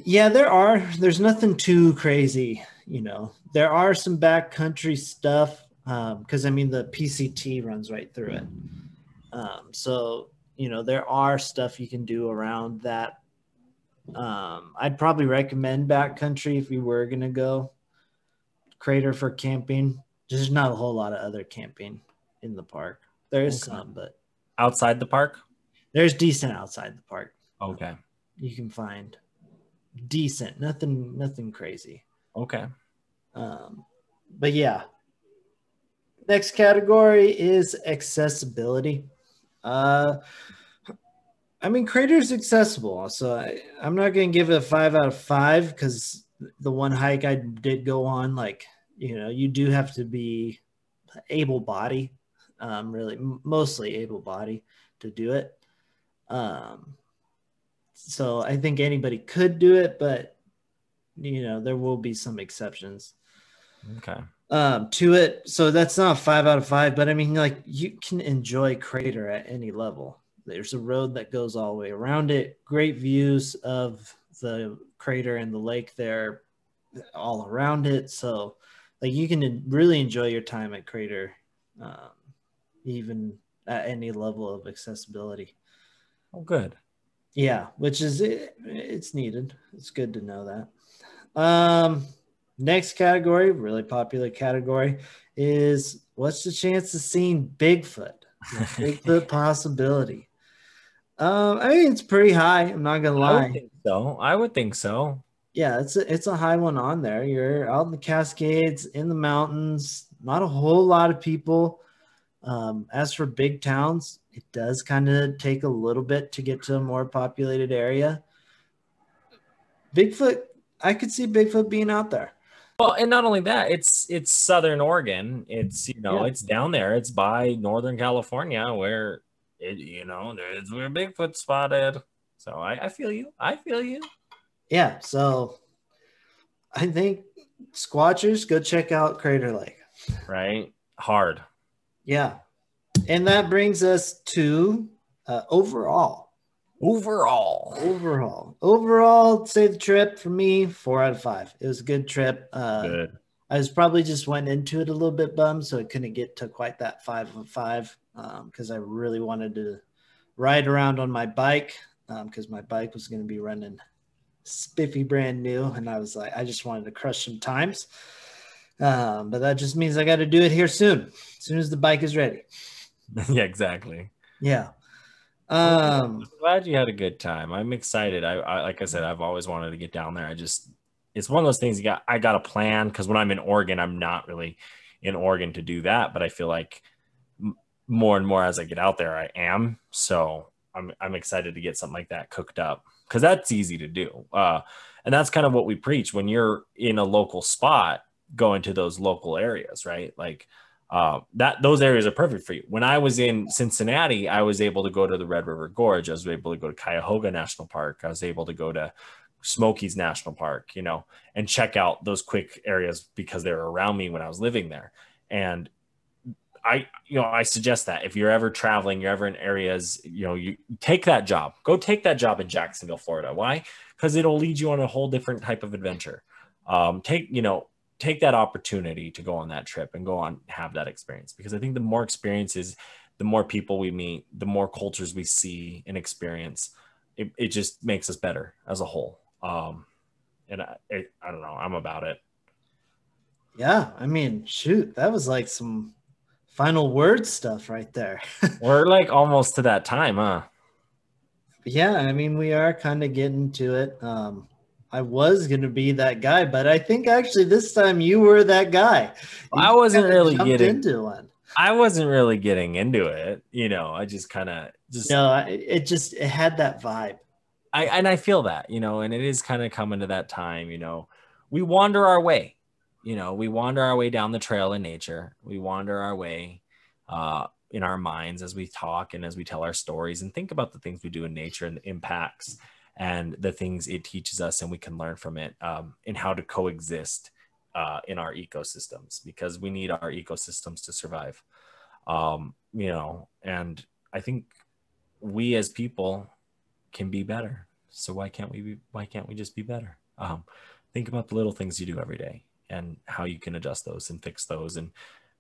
Yeah, 0.05 0.29
there 0.31 0.51
are. 0.51 0.79
There's 0.99 1.21
nothing 1.21 1.57
too 1.57 1.93
crazy, 1.95 2.63
you 2.87 3.03
know. 3.03 3.33
There 3.53 3.71
are 3.71 3.93
some 3.95 4.19
backcountry 4.19 4.97
stuff 4.97 5.67
because 5.85 6.47
I 6.47 6.51
mean 6.51 6.71
the 6.71 6.85
PCT 6.85 7.65
runs 7.65 7.91
right 7.91 8.13
through 8.15 8.35
it. 8.35 8.45
Um, 9.33 9.69
so 9.73 10.31
you 10.57 10.69
know 10.69 10.83
there 10.83 11.07
are 11.09 11.39
stuff 11.39 11.79
you 11.79 11.89
can 11.89 12.05
do 12.07 12.31
around 12.31 12.83
that. 12.83 13.19
Um, 14.15 14.73
I'd 14.79 14.99
probably 14.99 15.27
recommend 15.27 15.89
backcountry 15.89 16.59
if 16.59 16.71
you 16.71 16.83
were 16.83 17.05
gonna 17.07 17.29
go. 17.29 17.73
Crater 18.83 19.13
for 19.13 19.31
camping. 19.31 20.03
There's 20.29 20.51
not 20.51 20.73
a 20.73 20.75
whole 20.75 20.93
lot 20.93 21.13
of 21.13 21.21
other 21.21 21.45
camping 21.45 22.01
in 22.43 22.57
the 22.57 22.65
park. 22.65 23.01
There 23.31 23.45
is 23.45 23.63
Okay. 23.63 23.77
some, 23.77 23.93
but 23.93 24.19
Outside 24.59 24.99
the 24.99 25.07
park? 25.07 25.39
there's 25.93 26.15
decent 26.15 26.53
outside 26.53 26.97
the 26.99 27.03
park. 27.03 27.33
Okay. 27.61 27.95
You 28.41 28.57
can 28.57 28.69
find 28.69 29.17
decent, 30.09 30.59
nothing, 30.59 31.17
nothing 31.17 31.53
crazy. 31.53 32.03
Okay. 32.35 32.65
Um, 33.37 33.85
but 34.41 34.53
yeah. 34.53 34.83
Next 36.29 36.57
category 36.57 37.31
is 37.31 37.77
accessibility. 37.87 39.05
Uh, 39.63 40.17
I 41.61 41.69
mean, 41.69 41.87
Crater's 41.87 42.33
accessible, 42.33 43.09
so 43.11 43.37
I, 43.37 43.61
I'm 43.81 43.95
not 43.95 44.13
going 44.13 44.33
to 44.33 44.37
give 44.37 44.51
it 44.51 44.57
a 44.57 44.61
five 44.61 44.97
out 44.97 45.07
of 45.07 45.17
five 45.17 45.69
because 45.69 46.25
the 46.59 46.73
one 46.73 46.91
hike 46.91 47.25
I 47.25 47.37
did 47.37 47.85
go 47.87 48.05
on, 48.07 48.35
like, 48.35 48.67
you 49.03 49.19
know, 49.19 49.29
you 49.29 49.49
do 49.49 49.69
have 49.71 49.93
to 49.95 50.05
be 50.05 50.61
able 51.29 51.59
body, 51.59 52.13
um, 52.61 52.93
really, 52.93 53.19
mostly 53.43 53.97
able 53.97 54.21
body 54.21 54.63
to 55.01 55.11
do 55.11 55.33
it. 55.33 55.53
Um, 56.29 56.95
so 57.95 58.43
I 58.43 58.57
think 58.57 58.79
anybody 58.79 59.19
could 59.19 59.59
do 59.59 59.75
it, 59.75 59.99
but 59.99 60.37
you 61.17 61.43
know, 61.43 61.61
there 61.61 61.77
will 61.77 61.99
be 61.99 62.15
some 62.15 62.39
exceptions 62.39 63.15
Okay. 63.99 64.21
um 64.51 64.91
to 64.91 65.15
it 65.15 65.43
so 65.45 65.73
that's 65.73 65.99
not 65.99 66.17
five 66.17 66.47
out 66.47 66.57
of 66.57 66.65
five 66.65 66.95
but 66.95 67.09
i 67.09 67.15
mean 67.15 67.35
like 67.35 67.61
you 67.67 67.99
can 68.01 68.21
enjoy 68.21 68.77
crater 68.77 69.29
at 69.29 69.45
any 69.49 69.73
level 69.73 70.21
there's 70.47 70.73
a 70.73 70.79
road 70.79 71.15
that 71.15 71.33
goes 71.33 71.57
all 71.57 71.73
the 71.73 71.81
way 71.81 71.91
around 71.91 72.31
it 72.31 72.61
great 72.65 72.97
views 72.97 73.57
of 73.57 74.15
the 74.41 74.79
crater 74.99 75.37
and 75.37 75.53
the 75.53 75.59
lake 75.59 75.97
there 75.97 76.43
all 77.13 77.45
around 77.45 77.87
it 77.87 78.09
so 78.09 78.55
like 79.03 79.13
you 79.13 79.29
can 79.29 79.65
really 79.69 80.01
enjoy 80.01 80.29
your 80.29 80.41
time 80.41 80.73
at 80.73 80.87
crater 80.87 81.35
um, 81.83 82.11
even 82.85 83.37
at 83.67 83.87
any 83.87 84.13
level 84.13 84.49
of 84.49 84.67
accessibility 84.67 85.57
Oh, 86.35 86.41
good. 86.41 86.77
yeah, 87.35 87.67
which 87.77 88.01
is 88.01 88.21
it, 88.21 88.55
it's 88.65 89.15
needed. 89.15 89.55
It's 89.75 89.91
good 89.91 90.15
to 90.15 90.21
know 90.23 90.47
that. 90.47 91.41
Um, 91.41 92.07
next 92.59 92.97
category, 92.97 93.51
really 93.51 93.83
popular 93.83 94.31
category, 94.31 94.99
is 95.37 96.05
what's 96.15 96.43
the 96.45 96.53
chance 96.53 96.95
of 96.95 97.01
seeing 97.01 97.49
Bigfoot? 97.49 98.15
Bigfoot 98.45 99.29
possibility. 99.29 100.29
Um, 101.19 101.59
I 101.59 101.69
mean, 101.69 101.93
it's 101.93 102.03
pretty 102.03 102.33
high. 102.33 102.63
I'm 102.63 102.83
not 102.83 102.99
gonna 102.99 103.19
lie. 103.19 103.51
think 103.53 103.71
so. 103.85 104.17
I 104.19 104.35
would 104.35 104.55
think 104.55 104.75
so. 104.75 105.23
Yeah, 105.55 105.81
it's 105.81 105.97
a, 105.97 106.13
it's 106.13 106.27
a 106.27 106.37
high 106.37 106.57
one 106.57 106.79
on 106.79 107.03
there. 107.03 107.25
You're 107.25 107.71
out 107.71 107.85
in 107.87 107.93
the 107.93 107.99
Cascades, 107.99 108.87
in 108.87 109.09
the 109.09 109.15
mountains. 109.15 110.07
Not 110.23 110.43
a 110.43 110.47
whole 110.47 110.85
lot 110.87 111.11
of 111.11 111.21
people. 111.21 111.81
Um, 112.43 112.87
as 112.93 113.13
for 113.13 113.27
big 113.27 113.61
towns, 113.61 114.19
it 114.33 114.45
does 114.53 114.83
kind 114.83 115.09
of 115.09 115.39
take 115.39 115.63
a 115.63 115.69
little 115.69 116.03
bit 116.03 116.33
to 116.33 116.43
get 116.43 116.63
to 116.65 116.77
a 116.77 116.81
more 116.81 117.05
populated 117.05 117.71
area. 117.71 118.23
Bigfoot, 119.95 120.41
I 120.81 120.95
could 120.95 121.13
see 121.13 121.27
Bigfoot 121.27 121.69
being 121.69 121.91
out 121.91 122.11
there. 122.11 122.33
Well, 122.81 122.93
and 122.93 123.11
not 123.11 123.25
only 123.25 123.41
that, 123.41 123.71
it's 123.71 124.07
it's 124.11 124.33
Southern 124.33 124.81
Oregon. 124.81 125.45
It's 125.49 125.89
you 125.89 126.01
know, 126.01 126.23
Yeah. 126.23 126.31
it's 126.31 126.41
down 126.41 126.73
there. 126.73 126.97
It's 126.97 127.11
by 127.11 127.51
Northern 127.55 127.97
California, 127.97 128.73
where 128.73 129.21
it 129.61 129.79
you 129.79 130.05
know, 130.05 130.35
there's 130.35 130.73
where 130.73 130.91
Bigfoot 130.91 131.37
spotted. 131.37 132.03
So 132.39 132.53
I, 132.55 132.87
I 132.87 132.89
feel 132.89 133.13
you. 133.13 133.33
I 133.39 133.55
feel 133.57 133.83
you. 133.83 134.01
Yeah, 134.73 135.01
so 135.01 135.59
I 136.75 136.87
think 136.87 137.27
Squatchers 137.75 138.49
go 138.49 138.59
check 138.59 138.91
out 138.91 139.19
Crater 139.19 139.53
Lake. 139.53 139.77
Right? 140.27 140.73
Hard. 140.99 141.43
Yeah, 142.07 142.37
and 143.07 143.27
that 143.29 143.51
brings 143.51 143.83
us 143.83 144.23
to 144.29 144.89
uh, 145.27 145.43
overall. 145.51 146.31
Overall. 146.81 147.75
Overall, 147.81 148.57
overall, 148.63 149.45
say 149.45 149.67
the 149.67 149.77
trip 149.77 150.19
for 150.19 150.31
me, 150.31 150.65
four 150.65 151.03
out 151.03 151.13
of 151.13 151.21
five. 151.21 151.55
It 151.61 151.67
was 151.67 151.81
a 151.81 151.85
good 151.85 152.09
trip. 152.09 152.49
Uh, 152.51 152.83
Good. 152.83 153.19
I 153.51 153.59
was 153.59 153.69
probably 153.69 154.03
just 154.03 154.27
went 154.27 154.49
into 154.49 154.81
it 154.81 154.89
a 154.89 154.95
little 154.95 155.11
bit 155.11 155.37
bummed, 155.37 155.67
so 155.67 155.81
I 155.81 155.85
couldn't 155.85 156.15
get 156.15 156.35
to 156.37 156.49
quite 156.49 156.79
that 156.79 157.05
five 157.05 157.29
of 157.37 157.47
five 157.47 157.95
because 158.47 158.71
I 158.71 158.77
really 158.77 159.21
wanted 159.21 159.55
to 159.57 159.81
ride 160.39 160.67
around 160.67 160.99
on 160.99 161.11
my 161.11 161.27
bike 161.27 161.75
because 162.25 162.49
my 162.49 162.63
bike 162.63 162.95
was 162.95 163.07
going 163.07 163.21
to 163.21 163.29
be 163.29 163.39
running 163.39 163.79
spiffy 164.45 165.03
brand 165.03 165.43
new, 165.43 165.65
and 165.65 165.89
I 165.89 165.99
was 165.99 166.17
like, 166.17 166.37
I 166.37 166.45
just 166.45 166.65
wanted 166.65 166.85
to 166.87 166.91
crush 166.91 167.25
some 167.25 167.41
times. 167.41 167.87
Um, 168.81 169.31
but 169.31 169.41
that 169.41 169.55
just 169.55 169.77
means 169.77 169.97
I 169.97 170.05
got 170.05 170.17
to 170.17 170.27
do 170.27 170.41
it 170.41 170.51
here 170.51 170.69
soon, 170.69 171.03
as 171.03 171.45
soon 171.45 171.59
as 171.59 171.71
the 171.71 171.77
bike 171.77 172.03
is 172.03 172.17
ready. 172.17 172.43
yeah, 173.29 173.45
exactly. 173.45 174.11
Yeah. 174.41 174.71
Um, 175.49 176.23
I'm 176.23 176.29
glad 176.41 176.67
you 176.67 176.77
had 176.77 176.89
a 176.89 176.93
good 176.93 177.21
time. 177.21 177.53
I'm 177.53 177.73
excited. 177.73 178.25
I, 178.25 178.35
I 178.35 178.63
like 178.63 178.81
I 178.81 178.87
said, 178.87 179.05
I've 179.05 179.21
always 179.21 179.47
wanted 179.47 179.71
to 179.71 179.77
get 179.77 179.93
down 179.93 180.15
there. 180.15 180.27
I 180.27 180.35
just 180.35 180.71
it's 181.15 181.29
one 181.29 181.45
of 181.45 181.47
those 181.47 181.59
things 181.59 181.79
you 181.79 181.85
got 181.85 182.03
I 182.09 182.19
got 182.19 182.37
a 182.37 182.41
plan 182.41 182.89
because 182.89 183.07
when 183.07 183.19
I'm 183.19 183.31
in 183.31 183.39
Oregon, 183.39 183.79
I'm 183.79 183.99
not 183.99 184.29
really 184.29 184.57
in 185.03 185.15
Oregon 185.15 185.53
to 185.55 185.63
do 185.63 185.83
that, 185.83 186.15
but 186.15 186.23
I 186.23 186.29
feel 186.29 186.49
like 186.49 186.83
more 187.87 188.17
and 188.17 188.27
more 188.27 188.45
as 188.45 188.59
I 188.59 188.65
get 188.65 188.79
out 188.79 188.97
there, 188.97 189.17
I 189.17 189.29
am. 189.37 189.79
So 189.91 190.49
I'm 190.75 190.93
I'm 191.01 191.15
excited 191.15 191.55
to 191.55 191.61
get 191.61 191.77
something 191.77 191.95
like 191.95 192.09
that 192.09 192.31
cooked 192.31 192.59
up 192.59 192.85
because 193.13 193.21
that's 193.21 193.53
easy 193.53 193.77
to 193.77 193.89
do. 193.89 194.25
Uh, 194.33 194.63
and 195.05 195.13
that's 195.13 195.29
kind 195.29 195.45
of 195.45 195.53
what 195.53 195.67
we 195.67 195.75
preach 195.75 196.15
when 196.15 196.29
you're 196.29 196.63
in 196.77 196.97
a 196.97 197.05
local 197.05 197.43
spot, 197.43 198.05
going 198.35 198.63
to 198.63 198.73
those 198.73 198.99
local 198.99 199.37
areas, 199.37 199.85
right? 199.85 200.15
Like 200.17 200.49
uh, 200.89 201.21
that 201.35 201.61
those 201.61 201.83
areas 201.83 202.07
are 202.07 202.11
perfect 202.11 202.47
for 202.47 202.55
you. 202.55 202.63
When 202.71 202.83
I 202.83 202.97
was 202.97 203.19
in 203.19 203.51
Cincinnati, 203.51 204.31
I 204.31 204.41
was 204.41 204.63
able 204.63 204.83
to 204.85 204.91
go 204.91 205.07
to 205.07 205.19
the 205.19 205.27
Red 205.27 205.47
River 205.47 205.69
Gorge. 205.69 206.09
I 206.09 206.13
was 206.13 206.27
able 206.27 206.55
to 206.55 206.59
go 206.59 206.69
to 206.69 206.75
Cuyahoga 206.75 207.31
National 207.31 207.69
Park. 207.69 208.01
I 208.03 208.09
was 208.09 208.23
able 208.23 208.47
to 208.47 208.55
go 208.55 208.73
to 208.73 208.91
Smokies 209.43 209.95
National 209.95 210.35
Park, 210.35 210.75
you 210.75 210.81
know, 210.81 211.05
and 211.35 211.47
check 211.47 211.77
out 211.77 212.03
those 212.07 212.23
quick 212.23 212.63
areas 212.65 213.11
because 213.15 213.43
they 213.43 213.53
were 213.53 213.71
around 213.71 213.99
me 213.99 214.09
when 214.09 214.23
I 214.23 214.29
was 214.29 214.41
living 214.41 214.71
there. 214.71 214.93
And 215.29 215.69
I, 216.65 216.89
you 217.07 217.17
know, 217.21 217.25
I 217.25 217.43
suggest 217.43 217.87
that 217.87 218.05
if 218.05 218.15
you're 218.15 218.31
ever 218.31 218.51
traveling, 218.51 219.01
you're 219.01 219.11
ever 219.11 219.27
in 219.27 219.37
areas, 219.37 220.01
you 220.05 220.25
know, 220.25 220.35
you 220.35 220.57
take 220.81 221.05
that 221.07 221.27
job. 221.27 221.55
Go 221.65 221.77
take 221.77 222.05
that 222.05 222.15
job 222.15 222.41
in 222.41 222.49
Jacksonville, 222.49 222.99
Florida. 222.99 223.35
Why? 223.35 223.65
Because 223.97 224.15
it'll 224.15 224.39
lead 224.39 224.61
you 224.61 224.71
on 224.71 224.81
a 224.81 224.87
whole 224.87 225.09
different 225.09 225.43
type 225.43 225.63
of 225.63 225.75
adventure. 225.75 226.23
Um, 226.67 227.01
take, 227.01 227.29
you 227.31 227.43
know, 227.43 227.69
take 227.99 228.21
that 228.21 228.35
opportunity 228.35 229.11
to 229.13 229.23
go 229.23 229.37
on 229.37 229.49
that 229.49 229.67
trip 229.67 229.91
and 229.95 230.07
go 230.07 230.19
on 230.19 230.41
have 230.47 230.75
that 230.75 230.89
experience. 230.89 231.33
Because 231.33 231.55
I 231.55 231.59
think 231.59 231.75
the 231.75 231.81
more 231.81 232.03
experiences, 232.03 232.77
the 233.19 233.25
more 233.25 233.45
people 233.45 233.79
we 233.79 233.91
meet, 233.91 234.27
the 234.37 234.47
more 234.47 234.69
cultures 234.69 235.15
we 235.15 235.25
see 235.25 235.83
and 235.87 235.97
experience, 235.97 236.71
it, 237.17 237.33
it 237.37 237.49
just 237.49 237.85
makes 237.85 238.09
us 238.09 238.17
better 238.17 238.55
as 238.67 238.81
a 238.81 238.85
whole. 238.85 239.21
Um, 239.43 239.87
and 240.49 240.63
I, 240.63 240.77
I 240.91 241.31
don't 241.31 241.41
know, 241.41 241.57
I'm 241.59 241.75
about 241.75 242.05
it. 242.05 242.21
Yeah, 243.57 243.91
I 243.99 244.07
mean, 244.07 244.47
shoot, 244.47 244.95
that 244.95 245.13
was 245.13 245.29
like 245.29 245.47
some 245.47 245.95
final 246.53 246.93
word 246.93 247.27
stuff 247.27 247.69
right 247.69 247.93
there. 247.93 248.21
We're 248.61 248.87
like 248.87 249.11
almost 249.11 249.57
to 249.57 249.63
that 249.63 249.85
time, 249.85 250.17
huh? 250.17 250.43
Yeah, 251.65 251.95
I 251.95 252.13
mean, 252.13 252.39
we 252.39 252.53
are 252.53 252.75
kind 252.75 253.05
of 253.05 253.13
getting 253.15 253.53
to 253.53 253.75
it. 253.77 253.97
Um, 254.03 254.49
I 254.91 255.01
was 255.03 255.47
going 255.47 255.63
to 255.63 255.69
be 255.69 255.93
that 255.93 256.21
guy, 256.21 256.45
but 256.45 256.67
I 256.67 256.79
think 256.79 257.07
actually 257.07 257.45
this 257.45 257.73
time 257.73 258.01
you 258.01 258.21
were 258.21 258.45
that 258.45 258.71
guy. 258.71 259.13
I 259.53 259.75
wasn't 259.75 260.07
really 260.07 260.37
getting 260.37 260.77
into 260.77 261.03
one. 261.03 261.29
I 261.57 261.73
wasn't 261.73 262.09
really 262.09 262.37
getting 262.37 262.75
into 262.75 263.07
it. 263.07 263.43
You 263.53 263.69
know, 263.69 263.93
I 263.93 264.05
just 264.05 264.29
kind 264.29 264.49
of 264.49 264.71
just 264.91 265.11
no. 265.11 265.45
It 265.49 265.87
just 265.87 266.15
it 266.15 266.29
had 266.29 266.59
that 266.59 266.83
vibe. 266.83 267.19
I 267.73 267.87
and 267.87 268.07
I 268.07 268.17
feel 268.17 268.43
that 268.45 268.69
you 268.69 268.81
know, 268.81 269.01
and 269.01 269.15
it 269.15 269.23
is 269.23 269.41
kind 269.41 269.63
of 269.63 269.71
coming 269.73 270.01
to 270.01 270.09
that 270.09 270.29
time. 270.29 270.71
You 270.71 270.79
know, 270.79 271.09
we 271.51 271.63
wander 271.63 272.05
our 272.07 272.21
way 272.21 272.57
you 273.03 273.17
know, 273.17 273.35
we 273.35 273.49
wander 273.49 273.83
our 273.83 273.97
way 273.97 274.11
down 274.11 274.33
the 274.33 274.39
trail 274.39 274.73
in 274.73 274.83
nature. 274.83 275.35
We 275.43 275.59
wander 275.59 275.99
our 275.99 276.15
way 276.15 276.63
uh, 277.09 277.47
in 277.71 277.83
our 277.83 277.99
minds 277.99 278.43
as 278.43 278.55
we 278.55 278.67
talk 278.69 279.15
and 279.15 279.25
as 279.25 279.37
we 279.37 279.45
tell 279.45 279.65
our 279.65 279.73
stories 279.73 280.23
and 280.23 280.33
think 280.33 280.51
about 280.51 280.73
the 280.73 280.79
things 280.79 281.03
we 281.03 281.11
do 281.11 281.25
in 281.25 281.35
nature 281.35 281.67
and 281.67 281.77
the 281.79 281.89
impacts 281.89 282.59
and 282.97 283.35
the 283.39 283.53
things 283.53 283.89
it 283.89 284.05
teaches 284.05 284.41
us 284.41 284.63
and 284.63 284.71
we 284.71 284.79
can 284.79 284.99
learn 284.99 285.17
from 285.17 285.37
it 285.37 285.55
um, 285.61 285.95
and 286.07 286.17
how 286.17 286.35
to 286.35 286.43
coexist 286.43 287.31
uh, 287.75 288.01
in 288.07 288.19
our 288.19 288.35
ecosystems 288.35 289.25
because 289.25 289.59
we 289.59 289.71
need 289.71 289.91
our 289.91 290.13
ecosystems 290.13 290.85
to 290.85 290.93
survive. 290.93 291.43
Um, 292.07 292.55
you 292.73 292.89
know, 292.89 293.29
and 293.43 293.85
I 294.13 294.21
think 294.21 294.45
we 295.21 295.55
as 295.55 295.69
people 295.71 296.31
can 296.93 297.11
be 297.11 297.23
better. 297.23 297.67
So 297.91 298.13
why 298.13 298.29
can't 298.29 298.51
we 298.51 298.61
be, 298.61 298.77
why 298.93 299.07
can't 299.07 299.29
we 299.29 299.35
just 299.35 299.57
be 299.57 299.63
better? 299.63 299.97
Um, 300.19 300.45
think 300.93 301.09
about 301.09 301.29
the 301.29 301.35
little 301.35 301.53
things 301.53 301.81
you 301.81 301.87
do 301.87 301.99
every 301.99 302.19
day 302.19 302.45
and 302.73 302.97
how 303.05 303.25
you 303.25 303.39
can 303.39 303.55
adjust 303.55 303.85
those 303.85 304.11
and 304.11 304.23
fix 304.23 304.47
those 304.47 304.77
and 304.77 304.91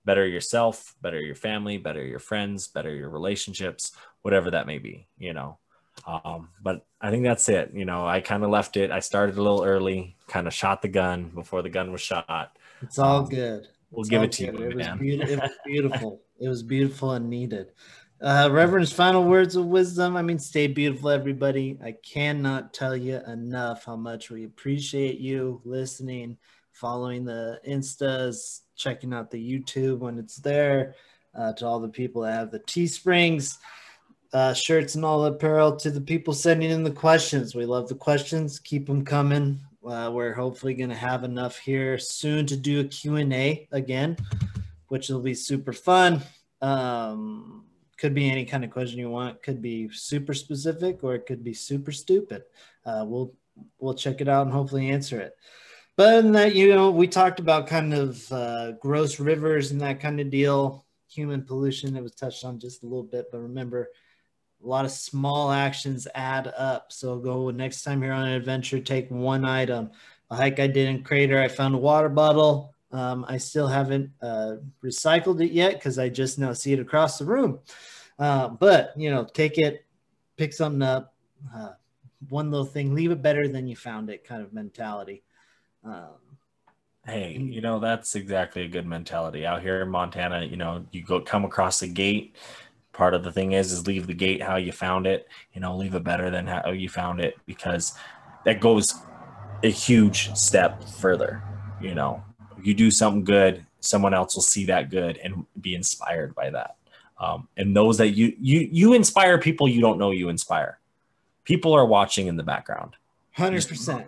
better 0.04 0.26
yourself, 0.26 0.94
better 1.00 1.20
your 1.20 1.34
family, 1.34 1.78
better 1.78 2.04
your 2.04 2.18
friends, 2.18 2.68
better 2.68 2.94
your 2.94 3.08
relationships, 3.08 3.92
whatever 4.20 4.50
that 4.50 4.66
may 4.66 4.78
be, 4.78 5.06
you 5.18 5.32
know. 5.32 5.58
Um, 6.06 6.50
but 6.62 6.84
I 7.00 7.10
think 7.10 7.24
that's 7.24 7.48
it. 7.48 7.72
You 7.74 7.84
know, 7.84 8.06
I 8.06 8.20
kind 8.20 8.44
of 8.44 8.50
left 8.50 8.76
it. 8.76 8.90
I 8.90 9.00
started 9.00 9.36
a 9.36 9.42
little 9.42 9.64
early, 9.64 10.16
kind 10.26 10.46
of 10.46 10.54
shot 10.54 10.82
the 10.82 10.88
gun 10.88 11.30
before 11.34 11.62
the 11.62 11.68
gun 11.68 11.92
was 11.92 12.00
shot. 12.00 12.56
It's 12.82 12.98
all 12.98 13.20
um, 13.20 13.28
good. 13.28 13.68
We'll 13.90 14.00
it's 14.02 14.10
give 14.10 14.22
it 14.22 14.32
to 14.32 14.46
good. 14.46 14.58
you, 14.58 14.68
it 14.70 14.76
man. 14.76 14.92
Was 14.92 15.00
be- 15.00 15.20
it 15.20 15.40
was 15.40 15.50
beautiful. 15.66 16.20
it 16.40 16.48
was 16.48 16.62
beautiful 16.62 17.12
and 17.12 17.28
needed. 17.28 17.72
Uh, 18.20 18.48
Reverend's 18.52 18.92
final 18.92 19.24
words 19.24 19.56
of 19.56 19.66
wisdom. 19.66 20.16
I 20.16 20.22
mean, 20.22 20.38
stay 20.38 20.68
beautiful, 20.68 21.10
everybody. 21.10 21.78
I 21.84 21.92
cannot 21.92 22.72
tell 22.72 22.96
you 22.96 23.20
enough 23.26 23.84
how 23.84 23.96
much 23.96 24.30
we 24.30 24.44
appreciate 24.44 25.18
you 25.18 25.60
listening 25.64 26.38
following 26.72 27.24
the 27.24 27.60
Instas, 27.66 28.60
checking 28.76 29.12
out 29.12 29.30
the 29.30 29.38
YouTube 29.38 29.98
when 29.98 30.18
it's 30.18 30.36
there, 30.36 30.94
uh, 31.34 31.52
to 31.54 31.66
all 31.66 31.80
the 31.80 31.88
people 31.88 32.22
that 32.22 32.32
have 32.32 32.50
the 32.50 32.58
Teesprings 32.60 33.58
uh, 34.32 34.54
shirts 34.54 34.94
and 34.94 35.04
all 35.04 35.22
the 35.22 35.32
apparel, 35.32 35.76
to 35.76 35.90
the 35.90 36.00
people 36.00 36.34
sending 36.34 36.70
in 36.70 36.82
the 36.82 36.90
questions. 36.90 37.54
We 37.54 37.66
love 37.66 37.88
the 37.88 37.94
questions. 37.94 38.58
Keep 38.58 38.86
them 38.86 39.04
coming. 39.04 39.60
Uh, 39.86 40.10
we're 40.12 40.32
hopefully 40.32 40.74
going 40.74 40.90
to 40.90 40.96
have 40.96 41.24
enough 41.24 41.58
here 41.58 41.98
soon 41.98 42.46
to 42.46 42.56
do 42.56 42.80
a 42.80 42.84
Q&A 42.84 43.68
again, 43.72 44.16
which 44.88 45.08
will 45.08 45.20
be 45.20 45.34
super 45.34 45.72
fun. 45.72 46.22
Um, 46.60 47.64
could 47.98 48.14
be 48.14 48.30
any 48.30 48.44
kind 48.44 48.64
of 48.64 48.70
question 48.70 48.98
you 48.98 49.10
want. 49.10 49.42
Could 49.42 49.60
be 49.60 49.88
super 49.92 50.34
specific 50.34 51.04
or 51.04 51.14
it 51.14 51.26
could 51.26 51.44
be 51.44 51.54
super 51.54 51.92
stupid. 51.92 52.42
Uh, 52.84 53.04
we'll 53.06 53.32
we'll 53.78 53.94
check 53.94 54.20
it 54.20 54.28
out 54.28 54.46
and 54.46 54.52
hopefully 54.52 54.90
answer 54.90 55.20
it. 55.20 55.36
But 55.96 56.22
than 56.22 56.32
that, 56.32 56.54
you 56.54 56.74
know, 56.74 56.90
we 56.90 57.06
talked 57.06 57.38
about 57.38 57.66
kind 57.66 57.92
of 57.92 58.32
uh, 58.32 58.72
gross 58.72 59.20
rivers 59.20 59.72
and 59.72 59.80
that 59.82 60.00
kind 60.00 60.20
of 60.20 60.30
deal, 60.30 60.86
human 61.08 61.42
pollution. 61.42 61.96
It 61.96 62.02
was 62.02 62.14
touched 62.14 62.44
on 62.44 62.58
just 62.58 62.82
a 62.82 62.86
little 62.86 63.02
bit, 63.02 63.26
but 63.30 63.40
remember, 63.40 63.90
a 64.62 64.66
lot 64.66 64.84
of 64.84 64.90
small 64.90 65.50
actions 65.50 66.06
add 66.14 66.52
up. 66.56 66.92
So 66.92 67.18
go 67.18 67.50
next 67.50 67.82
time 67.82 68.02
you're 68.02 68.12
on 68.12 68.28
an 68.28 68.34
adventure, 68.34 68.80
take 68.80 69.10
one 69.10 69.44
item. 69.44 69.90
A 70.30 70.36
hike 70.36 70.60
I 70.60 70.66
did 70.66 70.88
in 70.88 71.02
Crater, 71.02 71.40
I 71.40 71.48
found 71.48 71.74
a 71.74 71.78
water 71.78 72.08
bottle. 72.08 72.74
Um, 72.90 73.24
I 73.28 73.38
still 73.38 73.66
haven't 73.66 74.10
uh, 74.22 74.56
recycled 74.82 75.42
it 75.42 75.52
yet 75.52 75.74
because 75.74 75.98
I 75.98 76.08
just 76.08 76.38
now 76.38 76.52
see 76.52 76.72
it 76.72 76.78
across 76.78 77.18
the 77.18 77.24
room. 77.24 77.58
Uh, 78.18 78.48
but 78.48 78.92
you 78.96 79.10
know, 79.10 79.24
take 79.24 79.58
it, 79.58 79.84
pick 80.36 80.52
something 80.52 80.82
up, 80.82 81.14
uh, 81.54 81.72
one 82.28 82.50
little 82.50 82.66
thing, 82.66 82.94
leave 82.94 83.10
it 83.10 83.20
better 83.20 83.48
than 83.48 83.66
you 83.66 83.76
found 83.76 84.10
it, 84.10 84.24
kind 84.24 84.42
of 84.42 84.52
mentality. 84.52 85.22
Um, 85.84 86.22
hey, 87.06 87.36
you 87.38 87.60
know 87.60 87.78
that's 87.80 88.14
exactly 88.14 88.62
a 88.62 88.68
good 88.68 88.86
mentality 88.86 89.46
out 89.46 89.62
here 89.62 89.82
in 89.82 89.88
Montana. 89.88 90.44
You 90.44 90.56
know, 90.56 90.84
you 90.92 91.02
go 91.02 91.20
come 91.20 91.44
across 91.44 91.80
the 91.80 91.88
gate. 91.88 92.36
Part 92.92 93.14
of 93.14 93.24
the 93.24 93.32
thing 93.32 93.52
is 93.52 93.72
is 93.72 93.86
leave 93.86 94.06
the 94.06 94.14
gate 94.14 94.42
how 94.42 94.56
you 94.56 94.72
found 94.72 95.06
it. 95.06 95.28
You 95.54 95.60
know, 95.60 95.76
leave 95.76 95.94
it 95.94 96.04
better 96.04 96.30
than 96.30 96.46
how 96.46 96.70
you 96.70 96.88
found 96.88 97.20
it 97.20 97.36
because 97.46 97.94
that 98.44 98.60
goes 98.60 98.94
a 99.62 99.70
huge 99.70 100.34
step 100.36 100.84
further. 100.84 101.42
You 101.80 101.94
know, 101.94 102.22
you 102.62 102.74
do 102.74 102.90
something 102.90 103.24
good, 103.24 103.66
someone 103.80 104.14
else 104.14 104.34
will 104.34 104.42
see 104.42 104.66
that 104.66 104.90
good 104.90 105.18
and 105.18 105.46
be 105.60 105.74
inspired 105.74 106.34
by 106.34 106.50
that. 106.50 106.76
Um, 107.18 107.48
and 107.56 107.76
those 107.76 107.98
that 107.98 108.10
you 108.10 108.34
you 108.40 108.68
you 108.70 108.92
inspire 108.94 109.38
people 109.38 109.68
you 109.68 109.80
don't 109.80 109.98
know 109.98 110.10
you 110.10 110.28
inspire. 110.28 110.78
People 111.44 111.72
are 111.72 111.86
watching 111.86 112.28
in 112.28 112.36
the 112.36 112.42
background. 112.42 112.94
Hundred 113.32 113.66
percent, 113.66 114.06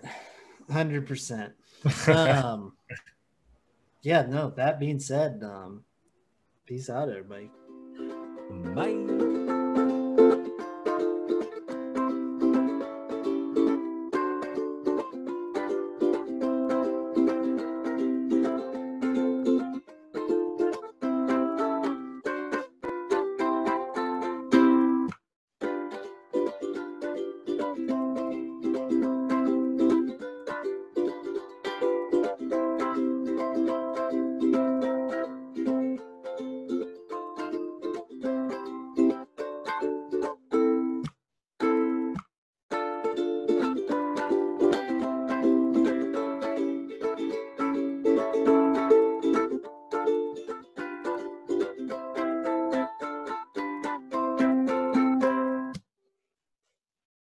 hundred 0.71 1.07
percent 1.07 1.55
um, 2.09 2.73
yeah, 4.03 4.23
no, 4.23 4.51
that 4.57 4.79
being 4.79 5.01
said, 5.01 5.43
um, 5.43 5.85
peace 6.67 6.91
out, 6.91 7.09
everybody. 7.09 7.51
Bye. 8.75 9.64